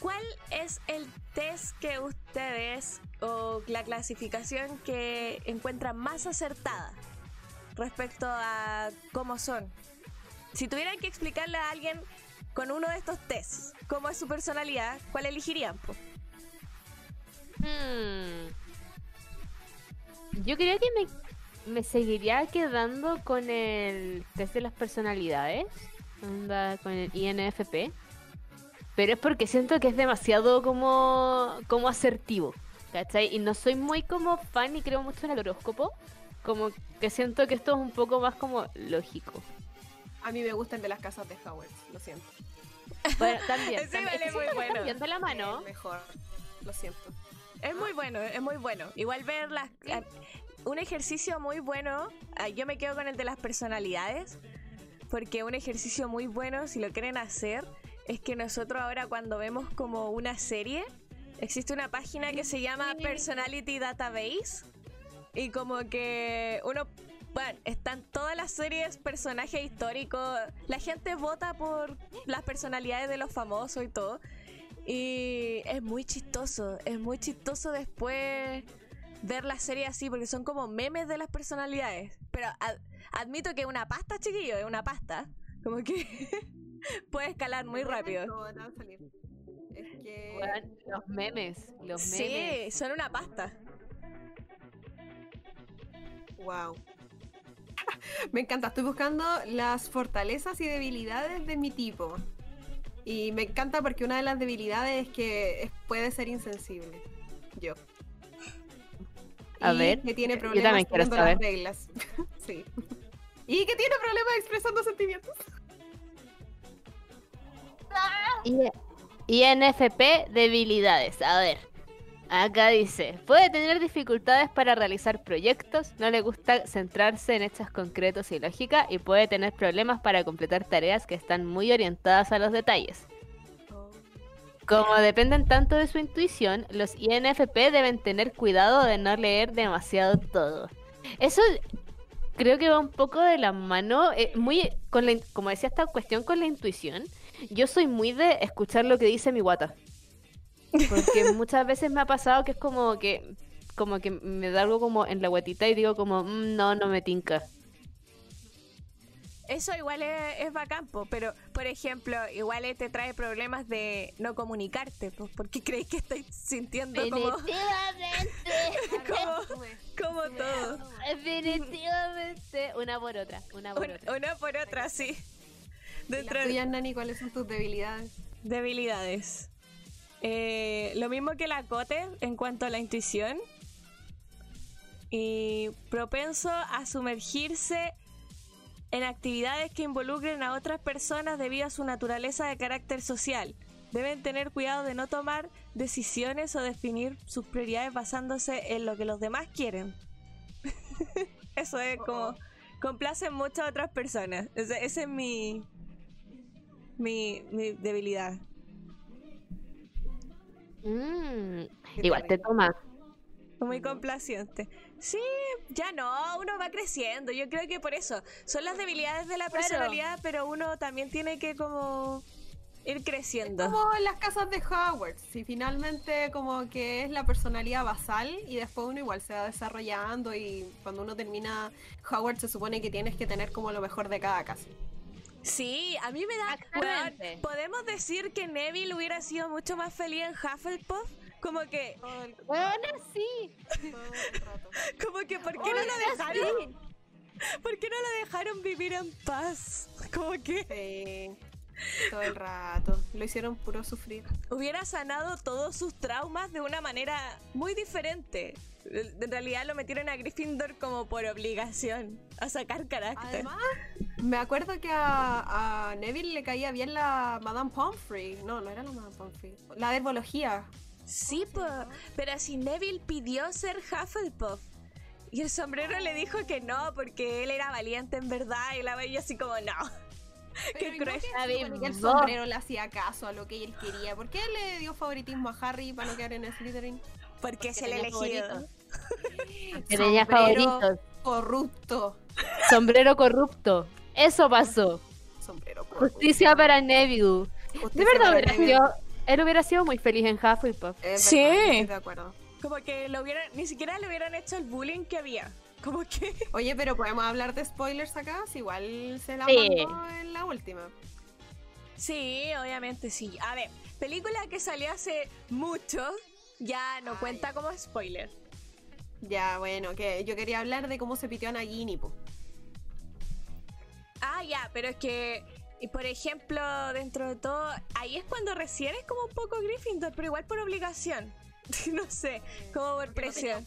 ¿cuál 0.00 0.22
es 0.50 0.80
el 0.86 1.06
test 1.32 1.76
que 1.78 1.98
ustedes 2.00 3.00
o 3.20 3.62
la 3.68 3.84
clasificación 3.84 4.78
que 4.78 5.40
encuentran 5.46 5.96
más 5.96 6.26
acertada 6.26 6.92
respecto 7.78 8.26
a 8.28 8.90
cómo 9.12 9.38
son? 9.38 9.72
Si 10.52 10.68
tuvieran 10.68 10.98
que 10.98 11.06
explicarle 11.06 11.56
a 11.56 11.70
alguien 11.70 12.00
con 12.54 12.70
uno 12.70 12.88
de 12.88 12.98
estos 12.98 13.18
tests 13.28 13.72
cómo 13.86 14.08
es 14.08 14.16
su 14.16 14.26
personalidad, 14.26 14.98
¿cuál 15.12 15.26
elegirían? 15.26 15.76
Hmm. 17.58 18.48
Yo 20.44 20.56
creo 20.56 20.78
que 20.78 20.86
me, 20.96 21.72
me 21.72 21.82
seguiría 21.82 22.46
quedando 22.46 23.20
con 23.24 23.48
el 23.50 24.24
test 24.36 24.54
de 24.54 24.60
las 24.60 24.72
personalidades, 24.72 25.66
con 26.20 26.92
el 26.92 27.10
INFP, 27.14 27.92
pero 28.96 29.12
es 29.12 29.18
porque 29.18 29.46
siento 29.46 29.78
que 29.78 29.88
es 29.88 29.96
demasiado 29.96 30.62
como, 30.62 31.54
como 31.68 31.88
asertivo, 31.88 32.54
¿cachai? 32.92 33.34
Y 33.34 33.38
no 33.38 33.54
soy 33.54 33.74
muy 33.76 34.02
como 34.02 34.36
fan 34.38 34.74
y 34.76 34.82
creo 34.82 35.02
mucho 35.02 35.26
en 35.26 35.32
el 35.32 35.38
horóscopo, 35.38 35.92
como 36.48 36.70
que 36.98 37.10
siento 37.10 37.46
que 37.46 37.54
esto 37.54 37.72
es 37.72 37.76
un 37.78 37.90
poco 37.90 38.20
más 38.20 38.34
como 38.36 38.64
lógico. 38.74 39.42
A 40.22 40.32
mí 40.32 40.42
me 40.42 40.54
gusta 40.54 40.76
el 40.76 40.82
de 40.82 40.88
las 40.88 40.98
casas 40.98 41.28
de 41.28 41.36
Howard, 41.44 41.68
lo 41.92 41.98
siento. 42.00 42.24
Bueno, 43.18 43.38
también, 43.46 43.80
Sí, 43.84 43.88
también. 43.90 44.04
vale, 44.06 44.24
es 44.28 44.32
muy 44.34 44.46
bueno. 44.54 45.06
la 45.06 45.18
mano. 45.18 45.60
Eh, 45.60 45.64
mejor, 45.66 46.00
lo 46.64 46.72
siento. 46.72 46.98
Es 47.60 47.74
muy 47.76 47.92
bueno, 47.92 48.18
es 48.20 48.40
muy 48.40 48.56
bueno. 48.56 48.86
Igual 48.94 49.24
ver 49.24 49.50
las... 49.50 49.68
a- 49.92 50.02
Un 50.64 50.78
ejercicio 50.78 51.38
muy 51.38 51.60
bueno, 51.60 52.08
ah, 52.36 52.48
yo 52.48 52.64
me 52.64 52.78
quedo 52.78 52.94
con 52.94 53.08
el 53.08 53.16
de 53.18 53.24
las 53.24 53.36
personalidades, 53.36 54.38
porque 55.10 55.44
un 55.44 55.54
ejercicio 55.54 56.08
muy 56.08 56.26
bueno, 56.28 56.66
si 56.66 56.78
lo 56.80 56.90
quieren 56.92 57.18
hacer, 57.18 57.66
es 58.06 58.20
que 58.20 58.36
nosotros 58.36 58.80
ahora 58.82 59.06
cuando 59.06 59.36
vemos 59.36 59.68
como 59.74 60.10
una 60.10 60.38
serie, 60.38 60.82
existe 61.40 61.74
una 61.74 61.90
página 61.90 62.32
que 62.32 62.42
se 62.44 62.60
llama 62.62 62.94
Personality 63.02 63.78
Database 63.78 64.64
y 65.38 65.50
como 65.50 65.78
que 65.88 66.60
uno 66.64 66.86
bueno, 67.34 67.58
están 67.64 68.02
todas 68.10 68.34
las 68.36 68.50
series, 68.50 68.96
personajes 68.96 69.62
históricos. 69.62 70.38
La 70.66 70.78
gente 70.78 71.14
vota 71.14 71.54
por 71.54 71.96
las 72.26 72.42
personalidades 72.42 73.08
de 73.08 73.16
los 73.18 73.30
famosos 73.32 73.84
y 73.84 73.88
todo. 73.88 74.20
Y 74.86 75.62
es 75.66 75.82
muy 75.82 76.04
chistoso. 76.04 76.78
Es 76.84 76.98
muy 76.98 77.18
chistoso 77.18 77.70
después 77.70 78.64
ver 79.22 79.44
la 79.44 79.58
serie 79.58 79.86
así, 79.86 80.08
porque 80.10 80.26
son 80.26 80.42
como 80.42 80.66
memes 80.68 81.06
de 81.06 81.18
las 81.18 81.28
personalidades. 81.28 82.18
Pero 82.30 82.48
ad- 82.60 82.78
admito 83.12 83.54
que 83.54 83.60
es 83.60 83.66
una 83.66 83.86
pasta, 83.86 84.18
chiquillo, 84.18 84.56
es 84.56 84.64
una 84.64 84.82
pasta. 84.82 85.28
Como 85.62 85.76
que 85.84 86.06
puede 87.12 87.28
escalar 87.28 87.66
muy 87.66 87.84
rápido. 87.84 88.24
Es 89.76 89.96
que. 90.02 90.40
Los 90.86 91.06
memes, 91.06 91.58
los 91.84 92.00
Sí, 92.00 92.22
memes. 92.24 92.74
son 92.74 92.90
una 92.92 93.10
pasta. 93.10 93.52
Wow. 96.44 96.74
Me 98.32 98.40
encanta, 98.40 98.68
estoy 98.68 98.84
buscando 98.84 99.24
las 99.46 99.90
fortalezas 99.90 100.60
y 100.60 100.66
debilidades 100.66 101.46
de 101.46 101.56
mi 101.56 101.70
tipo. 101.70 102.16
Y 103.04 103.32
me 103.32 103.42
encanta 103.42 103.80
porque 103.80 104.04
una 104.04 104.18
de 104.18 104.22
las 104.22 104.38
debilidades 104.38 105.06
es 105.06 105.12
que 105.12 105.70
puede 105.86 106.10
ser 106.10 106.28
insensible. 106.28 107.00
Yo. 107.58 107.72
A 109.60 109.72
Y 109.72 109.78
ver, 109.78 110.02
que 110.02 110.12
tiene 110.12 110.34
yo 110.34 110.40
problemas 110.40 110.64
también 110.70 110.86
quiero 110.86 111.04
siguiendo 111.04 111.24
las 111.24 111.38
reglas. 111.38 111.88
sí. 112.46 112.64
Y 113.46 113.64
que 113.64 113.76
tiene 113.76 113.94
problemas 113.96 114.34
expresando 114.38 114.82
sentimientos. 114.82 115.36
INFP 119.26 120.30
debilidades. 120.30 121.22
A 121.22 121.40
ver. 121.40 121.67
Acá 122.30 122.68
dice, 122.68 123.18
puede 123.26 123.48
tener 123.48 123.80
dificultades 123.80 124.50
para 124.50 124.74
realizar 124.74 125.22
proyectos, 125.22 125.94
no 125.98 126.10
le 126.10 126.20
gusta 126.20 126.66
centrarse 126.66 127.34
en 127.34 127.42
hechos 127.42 127.70
concretos 127.70 128.30
y 128.32 128.38
lógica 128.38 128.86
y 128.90 128.98
puede 128.98 129.28
tener 129.28 129.54
problemas 129.54 130.00
para 130.00 130.24
completar 130.24 130.64
tareas 130.64 131.06
que 131.06 131.14
están 131.14 131.46
muy 131.46 131.72
orientadas 131.72 132.30
a 132.32 132.38
los 132.38 132.52
detalles. 132.52 133.06
Como 134.66 134.94
dependen 134.96 135.46
tanto 135.46 135.76
de 135.76 135.86
su 135.86 135.98
intuición, 135.98 136.66
los 136.68 136.94
INFP 136.98 137.70
deben 137.72 137.98
tener 137.98 138.34
cuidado 138.34 138.84
de 138.84 138.98
no 138.98 139.16
leer 139.16 139.52
demasiado 139.52 140.18
todo. 140.18 140.68
Eso 141.18 141.40
creo 142.36 142.58
que 142.58 142.68
va 142.68 142.78
un 142.78 142.90
poco 142.90 143.22
de 143.22 143.38
la 143.38 143.52
mano, 143.52 144.12
eh, 144.12 144.32
muy 144.34 144.68
con 144.90 145.06
la, 145.06 145.14
como 145.32 145.48
decía 145.48 145.70
esta 145.70 145.86
cuestión 145.86 146.22
con 146.22 146.40
la 146.40 146.46
intuición. 146.46 147.04
Yo 147.48 147.66
soy 147.66 147.86
muy 147.86 148.12
de 148.12 148.38
escuchar 148.42 148.84
lo 148.84 148.98
que 148.98 149.06
dice 149.06 149.32
mi 149.32 149.40
guata. 149.40 149.74
Porque 150.70 151.32
muchas 151.34 151.66
veces 151.66 151.90
me 151.90 152.00
ha 152.00 152.06
pasado 152.06 152.44
que 152.44 152.52
es 152.52 152.56
como 152.58 152.98
que 152.98 153.34
como 153.74 154.00
que 154.00 154.10
me 154.10 154.50
da 154.50 154.62
algo 154.62 154.80
como 154.80 155.06
en 155.06 155.22
la 155.22 155.28
guatita 155.28 155.68
y 155.68 155.74
digo 155.74 155.94
como, 155.94 156.24
"Mm, 156.24 156.56
no, 156.56 156.74
no 156.74 156.88
me 156.88 157.00
tinca. 157.00 157.42
Eso 159.48 159.74
igual 159.74 160.02
es, 160.02 160.40
es 160.40 160.52
bacán, 160.52 160.86
po, 160.88 161.06
pero 161.06 161.32
por 161.54 161.66
ejemplo, 161.66 162.18
igual 162.34 162.64
te 162.76 162.90
trae 162.90 163.14
problemas 163.14 163.66
de 163.66 164.12
no 164.18 164.34
comunicarte, 164.34 165.10
po, 165.10 165.30
porque 165.34 165.62
crees 165.62 165.86
que 165.86 165.96
estáis 165.98 166.26
sintiendo 166.30 167.00
como, 167.08 167.30
Definitivamente. 167.30 168.30
como, 169.96 170.16
como 170.26 170.36
todo. 170.36 170.78
Definitivamente. 171.08 172.72
Una 172.76 173.00
por 173.00 173.16
otra, 173.16 173.42
una 173.54 173.74
por 173.74 173.84
Un- 173.86 173.92
otra. 173.92 174.12
una 174.16 174.36
por 174.36 174.56
otra, 174.56 174.88
sí. 174.90 175.16
¿Y 176.08 176.12
Dentro 176.12 176.38
las 176.40 176.48
tuyas, 176.48 176.68
Nani, 176.68 176.92
cuáles 176.92 177.18
son 177.18 177.30
tus 177.30 177.46
debilidades? 177.46 178.10
debilidades. 178.42 179.48
Eh, 180.22 180.92
lo 180.96 181.08
mismo 181.08 181.32
que 181.36 181.46
la 181.46 181.62
Cote 181.64 182.06
en 182.20 182.36
cuanto 182.36 182.66
a 182.66 182.70
la 182.70 182.78
intuición. 182.78 183.38
Y 185.10 185.70
propenso 185.90 186.50
a 186.50 186.84
sumergirse 186.84 187.94
en 188.90 189.02
actividades 189.02 189.70
que 189.72 189.82
involucren 189.82 190.42
a 190.42 190.54
otras 190.54 190.80
personas 190.80 191.38
debido 191.38 191.66
a 191.66 191.70
su 191.70 191.84
naturaleza 191.84 192.46
de 192.46 192.56
carácter 192.56 193.02
social. 193.02 193.54
Deben 193.92 194.22
tener 194.22 194.50
cuidado 194.50 194.84
de 194.84 194.94
no 194.94 195.06
tomar 195.06 195.48
decisiones 195.74 196.54
o 196.56 196.60
definir 196.60 197.16
sus 197.26 197.46
prioridades 197.46 197.92
basándose 197.92 198.74
en 198.74 198.84
lo 198.84 198.96
que 198.96 199.06
los 199.06 199.18
demás 199.18 199.46
quieren. 199.54 199.94
Eso 201.56 201.78
es 201.80 201.98
como 201.98 202.34
complacen 202.80 203.32
mucho 203.32 203.62
a 203.62 203.68
otras 203.68 203.90
personas. 203.90 204.48
Ese 204.54 204.84
es 204.84 205.08
mi, 205.08 205.64
mi, 206.98 207.42
mi 207.50 207.72
debilidad. 207.72 208.34
Mm, 210.88 211.66
Igual 212.02 212.22
te 212.22 212.28
terrible. 212.28 212.44
toma. 212.44 212.76
Muy 213.60 213.80
complaciente. 213.80 214.68
Sí, 215.00 215.20
ya 215.68 215.92
no, 215.92 216.10
uno 216.38 216.58
va 216.58 216.70
creciendo. 216.70 217.32
Yo 217.32 217.48
creo 217.48 217.66
que 217.68 217.80
por 217.80 217.92
eso 217.92 218.22
son 218.44 218.64
las 218.64 218.78
debilidades 218.78 219.26
de 219.26 219.36
la 219.36 219.50
personalidad, 219.50 220.20
pero 220.22 220.46
uno 220.46 220.78
también 220.78 221.10
tiene 221.10 221.38
que 221.38 221.56
como 221.56 222.22
ir 222.84 223.02
creciendo. 223.02 223.64
Como 223.64 223.94
en 223.96 224.04
las 224.04 224.18
casas 224.18 224.48
de 224.48 224.62
Howard, 224.70 225.18
si 225.32 225.44
finalmente 225.44 226.30
como 226.32 226.70
que 226.70 227.02
es 227.02 227.10
la 227.10 227.26
personalidad 227.26 227.84
basal 227.84 228.30
y 228.46 228.56
después 228.56 228.86
uno 228.86 229.00
igual 229.00 229.20
se 229.20 229.34
va 229.34 229.44
desarrollando 229.44 230.34
y 230.34 230.64
cuando 230.84 231.02
uno 231.02 231.16
termina 231.16 231.70
Howard 232.10 232.38
se 232.38 232.48
supone 232.48 232.80
que 232.80 232.90
tienes 232.90 233.16
que 233.16 233.26
tener 233.26 233.52
como 233.52 233.72
lo 233.72 233.80
mejor 233.80 234.08
de 234.08 234.20
cada 234.20 234.44
casa. 234.44 234.68
Sí, 235.48 235.96
a 236.02 236.10
mí 236.10 236.24
me 236.26 236.36
da. 236.36 236.58
Weón, 236.78 237.40
Podemos 237.40 237.84
decir 237.86 238.32
que 238.32 238.46
Neville 238.46 238.94
hubiera 238.94 239.20
sido 239.20 239.48
mucho 239.48 239.76
más 239.76 239.94
feliz 239.94 240.22
en 240.24 240.32
Hufflepuff. 240.34 241.10
Como 241.40 241.60
que, 241.70 241.98
Bueno, 242.46 242.74
sí. 243.14 243.56
todo 243.90 244.02
el 244.02 244.40
rato. 244.40 244.70
como 245.04 245.18
que, 245.20 245.38
¿por 245.38 245.52
qué 245.52 245.70
no 245.72 245.82
lo 245.84 246.10
dejaron? 246.10 246.88
¿Por 247.62 247.78
qué 247.78 247.88
no 247.88 247.96
lo 248.02 248.24
dejaron 248.24 248.62
vivir 248.62 248.92
en 248.92 249.12
paz? 249.24 249.88
Como 250.12 250.32
que 250.32 251.36
Sí, 251.78 252.10
todo 252.10 252.22
el 252.22 252.34
rato. 252.34 253.00
Lo 253.14 253.24
hicieron 253.24 253.54
puro 253.56 253.84
sufrir. 253.84 254.24
hubiera 254.50 254.84
sanado 254.84 255.36
todos 255.38 255.76
sus 255.76 255.94
traumas 255.94 256.52
de 256.52 256.60
una 256.60 256.80
manera 256.80 257.38
muy 257.54 257.74
diferente. 257.74 258.54
En 258.90 259.30
realidad 259.30 259.64
lo 259.66 259.74
metieron 259.74 260.08
a 260.08 260.16
Gryffindor 260.16 260.76
como 260.78 261.08
por 261.08 261.24
obligación, 261.26 262.18
a 262.38 262.48
sacar 262.48 262.88
carácter. 262.88 263.28
Además, 263.28 263.58
me 264.22 264.36
acuerdo 264.36 264.80
que 264.80 264.90
a, 264.90 265.90
a 265.90 265.96
Neville 265.96 266.32
le 266.32 266.42
caía 266.42 266.72
bien 266.72 266.94
la 266.94 267.38
Madame 267.42 267.70
Pomfrey. 267.70 268.38
No, 268.44 268.60
no 268.60 268.70
era 268.70 268.82
la 268.82 268.92
Madame 268.92 269.16
Pomfrey. 269.16 269.54
La 269.76 269.90
de 269.90 269.96
herbología. 269.96 270.64
Sí, 271.04 271.44
po, 271.52 271.64
pero 272.16 272.38
si 272.38 272.56
Neville 272.56 273.00
pidió 273.06 273.52
ser 273.52 273.78
Hufflepuff. 273.78 274.60
Y 275.30 275.42
el 275.42 275.50
sombrero 275.50 275.98
le 276.00 276.14
dijo 276.14 276.46
que 276.46 276.60
no, 276.60 276.94
porque 276.94 277.44
él 277.44 277.50
era 277.50 277.70
valiente 277.70 278.16
en 278.16 278.28
verdad. 278.28 278.74
Y 278.78 278.82
la 278.82 278.96
veía 278.96 279.20
así 279.20 279.36
como, 279.36 279.54
no. 279.60 279.90
Qué 280.72 280.72
Pero 280.72 280.94
¿y 280.94 280.98
no 280.98 281.04
cruel. 281.04 281.80
que 281.80 281.86
el 281.86 281.94
sombrero 281.94 282.46
le 282.46 282.54
hacía 282.54 282.88
caso 282.88 283.26
a 283.26 283.32
lo 283.32 283.46
que 283.46 283.62
él 283.64 283.74
quería. 283.80 284.16
¿Por 284.16 284.28
qué 284.28 284.40
le 284.52 284.78
dio 284.78 284.94
favoritismo 284.94 285.50
a 285.50 285.56
Harry 285.60 285.92
para 285.92 286.10
no 286.10 286.16
quedar 286.16 286.32
en 286.32 286.52
Slytherin? 286.52 287.00
Porque 287.40 287.68
es 287.68 287.82
el 287.82 287.92
elegido. 287.92 288.68
Que 289.88 289.96
tenía 289.96 290.24
Sombrero 290.26 290.62
favoritos. 290.64 290.98
Corrupto. 291.22 292.16
Sombrero 292.70 293.16
corrupto. 293.16 293.86
Eso 294.14 294.48
pasó. 294.48 295.00
Sombrero 295.44 295.84
corrupto. 295.84 296.14
Justicia 296.14 296.54
para 296.56 296.80
Neville. 296.80 297.46
De 297.92 298.04
verdad 298.04 298.18
para 298.18 298.30
hubiera 298.32 298.52
Neville. 298.52 298.66
sido, 298.74 298.90
él 299.26 299.40
hubiera 299.42 299.62
sido 299.62 299.84
muy 299.84 299.98
feliz 299.98 300.24
en 300.26 300.36
Hufflepuff. 300.36 300.96
Es 301.04 301.22
Sí. 301.22 301.38
estoy 301.40 301.86
de 301.86 301.94
acuerdo. 301.94 302.34
Como 302.62 302.76
que 302.76 303.08
lo 303.08 303.22
hubieran, 303.22 303.44
ni 303.54 303.66
siquiera 303.66 303.98
le 303.98 304.08
hubieran 304.08 304.34
hecho 304.34 304.56
el 304.56 304.64
bullying 304.64 305.04
que 305.04 305.18
había. 305.18 305.52
Como 305.84 306.00
que. 306.00 306.34
Oye, 306.52 306.74
pero 306.74 306.96
podemos 306.96 307.24
hablar 307.24 307.54
de 307.54 307.64
spoilers 307.64 308.16
acá, 308.16 308.44
si 308.50 308.58
igual 308.58 309.20
se 309.24 309.36
la 309.36 309.46
Sí. 309.46 309.84
mandó 309.86 310.08
en 310.20 310.32
la 310.32 310.44
última. 310.44 310.80
Sí, 311.96 312.44
obviamente 312.60 313.10
sí. 313.10 313.36
A 313.40 313.54
ver, 313.54 313.70
película 313.98 314.38
que 314.48 314.60
salió 314.60 314.90
hace 314.92 315.28
mucho, 315.50 316.04
ya 316.58 317.00
no 317.02 317.12
Ay. 317.12 317.16
cuenta 317.20 317.52
como 317.52 317.72
spoiler. 317.76 318.30
Ya, 319.20 319.58
bueno, 319.58 319.94
que 319.94 320.24
yo 320.24 320.36
quería 320.36 320.60
hablar 320.60 320.88
de 320.88 320.98
cómo 320.98 321.16
se 321.16 321.28
pitió 321.28 321.48
a 321.48 321.52
Nagini, 321.52 321.96
po. 321.96 322.12
Ah, 324.20 324.42
ya, 324.44 324.70
pero 324.72 324.88
es 324.88 324.96
que, 324.96 325.44
y 325.80 325.88
por 325.88 326.06
ejemplo, 326.06 326.60
dentro 326.92 327.28
de 327.28 327.36
todo, 327.36 327.70
ahí 327.94 328.16
es 328.16 328.24
cuando 328.24 328.54
recién 328.54 328.94
es 328.94 329.04
como 329.04 329.22
un 329.22 329.34
poco 329.34 329.60
Gryffindor, 329.60 330.12
pero 330.14 330.26
igual 330.26 330.44
por 330.44 330.58
obligación. 330.58 331.32
no 331.92 332.08
sé, 332.08 332.42
como 332.72 332.96
por 332.96 333.06
Porque 333.06 333.20
presión. 333.20 333.66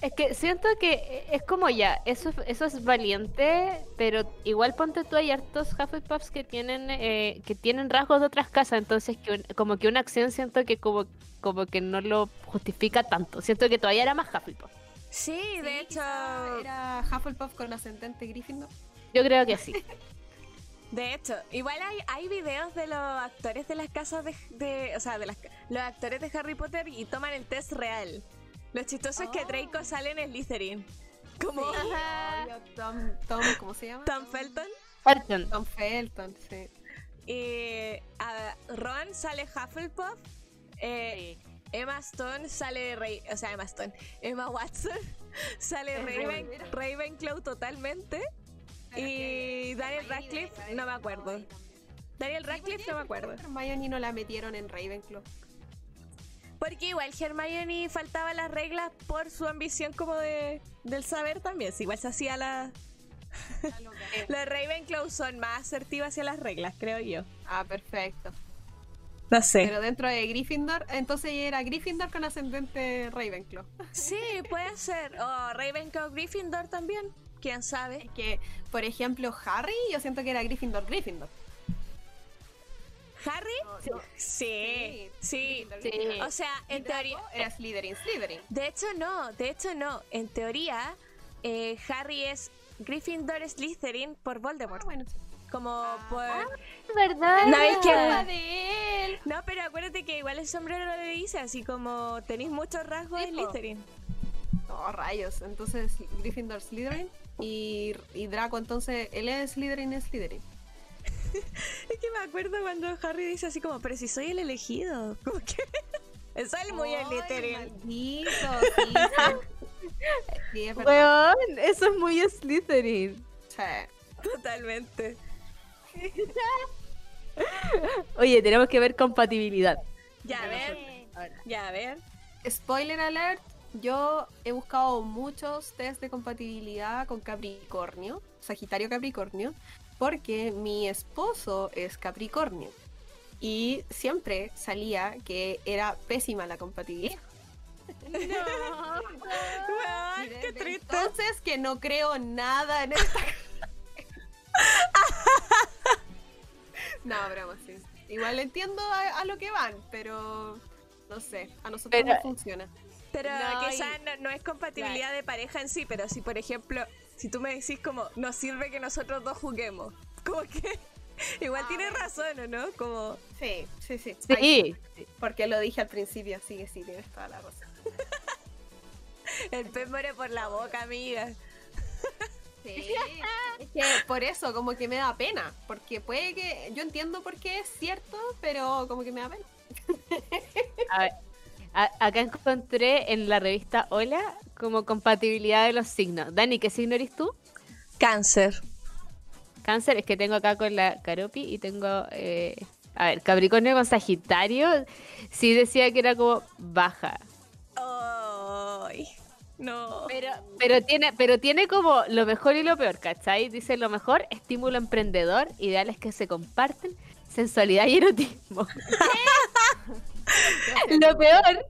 Es 0.00 0.12
que 0.12 0.32
siento 0.34 0.68
que 0.78 1.26
es 1.32 1.42
como 1.42 1.68
ya, 1.70 2.00
eso, 2.04 2.30
eso 2.46 2.64
es 2.66 2.84
valiente, 2.84 3.84
pero 3.96 4.32
igual 4.44 4.74
ponte 4.76 5.02
tú 5.02 5.16
hay 5.16 5.30
hartos 5.32 5.72
Hufflepuffs 5.72 6.30
que 6.30 6.44
tienen 6.44 6.88
eh, 6.90 7.42
que 7.44 7.56
tienen 7.56 7.90
rasgos 7.90 8.20
de 8.20 8.26
otras 8.26 8.48
casas, 8.48 8.78
entonces 8.78 9.16
que 9.16 9.32
un- 9.32 9.42
como 9.56 9.76
que 9.76 9.88
una 9.88 9.98
acción 9.98 10.30
siento 10.30 10.64
que 10.64 10.76
como, 10.76 11.06
como 11.40 11.66
que 11.66 11.80
no 11.80 12.00
lo 12.00 12.28
justifica 12.46 13.02
tanto. 13.02 13.40
Siento 13.42 13.68
que 13.68 13.78
todavía 13.78 14.02
era 14.04 14.14
más 14.14 14.28
Hufflepuff. 14.32 14.70
Sí, 15.10 15.40
Sí, 15.54 15.60
de 15.62 15.80
hecho, 15.80 16.00
Era 16.60 17.02
Hufflepuff 17.10 17.54
con 17.54 17.72
ascendente 17.72 18.26
Gryffindor. 18.26 18.68
Yo 19.14 19.22
creo 19.24 19.44
que 19.46 19.56
sí. 19.56 19.72
De 20.90 21.12
hecho, 21.14 21.34
igual 21.50 21.76
hay, 21.82 21.98
hay 22.06 22.28
videos 22.28 22.74
de 22.74 22.86
los 22.86 22.96
actores 22.96 23.66
de 23.68 23.74
las 23.74 23.88
casas 23.90 24.24
de, 24.24 24.34
de- 24.50 24.96
o 24.96 25.00
sea, 25.00 25.18
de 25.18 25.26
las, 25.26 25.36
los 25.68 25.82
actores 25.82 26.20
de 26.20 26.30
Harry 26.38 26.54
Potter 26.54 26.88
y 26.88 27.04
toman 27.04 27.32
el 27.34 27.44
test 27.44 27.72
real. 27.72 28.22
Lo 28.72 28.82
chistoso 28.84 29.22
es 29.24 29.30
que 29.30 29.40
Oh. 29.44 29.46
Draco 29.46 29.84
sale 29.84 30.10
en 30.10 30.30
Slytherin. 30.30 30.84
Como 31.44 31.62
Tom, 32.74 33.10
Tom, 33.28 33.40
¿cómo 33.58 33.74
se 33.74 33.86
llama? 33.86 34.04
Tom 34.04 34.26
Felton. 34.26 34.66
Felton. 35.04 35.48
Tom 35.50 35.64
Felton, 35.64 36.36
sí. 36.48 36.68
Y 37.26 38.00
Ron 38.68 39.14
sale 39.14 39.44
Hufflepuff. 39.44 40.18
eh, 40.80 41.36
Emma 41.70 41.98
Stone 41.98 42.48
sale 42.48 42.96
Rey, 42.96 43.22
o 43.30 43.36
sea, 43.36 43.52
Emma 43.52 43.64
Stone. 43.64 43.92
Emma 44.22 44.48
Watson 44.48 44.96
sale 45.58 45.98
Raven. 46.02 46.48
Ravenclaw 46.72 47.40
totalmente. 47.42 48.22
Pero 48.90 49.06
Y 49.06 49.74
Daniel 49.74 50.06
Hermione 50.06 50.08
Radcliffe, 50.08 50.74
no 50.74 50.86
me 50.86 50.92
acuerdo. 50.92 51.40
Daniel 52.18 52.44
Radcliffe 52.44 52.76
pues, 52.78 52.88
no 52.88 52.94
me 52.94 53.00
acuerdo. 53.02 53.32
Hermione 53.32 53.88
no 53.90 53.98
la 53.98 54.12
metieron 54.12 54.54
en 54.54 54.68
Ravenclaw. 54.68 55.22
Porque 56.58 56.86
igual 56.86 57.10
Hermione 57.18 57.88
faltaba 57.88 58.34
las 58.34 58.50
reglas 58.50 58.90
por 59.06 59.30
su 59.30 59.46
ambición 59.46 59.92
como 59.92 60.16
de 60.16 60.60
del 60.84 61.04
saber 61.04 61.40
también. 61.40 61.72
Si 61.72 61.84
igual 61.84 61.98
se 61.98 62.08
hacía 62.08 62.36
la... 62.36 62.70
Los 64.28 64.44
Ravenclaw 64.46 65.10
son 65.10 65.38
más 65.38 65.60
asertivas 65.60 66.08
hacia 66.08 66.24
las 66.24 66.40
reglas, 66.40 66.74
creo 66.78 66.98
yo. 66.98 67.24
Ah, 67.46 67.64
perfecto. 67.68 68.32
No 69.30 69.42
sé. 69.42 69.64
Pero 69.66 69.80
dentro 69.80 70.08
de 70.08 70.26
Gryffindor, 70.26 70.86
entonces 70.88 71.30
era 71.32 71.62
Gryffindor 71.62 72.10
con 72.10 72.24
ascendente 72.24 73.10
Ravenclaw. 73.10 73.64
Sí, 73.92 74.16
puede 74.48 74.76
ser. 74.76 75.12
O 75.20 75.52
Ravenclaw 75.52 76.10
Gryffindor 76.10 76.68
también. 76.68 77.12
¿Quién 77.40 77.62
sabe? 77.62 78.08
Que, 78.14 78.40
por 78.70 78.84
ejemplo, 78.84 79.32
Harry, 79.44 79.74
yo 79.92 80.00
siento 80.00 80.24
que 80.24 80.30
era 80.30 80.42
Gryffindor, 80.42 80.86
Gryffindor. 80.86 81.28
¿Harry? 83.24 83.50
No, 83.64 83.96
no. 83.96 84.02
Sí, 84.16 85.10
sí. 85.20 85.66
O 86.24 86.30
sea, 86.30 86.50
en 86.68 86.84
teoría... 86.84 87.18
Era 87.34 87.50
Slytherin, 87.50 87.96
Slytherin. 87.96 88.40
De 88.48 88.66
hecho 88.68 88.86
no, 88.96 89.32
de 89.32 89.50
hecho 89.50 89.74
no. 89.74 90.02
En 90.10 90.28
teoría, 90.28 90.94
eh, 91.42 91.76
Harry 91.88 92.24
es 92.24 92.50
Gryffindor 92.78 93.48
Slytherin 93.48 94.14
por 94.16 94.38
Voldemort. 94.38 94.82
Ah, 94.82 94.84
bueno, 94.84 95.04
sí. 95.06 95.16
Como 95.50 95.84
por... 96.10 96.26
¿Verdad? 96.94 97.46
No, 97.46 97.56
es 97.56 97.78
que- 97.78 97.88
Culpa 97.88 98.24
de 98.24 99.04
él. 99.06 99.18
No, 99.24 99.42
pero 99.46 99.62
acuérdate 99.62 100.04
que 100.04 100.18
igual 100.18 100.38
el 100.38 100.46
sombrero 100.46 100.84
lo 100.84 101.02
dice, 101.12 101.38
así 101.38 101.64
como 101.64 102.20
tenéis 102.26 102.50
muchos 102.50 102.84
rasgos 102.86 103.20
de. 103.20 103.28
Slytherin. 103.28 103.82
Oh, 104.68 104.92
rayos. 104.92 105.40
Entonces, 105.42 105.92
Gryffindor, 106.20 106.60
Slytherin. 106.60 107.08
Y, 107.40 107.94
y 108.14 108.26
Draco, 108.26 108.58
entonces, 108.58 109.08
él 109.12 109.28
es 109.28 109.52
Slytherin, 109.52 109.92
es 109.94 110.04
Slytherin. 110.04 110.42
Es 111.90 111.98
que 111.98 112.10
me 112.10 112.18
acuerdo 112.18 112.60
cuando 112.60 112.88
Harry 113.02 113.26
dice 113.26 113.46
así 113.46 113.60
como, 113.60 113.80
pero 113.80 113.96
si 113.96 114.08
soy 114.08 114.30
el 114.30 114.38
elegido. 114.38 115.16
Como 115.24 115.38
que... 115.40 115.56
Eso 116.34 116.56
es 116.56 116.72
muy 116.72 116.90
Slytherin. 116.94 117.52
Maldito, 117.54 118.30
sí, 118.76 118.94
sí. 118.94 119.98
Sí, 120.52 120.68
es 120.68 120.76
verdad. 120.76 121.34
Weón, 121.34 121.58
eso 121.58 121.86
es 121.86 121.98
muy 121.98 122.20
Slytherin. 122.20 123.24
Sí. 123.48 123.62
Totalmente. 124.22 125.16
Oye, 128.16 128.42
tenemos 128.42 128.68
que 128.68 128.78
ver 128.78 128.94
compatibilidad. 128.94 129.78
Ya, 130.24 130.42
a 130.42 130.48
ver, 130.48 131.06
ya, 131.44 131.68
a 131.68 131.72
ver. 131.72 131.98
Spoiler 132.48 133.00
alert, 133.00 133.40
yo 133.74 134.26
he 134.44 134.52
buscado 134.52 135.02
muchos 135.02 135.72
test 135.72 136.00
de 136.00 136.10
compatibilidad 136.10 137.06
con 137.06 137.20
Capricornio, 137.20 138.22
Sagitario 138.40 138.88
Capricornio, 138.88 139.54
porque 139.98 140.52
mi 140.52 140.88
esposo 140.88 141.70
es 141.74 141.98
Capricornio. 141.98 142.70
Y 143.40 143.84
siempre 143.90 144.50
salía 144.54 145.16
que 145.24 145.60
era 145.64 145.96
pésima 146.08 146.46
la 146.46 146.56
compatibilidad. 146.56 147.18
No. 148.10 148.18
Qué 150.40 150.52
triste. 150.52 150.86
Entonces 150.96 151.40
que 151.42 151.58
no 151.58 151.80
creo 151.80 152.18
nada 152.18 152.84
en 152.84 152.92
esta. 152.92 153.20
no, 157.04 157.16
broma, 157.30 157.56
sí. 157.66 157.76
Igual 158.08 158.38
entiendo 158.38 158.82
a, 158.82 159.20
a 159.20 159.24
lo 159.24 159.38
que 159.38 159.50
van, 159.50 159.74
pero 159.90 160.58
no 161.08 161.20
sé, 161.20 161.50
a 161.62 161.70
nosotros 161.70 162.02
Pero- 162.02 162.14
no 162.14 162.20
funciona. 162.20 162.68
Pero 163.12 163.30
No, 163.30 163.66
quizás 163.68 164.00
no, 164.04 164.16
no 164.18 164.30
es 164.30 164.42
compatibilidad 164.42 165.12
de 165.12 165.22
pareja 165.22 165.62
en 165.62 165.68
sí, 165.70 165.86
pero 165.86 166.08
si 166.10 166.20
por 166.20 166.36
ejemplo, 166.36 166.84
si 167.18 167.28
tú 167.28 167.40
me 167.40 167.54
decís 167.54 167.78
como, 167.80 168.08
nos 168.16 168.34
sirve 168.36 168.70
que 168.70 168.80
nosotros 168.80 169.22
dos 169.24 169.36
juguemos, 169.38 169.92
como 170.24 170.42
que 170.42 170.78
igual 171.40 171.62
Ah, 171.64 171.68
tienes 171.68 171.90
bueno. 171.90 172.04
razón, 172.04 172.38
¿o 172.40 172.46
no? 172.48 172.72
Como, 172.72 173.18
Sí, 173.38 173.66
sí, 173.86 173.98
sí. 173.98 174.16
Ay, 174.30 174.74
Sí. 174.96 175.06
porque 175.20 175.46
lo 175.46 175.58
dije 175.60 175.80
al 175.80 175.88
principio, 175.88 176.36
así 176.36 176.56
que 176.56 176.66
sí, 176.68 176.82
tienes 176.84 177.06
toda 177.12 177.28
la 177.28 177.40
razón. 177.40 177.68
el 179.50 179.66
pez 179.66 179.88
muere 179.90 180.14
por 180.14 180.30
la 180.30 180.48
boca, 180.48 180.82
amiga. 180.82 181.28
Sí, 182.64 182.92
es 183.58 183.68
que 183.72 183.82
por 184.06 184.22
eso, 184.24 184.52
como 184.54 184.76
que 184.76 184.88
me 184.88 184.96
da 184.96 185.16
pena, 185.16 185.52
porque 185.66 186.00
puede 186.00 186.34
que, 186.34 186.70
yo 186.74 186.82
entiendo 186.82 187.22
por 187.22 187.36
qué 187.36 187.60
es 187.60 187.68
cierto, 187.78 188.16
pero 188.40 188.86
como 188.88 189.02
que 189.04 189.12
me 189.12 189.20
da 189.20 189.28
pena. 189.30 189.44
A 190.90 190.98
ver, 191.00 191.12
a- 191.74 191.90
acá 192.00 192.20
encontré 192.20 193.12
en 193.12 193.28
la 193.28 193.40
revista 193.40 193.86
Hola 193.90 194.20
como 194.56 194.84
compatibilidad 194.84 195.66
de 195.66 195.72
los 195.72 195.86
signos. 195.88 196.34
Dani, 196.34 196.58
¿qué 196.58 196.70
signo 196.70 196.94
eres 196.94 197.14
tú? 197.14 197.30
Cáncer. 197.98 198.60
Cáncer, 199.62 199.98
es 199.98 200.04
que 200.06 200.16
tengo 200.16 200.34
acá 200.34 200.56
con 200.56 200.74
la 200.74 201.00
Caropi 201.02 201.42
y 201.42 201.58
tengo, 201.58 201.86
eh, 202.10 202.56
a 202.94 203.06
ver, 203.06 203.22
Capricornio 203.22 203.74
con 203.74 203.84
Sagitario. 203.84 204.68
Sí 205.30 205.54
decía 205.54 205.92
que 205.92 205.98
era 205.98 206.14
como 206.16 206.42
baja. 206.56 207.18
Ay, 207.76 209.06
no. 209.58 210.04
Pero, 210.08 210.28
pero 210.58 210.82
tiene, 210.82 211.12
pero 211.12 211.38
tiene 211.38 211.68
como 211.68 212.02
lo 212.08 212.24
mejor 212.26 212.56
y 212.56 212.62
lo 212.62 212.76
peor, 212.76 212.98
¿cachai? 212.98 213.48
Dice 213.50 213.76
lo 213.76 213.88
mejor, 213.90 214.26
estímulo 214.30 214.78
emprendedor, 214.78 215.48
ideales 215.58 215.98
que 215.98 216.12
se 216.12 216.26
comparten, 216.26 216.96
sensualidad 217.28 217.86
y 217.86 217.98
erotismo. 217.98 218.66
lo 221.00 221.18
peor, 221.18 221.66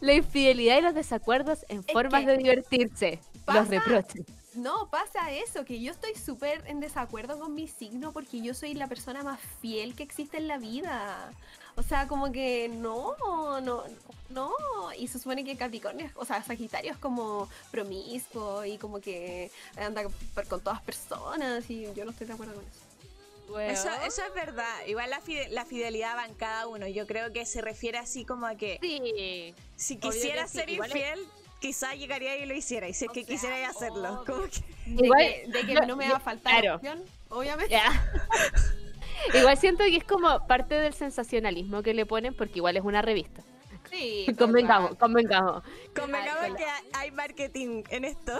la 0.00 0.12
infidelidad 0.14 0.78
y 0.78 0.80
los 0.82 0.94
desacuerdos 0.94 1.64
en 1.68 1.80
Es 1.86 1.92
formas 1.92 2.26
de 2.26 2.36
divertirse, 2.36 3.20
pasa- 3.44 3.60
los 3.60 3.68
reproches. 3.70 4.24
No, 4.54 4.90
pasa 4.90 5.30
eso, 5.32 5.64
que 5.64 5.80
yo 5.80 5.92
estoy 5.92 6.14
súper 6.14 6.62
en 6.66 6.78
desacuerdo 6.80 7.38
con 7.38 7.54
mi 7.54 7.68
signo 7.68 8.12
porque 8.12 8.42
yo 8.42 8.52
soy 8.52 8.74
la 8.74 8.86
persona 8.86 9.22
más 9.22 9.40
fiel 9.62 9.94
que 9.94 10.02
existe 10.02 10.36
en 10.36 10.46
la 10.46 10.58
vida. 10.58 11.32
O 11.74 11.82
sea, 11.82 12.06
como 12.06 12.30
que 12.32 12.68
no, 12.68 13.16
no, 13.62 13.82
no. 14.28 14.52
Y 14.98 15.08
se 15.08 15.18
supone 15.18 15.42
que 15.42 15.56
Capricornio, 15.56 16.10
o 16.16 16.26
sea, 16.26 16.42
Sagitario 16.42 16.92
es 16.92 16.98
como 16.98 17.48
promiscuo 17.70 18.62
y 18.66 18.76
como 18.76 19.00
que 19.00 19.50
anda 19.78 20.02
con 20.50 20.60
todas 20.60 20.82
personas 20.82 21.70
y 21.70 21.86
yo 21.94 22.04
no 22.04 22.10
estoy 22.10 22.26
de 22.26 22.34
acuerdo 22.34 22.52
con 22.54 22.62
eso. 22.64 22.81
Eso, 23.58 23.88
eso 24.06 24.22
es 24.26 24.34
verdad. 24.34 24.86
Igual 24.86 25.10
la, 25.10 25.20
fide- 25.20 25.48
la 25.50 25.64
fidelidad 25.64 26.16
va 26.16 26.26
en 26.26 26.34
cada 26.34 26.66
uno. 26.68 26.86
Yo 26.88 27.06
creo 27.06 27.32
que 27.32 27.44
se 27.46 27.60
refiere 27.60 27.98
así 27.98 28.24
como 28.24 28.46
a 28.46 28.54
que 28.54 28.78
Sí. 28.80 29.54
si 29.76 29.96
quisiera 29.98 30.46
sí, 30.46 30.58
ser 30.58 30.70
es- 30.70 30.76
infiel, 30.78 31.20
quizá 31.60 31.94
llegaría 31.94 32.36
y 32.38 32.46
lo 32.46 32.54
hiciera. 32.54 32.88
Y 32.88 32.94
si 32.94 33.04
es 33.04 33.10
O 33.10 33.12
que 33.14 33.20
sea, 33.24 33.34
quisiera 33.34 33.68
hacerlo. 33.68 34.24
Como 34.26 34.42
que... 34.44 34.60
De, 34.86 35.06
Igual- 35.06 35.18
que, 35.18 35.44
de 35.48 35.66
que 35.66 35.74
no, 35.74 35.86
no 35.86 35.96
me 35.96 36.08
va 36.08 36.16
a 36.16 36.20
faltar 36.20 36.60
claro. 36.60 36.76
opción, 36.76 37.02
obviamente. 37.28 37.76
Igual 39.34 39.56
siento 39.56 39.84
que 39.84 39.96
es 39.96 40.04
como 40.04 40.46
parte 40.46 40.74
del 40.74 40.94
sensacionalismo 40.94 41.82
que 41.82 41.94
le 41.94 42.06
ponen 42.06 42.34
porque 42.34 42.54
igual 42.58 42.76
es 42.76 42.82
una 42.84 43.02
revista. 43.02 43.42
Sí, 43.90 44.26
Convengamos, 44.38 44.90
total. 44.92 44.98
convengamos. 45.08 45.62
Convengamos 45.94 46.56
que 46.56 46.64
hay 46.94 47.10
marketing 47.10 47.84
en 47.90 48.04
esto. 48.06 48.32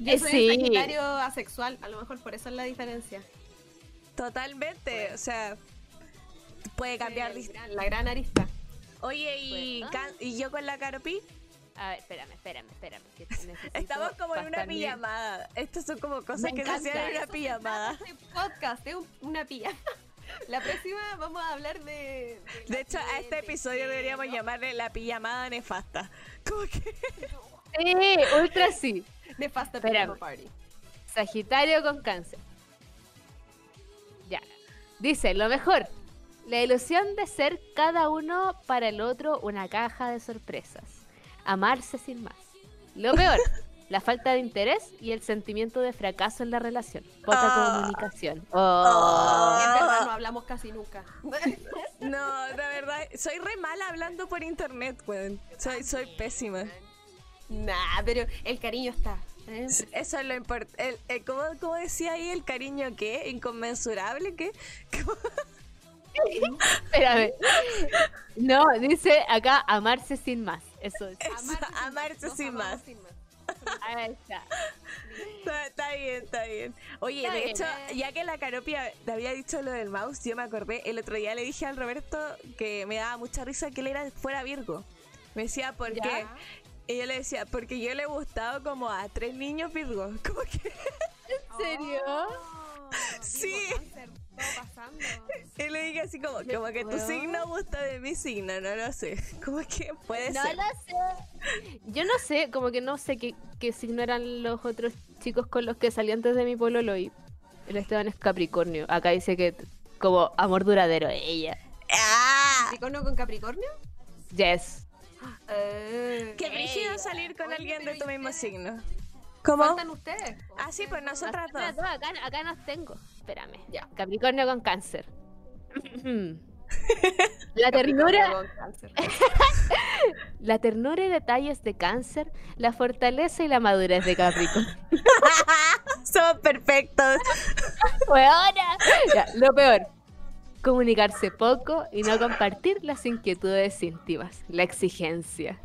Yo 0.00 0.18
soy 0.18 0.30
sí. 0.30 0.48
Sagitario 0.48 1.02
asexual, 1.02 1.78
a 1.82 1.88
lo 1.88 2.00
mejor 2.00 2.18
por 2.20 2.34
eso 2.34 2.48
es 2.48 2.54
la 2.56 2.64
diferencia. 2.64 3.22
Totalmente. 4.16 5.12
O 5.14 5.18
sea, 5.18 5.56
puede 6.76 6.98
cambiar. 6.98 7.32
El 7.32 7.48
gran- 7.48 7.74
la 7.76 7.84
gran 7.84 8.08
arista. 8.08 8.46
Oye, 9.00 9.36
y, 9.40 9.84
Pues, 9.90 10.14
y 10.20 10.38
yo 10.38 10.50
con 10.50 10.64
la 10.64 10.78
Caropi, 10.78 11.20
A 11.76 11.90
ver, 11.90 11.98
espérame, 12.00 12.30
espérame, 12.32 12.68
espérame. 12.70 13.02
que 13.16 13.26
estamos 13.74 14.12
como 14.12 14.36
en 14.36 14.46
una 14.46 14.64
pijamada. 14.66 15.48
Estas 15.54 15.86
son 15.86 15.98
como 15.98 16.22
cosas 16.22 16.42
Me 16.52 16.54
que 16.54 16.64
se 16.64 16.70
hacían 16.70 16.96
en 16.96 17.02
encanta. 17.02 17.18
una 17.24 17.32
pijamada. 17.32 17.92
Este 17.92 18.14
podcast 18.34 18.86
es 18.86 18.94
un- 18.94 19.08
una 19.22 19.44
pía. 19.44 19.70
La 20.48 20.60
próxima 20.60 21.00
vamos 21.18 21.42
a 21.42 21.52
hablar 21.52 21.82
de. 21.82 22.40
De 22.68 22.80
hecho, 22.80 22.98
a 22.98 23.18
este 23.18 23.40
episodio 23.40 23.80
deberíamos 23.88 24.26
llamarle 24.26 24.72
la 24.72 24.90
pijamada 24.90 25.50
nefasta. 25.50 26.10
Como 26.48 26.62
que. 26.62 26.94
Sí, 27.78 28.16
ultra 28.40 28.70
sí. 28.72 29.04
De 29.36 29.48
Fasta 29.48 29.78
Espérame. 29.78 30.12
Pijama 30.14 30.16
Party. 30.18 30.48
Sagitario 31.12 31.82
con 31.82 32.02
cáncer. 32.02 32.38
Dice, 35.02 35.34
lo 35.34 35.48
mejor. 35.48 35.86
La 36.46 36.62
ilusión 36.62 37.16
de 37.16 37.26
ser 37.26 37.60
cada 37.74 38.08
uno 38.08 38.54
para 38.66 38.88
el 38.88 39.00
otro 39.00 39.40
una 39.40 39.68
caja 39.68 40.10
de 40.10 40.20
sorpresas. 40.20 40.84
Amarse 41.44 41.98
sin 41.98 42.22
más. 42.22 42.36
Lo 42.94 43.12
peor. 43.14 43.38
la 43.88 44.00
falta 44.00 44.32
de 44.32 44.38
interés 44.38 44.90
y 45.00 45.10
el 45.10 45.20
sentimiento 45.22 45.80
de 45.80 45.92
fracaso 45.92 46.44
en 46.44 46.50
la 46.50 46.60
relación. 46.60 47.02
Poca 47.24 47.38
Ah. 47.42 47.80
comunicación. 47.80 48.46
Oh. 48.52 48.58
Oh. 48.58 49.60
En 49.64 49.72
verdad 49.74 50.06
no 50.06 50.10
hablamos 50.12 50.44
casi 50.44 50.70
nunca. 50.72 51.04
No, 52.00 52.46
de 52.46 52.56
verdad, 52.56 52.98
soy 53.16 53.38
re 53.38 53.56
mala 53.58 53.88
hablando 53.88 54.28
por 54.28 54.42
internet, 54.42 55.00
weón. 55.06 55.40
Soy, 55.56 55.84
soy 55.84 56.06
pésima. 56.16 56.64
nah, 57.48 58.02
pero 58.04 58.26
el 58.44 58.58
cariño 58.58 58.90
está. 58.90 59.16
¿Eh? 59.48 59.66
Eso 59.92 60.18
es 60.18 60.24
lo 60.24 60.34
importante. 60.34 60.98
¿cómo, 61.26 61.42
cómo 61.60 61.74
decía 61.74 62.12
ahí 62.12 62.30
el 62.30 62.44
cariño 62.44 62.94
qué? 62.96 63.28
¿Inconmensurable 63.28 64.34
qué? 64.34 64.52
Espérame. 66.84 67.32
No, 68.36 68.66
dice 68.78 69.24
acá 69.28 69.64
amarse 69.66 70.16
sin 70.16 70.44
más. 70.44 70.62
Eso 70.80 71.08
es. 71.08 71.18
Eso, 71.20 71.58
amarse 71.76 72.30
sin 72.30 72.54
más. 72.54 72.82
sin 72.82 73.02
más. 73.02 73.12
Ahí 73.82 74.12
está. 74.12 74.42
Está, 75.38 75.66
está 75.66 75.94
bien, 75.94 76.22
está 76.24 76.44
bien. 76.44 76.74
Oye, 77.00 77.22
Está 77.22 77.32
de 77.32 77.38
bien, 77.40 77.50
hecho, 77.50 77.64
eh. 77.64 77.96
ya 77.96 78.12
que 78.12 78.24
la 78.24 78.38
caropia 78.38 78.92
te 79.04 79.12
había 79.12 79.32
dicho 79.32 79.62
lo 79.62 79.70
del 79.70 79.90
mouse, 79.90 80.24
yo 80.24 80.36
me 80.36 80.42
acordé, 80.42 80.82
el 80.86 80.98
otro 80.98 81.16
día 81.16 81.34
le 81.34 81.42
dije 81.42 81.66
al 81.66 81.76
Roberto 81.76 82.18
que 82.56 82.86
me 82.86 82.96
daba 82.96 83.16
mucha 83.16 83.44
risa 83.44 83.70
que 83.70 83.80
él 83.80 83.88
era 83.88 84.10
fuera 84.10 84.42
Virgo. 84.42 84.84
Me 85.34 85.44
decía, 85.44 85.72
¿por 85.72 85.92
qué? 85.94 86.26
Y 86.86 86.98
yo 86.98 87.06
le 87.06 87.14
decía, 87.18 87.46
porque 87.46 87.80
yo 87.80 87.94
le 87.94 88.02
he 88.02 88.06
gustado 88.06 88.62
como 88.62 88.88
a 88.90 89.08
tres 89.08 89.34
niños 89.34 89.72
Virgo. 89.72 90.10
Como 90.26 90.40
que... 90.42 90.68
¿En 90.68 91.56
serio? 91.58 92.00
Oh, 92.06 92.26
Sí. 93.22 93.54
Pasando. 94.36 94.98
Y 95.58 95.68
le 95.70 95.82
dije 95.84 96.00
así 96.02 96.20
como, 96.20 96.38
como 96.38 96.66
que 96.72 96.84
tu 96.84 96.98
signo 96.98 97.46
gusta 97.46 97.80
de 97.82 98.00
mi 98.00 98.14
signo, 98.14 98.60
no 98.60 98.74
lo 98.76 98.92
sé. 98.92 99.16
Como 99.44 99.58
que 99.60 99.92
puede 100.06 100.30
No 100.32 100.42
ser. 100.42 100.56
lo 100.56 100.62
sé. 100.84 101.80
Yo 101.86 102.04
no 102.04 102.18
sé, 102.18 102.50
como 102.50 102.70
que 102.70 102.80
no 102.80 102.98
sé 102.98 103.16
qué, 103.16 103.34
qué 103.58 103.72
signo 103.72 104.02
eran 104.02 104.42
los 104.42 104.64
otros 104.64 104.92
chicos 105.20 105.46
con 105.46 105.64
los 105.66 105.76
que 105.76 105.90
salí 105.90 106.12
antes 106.12 106.34
de 106.36 106.44
mi 106.44 106.56
pololo 106.56 106.96
y 106.96 107.10
el 107.68 107.76
Esteban 107.76 108.08
es 108.08 108.16
Capricornio. 108.16 108.84
Acá 108.88 109.10
dice 109.10 109.36
que 109.36 109.54
como 109.98 110.32
amor 110.36 110.64
duradero 110.64 111.08
ella. 111.08 111.56
¡Ah! 111.92 112.64
¿Capricornio 112.64 113.04
con 113.04 113.14
Capricornio? 113.16 113.68
Yes. 114.34 114.81
Eh, 115.48 116.34
Qué 116.38 116.48
brígido 116.50 116.98
salir 116.98 117.36
con 117.36 117.46
Oye, 117.46 117.56
alguien 117.56 117.84
de 117.84 117.94
tu 117.96 118.04
¿y 118.04 118.08
mismo 118.08 118.28
ustedes? 118.30 118.36
signo. 118.52 118.82
¿Cómo? 119.44 119.64
Faltan 119.64 119.90
ustedes. 119.90 120.36
Ah, 120.58 120.70
sí, 120.70 120.86
pues 120.88 121.02
nosotras 121.02 121.50
dos. 121.52 121.62
Acá, 121.62 122.12
acá 122.24 122.42
nos 122.44 122.64
tengo. 122.64 122.94
Espérame. 123.18 123.58
Ya. 123.68 123.88
Capricornio 123.96 124.46
con 124.46 124.60
cáncer. 124.60 125.04
La 127.54 127.70
ternura, 127.70 128.32
Con 128.32 128.46
cáncer. 128.56 128.92
la 130.40 130.58
ternura 130.58 131.04
y 131.04 131.08
detalles 131.08 131.62
de 131.62 131.74
cáncer, 131.74 132.32
la 132.56 132.72
fortaleza 132.72 133.42
y 133.42 133.48
la 133.48 133.60
madurez 133.60 134.04
de 134.06 134.16
Capricornio. 134.16 134.74
Somos 136.04 136.38
perfectos. 136.42 137.18
Ya, 139.14 139.26
lo 139.34 139.48
peor. 139.54 139.86
Comunicarse 140.62 141.30
poco 141.30 141.84
y 141.92 142.02
no 142.02 142.18
compartir 142.18 142.78
las 142.84 143.04
inquietudes 143.06 143.82
íntimas. 143.82 144.42
La 144.48 144.62
exigencia. 144.62 145.60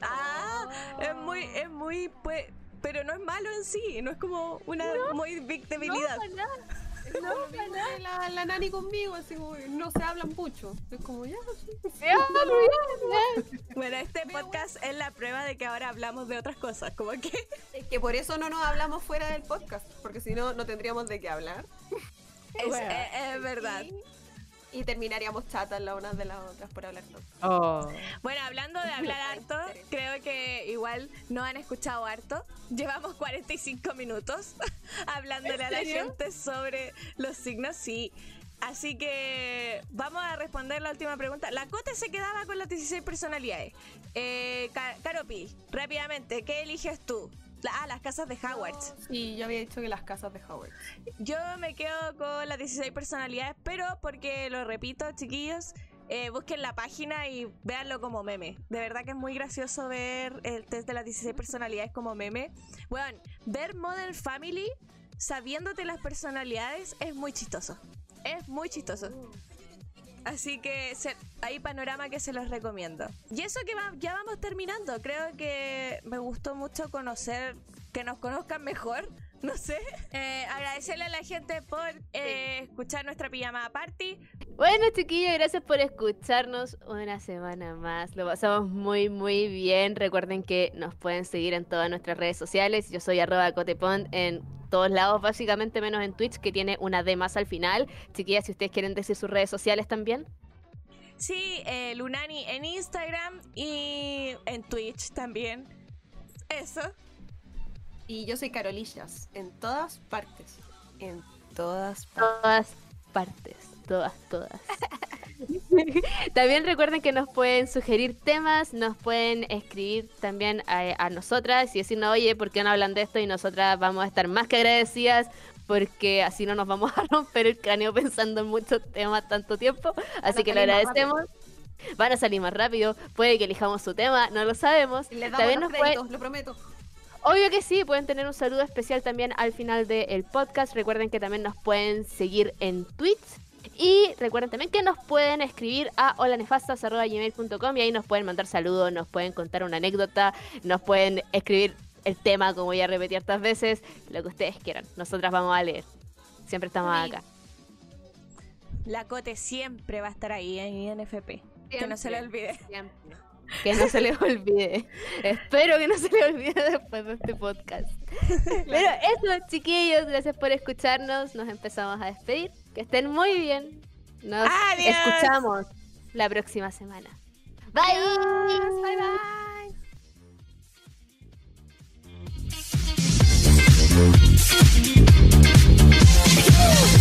Ah, 0.00 0.68
es 1.00 1.14
muy, 1.16 1.42
es 1.54 1.68
muy, 1.68 2.10
pues, 2.22 2.46
pero 2.80 3.02
no 3.04 3.12
es 3.14 3.20
malo 3.20 3.50
en 3.50 3.64
sí, 3.64 4.00
no 4.02 4.10
es 4.12 4.18
como 4.18 4.60
una 4.66 4.84
muy. 5.14 5.34
Es 7.06 7.12
como 7.12 7.28
lo 7.28 7.46
mismo 7.48 7.62
que 7.94 8.00
la, 8.00 8.28
la 8.30 8.44
nani 8.44 8.68
conmigo, 8.70 9.14
así 9.14 9.36
como 9.36 9.56
no 9.68 9.90
se 9.92 10.02
hablan 10.02 10.28
mucho. 10.36 10.74
Es 10.90 11.00
como 11.02 11.24
ya, 11.24 11.36
sí. 11.64 11.70
Bueno, 13.74 13.96
este 13.96 14.22
podcast 14.30 14.76
es 14.82 14.94
la 14.96 15.10
prueba 15.12 15.44
de 15.44 15.56
que 15.56 15.66
ahora 15.66 15.88
hablamos 15.88 16.28
de 16.28 16.38
otras 16.38 16.56
cosas, 16.56 16.92
como 16.96 17.12
que 17.12 17.30
Es 17.72 17.86
que 17.86 18.00
por 18.00 18.14
eso 18.16 18.38
no 18.38 18.48
nos 18.50 18.64
hablamos 18.64 19.02
fuera 19.02 19.28
del 19.30 19.42
podcast, 19.42 19.86
porque 20.02 20.20
si 20.20 20.34
no, 20.34 20.52
no 20.54 20.66
tendríamos 20.66 21.08
de 21.08 21.20
qué 21.20 21.28
hablar. 21.28 21.66
es, 22.54 22.66
Bueno. 22.66 22.90
es- 22.90 23.34
es 23.36 23.42
verdad. 23.42 23.82
Y, 23.82 23.94
y 24.76 24.84
terminaríamos 24.84 25.48
chatas 25.48 25.80
las 25.80 25.96
unas 25.96 26.16
de 26.18 26.24
las 26.26 26.38
otras 26.38 26.70
por 26.70 26.84
hablar 26.86 27.02
tanto. 27.04 27.22
Oh. 27.42 27.88
Bueno, 28.22 28.40
hablando 28.44 28.80
de 28.80 28.90
hablar 28.90 29.18
harto, 29.32 29.58
creo 29.90 30.22
que 30.22 30.66
igual 30.68 31.08
no 31.28 31.42
han 31.42 31.56
escuchado 31.56 32.04
harto. 32.04 32.44
Llevamos 32.70 33.14
45 33.14 33.94
minutos 33.94 34.54
hablándole 35.06 35.64
a 35.64 35.70
la 35.70 35.78
gente 35.78 36.30
sobre 36.32 36.92
los 37.16 37.36
signos, 37.36 37.76
sí. 37.76 38.12
Así 38.60 38.96
que 38.96 39.82
vamos 39.90 40.22
a 40.22 40.36
responder 40.36 40.80
la 40.82 40.90
última 40.90 41.16
pregunta. 41.16 41.50
La 41.50 41.66
Cote 41.66 41.94
se 41.94 42.10
quedaba 42.10 42.46
con 42.46 42.58
las 42.58 42.68
16 42.68 43.02
personalidades. 43.02 43.72
Eh, 44.14 44.70
Ca- 44.72 44.96
Caropi, 45.02 45.48
rápidamente, 45.70 46.42
¿qué 46.42 46.62
eliges 46.62 46.98
tú? 47.00 47.30
Ah, 47.72 47.86
las 47.86 48.00
casas 48.00 48.28
de 48.28 48.34
Hogwarts. 48.34 48.94
Sí, 49.08 49.36
yo 49.36 49.46
había 49.46 49.60
dicho 49.60 49.80
que 49.80 49.88
las 49.88 50.02
casas 50.02 50.32
de 50.32 50.40
Howard. 50.48 50.70
Yo 51.18 51.36
me 51.58 51.74
quedo 51.74 52.16
con 52.16 52.48
las 52.48 52.58
16 52.58 52.92
personalidades, 52.92 53.56
pero 53.62 53.84
porque 54.00 54.50
lo 54.50 54.64
repito, 54.64 55.06
chiquillos, 55.12 55.74
eh, 56.08 56.30
busquen 56.30 56.62
la 56.62 56.74
página 56.74 57.28
y 57.28 57.52
véanlo 57.64 58.00
como 58.00 58.22
meme. 58.22 58.56
De 58.68 58.78
verdad 58.78 59.04
que 59.04 59.10
es 59.10 59.16
muy 59.16 59.34
gracioso 59.34 59.88
ver 59.88 60.40
el 60.44 60.66
test 60.66 60.86
de 60.86 60.94
las 60.94 61.04
16 61.04 61.34
personalidades 61.34 61.92
como 61.92 62.14
meme. 62.14 62.52
Bueno, 62.88 63.18
ver 63.46 63.74
Modern 63.74 64.14
Family 64.14 64.70
sabiéndote 65.18 65.84
las 65.84 66.00
personalidades 66.00 66.94
es 67.00 67.14
muy 67.14 67.32
chistoso. 67.32 67.76
Es 68.24 68.48
muy 68.48 68.68
chistoso. 68.68 69.10
Así 70.26 70.58
que 70.58 70.92
se- 70.96 71.16
hay 71.40 71.60
panorama 71.60 72.08
que 72.08 72.18
se 72.18 72.32
los 72.32 72.50
recomiendo. 72.50 73.06
Y 73.30 73.42
eso 73.42 73.60
que 73.64 73.74
va- 73.76 73.92
ya 73.98 74.12
vamos 74.12 74.40
terminando. 74.40 75.00
Creo 75.00 75.36
que 75.36 76.00
me 76.04 76.18
gustó 76.18 76.54
mucho 76.56 76.90
conocer, 76.90 77.54
que 77.92 78.02
nos 78.02 78.18
conozcan 78.18 78.62
mejor. 78.64 79.08
No 79.42 79.56
sé. 79.56 79.78
Eh, 80.12 80.44
agradecerle 80.50 81.04
a 81.04 81.08
la 81.10 81.18
gente 81.22 81.62
por 81.62 81.88
eh, 82.12 82.60
escuchar 82.64 83.04
nuestra 83.04 83.30
pijama 83.30 83.68
party. 83.70 84.18
Bueno, 84.56 84.86
chiquillos, 84.94 85.34
gracias 85.34 85.62
por 85.62 85.78
escucharnos 85.78 86.76
una 86.88 87.20
semana 87.20 87.74
más. 87.76 88.16
Lo 88.16 88.26
pasamos 88.26 88.68
muy, 88.68 89.08
muy 89.08 89.46
bien. 89.46 89.94
Recuerden 89.94 90.42
que 90.42 90.72
nos 90.74 90.94
pueden 90.96 91.24
seguir 91.24 91.54
en 91.54 91.64
todas 91.64 91.88
nuestras 91.88 92.16
redes 92.18 92.36
sociales. 92.36 92.90
Yo 92.90 92.98
soy 92.98 93.20
arroba 93.20 93.52
cotepont 93.52 94.08
en 94.12 94.42
todos 94.66 94.90
lados, 94.90 95.20
básicamente 95.20 95.80
menos 95.80 96.02
en 96.02 96.12
Twitch, 96.12 96.38
que 96.38 96.52
tiene 96.52 96.76
una 96.80 97.02
D 97.02 97.16
más 97.16 97.36
al 97.36 97.46
final. 97.46 97.88
Chiquillas, 98.12 98.46
si 98.46 98.52
ustedes 98.52 98.72
quieren 98.72 98.94
decir 98.94 99.16
sus 99.16 99.30
redes 99.30 99.50
sociales 99.50 99.86
también. 99.86 100.26
Sí, 101.16 101.62
eh, 101.64 101.94
Lunani 101.96 102.44
en 102.48 102.64
Instagram 102.64 103.40
y 103.54 104.36
en 104.44 104.62
Twitch 104.64 105.10
también. 105.10 105.66
Eso. 106.48 106.80
Y 108.06 108.26
yo 108.26 108.36
soy 108.36 108.50
Carolillas, 108.50 109.28
en 109.32 109.50
todas 109.58 109.98
partes. 110.10 110.58
En 110.98 111.22
todas 111.54 112.06
partes. 112.06 112.42
todas 112.42 112.74
partes, 113.12 113.56
todas, 113.86 114.12
todas. 114.28 114.60
también 116.34 116.64
recuerden 116.64 117.00
que 117.00 117.12
nos 117.12 117.28
pueden 117.28 117.68
sugerir 117.68 118.16
temas, 118.18 118.72
nos 118.72 118.96
pueden 118.96 119.44
escribir 119.50 120.08
también 120.20 120.62
a, 120.66 120.94
a 121.04 121.10
nosotras 121.10 121.74
y 121.74 121.78
decirnos, 121.80 122.12
oye, 122.12 122.34
¿por 122.36 122.50
qué 122.50 122.62
no 122.62 122.70
hablan 122.70 122.94
de 122.94 123.02
esto? 123.02 123.18
Y 123.18 123.26
nosotras 123.26 123.78
vamos 123.78 124.04
a 124.04 124.06
estar 124.06 124.28
más 124.28 124.48
que 124.48 124.56
agradecidas 124.56 125.28
porque 125.66 126.22
así 126.22 126.46
no 126.46 126.54
nos 126.54 126.66
vamos 126.66 126.92
a 126.96 127.04
romper 127.10 127.46
el 127.46 127.58
cráneo 127.58 127.92
pensando 127.92 128.40
en 128.40 128.46
muchos 128.46 128.80
temas 128.92 129.28
tanto 129.28 129.56
tiempo. 129.58 129.92
Así 130.22 130.44
que 130.44 130.52
más 130.54 130.62
agradecemos. 130.62 131.22
Van 131.96 132.10
a 132.10 132.16
salir 132.16 132.40
más 132.40 132.54
rápido, 132.54 132.96
puede 133.14 133.36
que 133.36 133.44
elijamos 133.44 133.82
su 133.82 133.94
tema, 133.94 134.30
no 134.30 134.44
lo 134.44 134.54
sabemos. 134.54 135.10
Les 135.10 135.30
damos 135.30 135.38
También 135.38 135.60
los 135.60 135.70
nos 135.70 135.78
puede- 135.78 135.94
lo 136.10 136.18
prometo. 136.18 136.56
Obvio 137.22 137.50
que 137.50 137.60
sí, 137.60 137.84
pueden 137.84 138.06
tener 138.06 138.24
un 138.26 138.32
saludo 138.32 138.62
especial 138.62 139.02
también 139.02 139.32
al 139.36 139.52
final 139.52 139.86
del 139.88 140.24
podcast. 140.24 140.74
Recuerden 140.74 141.10
que 141.10 141.18
también 141.20 141.42
nos 141.42 141.56
pueden 141.56 142.04
seguir 142.06 142.54
en 142.60 142.84
Twitch. 142.96 143.18
Y 143.78 144.14
recuerden 144.18 144.50
también 144.50 144.70
que 144.70 144.82
nos 144.82 144.96
pueden 145.06 145.42
escribir 145.42 145.90
a 145.96 146.14
holanefastas.gmail.com 146.18 147.76
y 147.76 147.80
ahí 147.80 147.92
nos 147.92 148.06
pueden 148.06 148.24
mandar 148.26 148.46
saludos, 148.46 148.92
nos 148.92 149.06
pueden 149.06 149.32
contar 149.32 149.62
una 149.64 149.76
anécdota, 149.76 150.32
nos 150.62 150.80
pueden 150.80 151.22
escribir 151.32 151.74
el 152.04 152.16
tema, 152.16 152.54
como 152.54 152.72
ya 152.72 152.86
repetí 152.86 153.16
hartas 153.16 153.40
veces, 153.40 153.82
lo 154.10 154.22
que 154.22 154.28
ustedes 154.28 154.56
quieran. 154.58 154.84
Nosotras 154.96 155.30
vamos 155.32 155.54
a 155.56 155.62
leer. 155.62 155.84
Siempre 156.46 156.68
estamos 156.68 156.94
Sí. 157.04 157.10
acá. 157.12 157.22
La 158.84 159.04
Cote 159.06 159.34
siempre 159.36 160.00
va 160.00 160.08
a 160.08 160.10
estar 160.12 160.30
ahí 160.32 160.58
en 160.60 160.74
INFP. 160.74 161.42
Que 161.68 161.86
no 161.88 161.96
se 161.96 162.10
le 162.10 162.20
olvide. 162.20 162.56
Siempre. 162.68 163.16
Que 163.64 163.74
no 163.74 163.88
se 163.88 164.00
les 164.00 164.20
olvide. 164.22 164.86
Espero 165.22 165.78
que 165.78 165.88
no 165.88 165.96
se 165.98 166.08
les 166.08 166.24
olvide 166.34 166.70
después 166.70 167.04
de 167.04 167.12
este 167.14 167.34
podcast. 167.34 167.88
Pero 168.66 168.88
eso, 168.88 169.44
chiquillos, 169.48 170.06
gracias 170.06 170.36
por 170.36 170.52
escucharnos. 170.52 171.34
Nos 171.34 171.48
empezamos 171.48 172.00
a 172.00 172.06
despedir. 172.06 172.50
Que 172.76 172.82
estén 172.82 173.10
muy 173.10 173.40
bien. 173.40 173.80
Nos 174.22 174.46
escuchamos 174.78 175.66
la 176.12 176.28
próxima 176.28 176.70
semana. 176.70 177.08
Bye. 177.72 177.84
Bye 178.82 178.96
bye. 186.76 186.95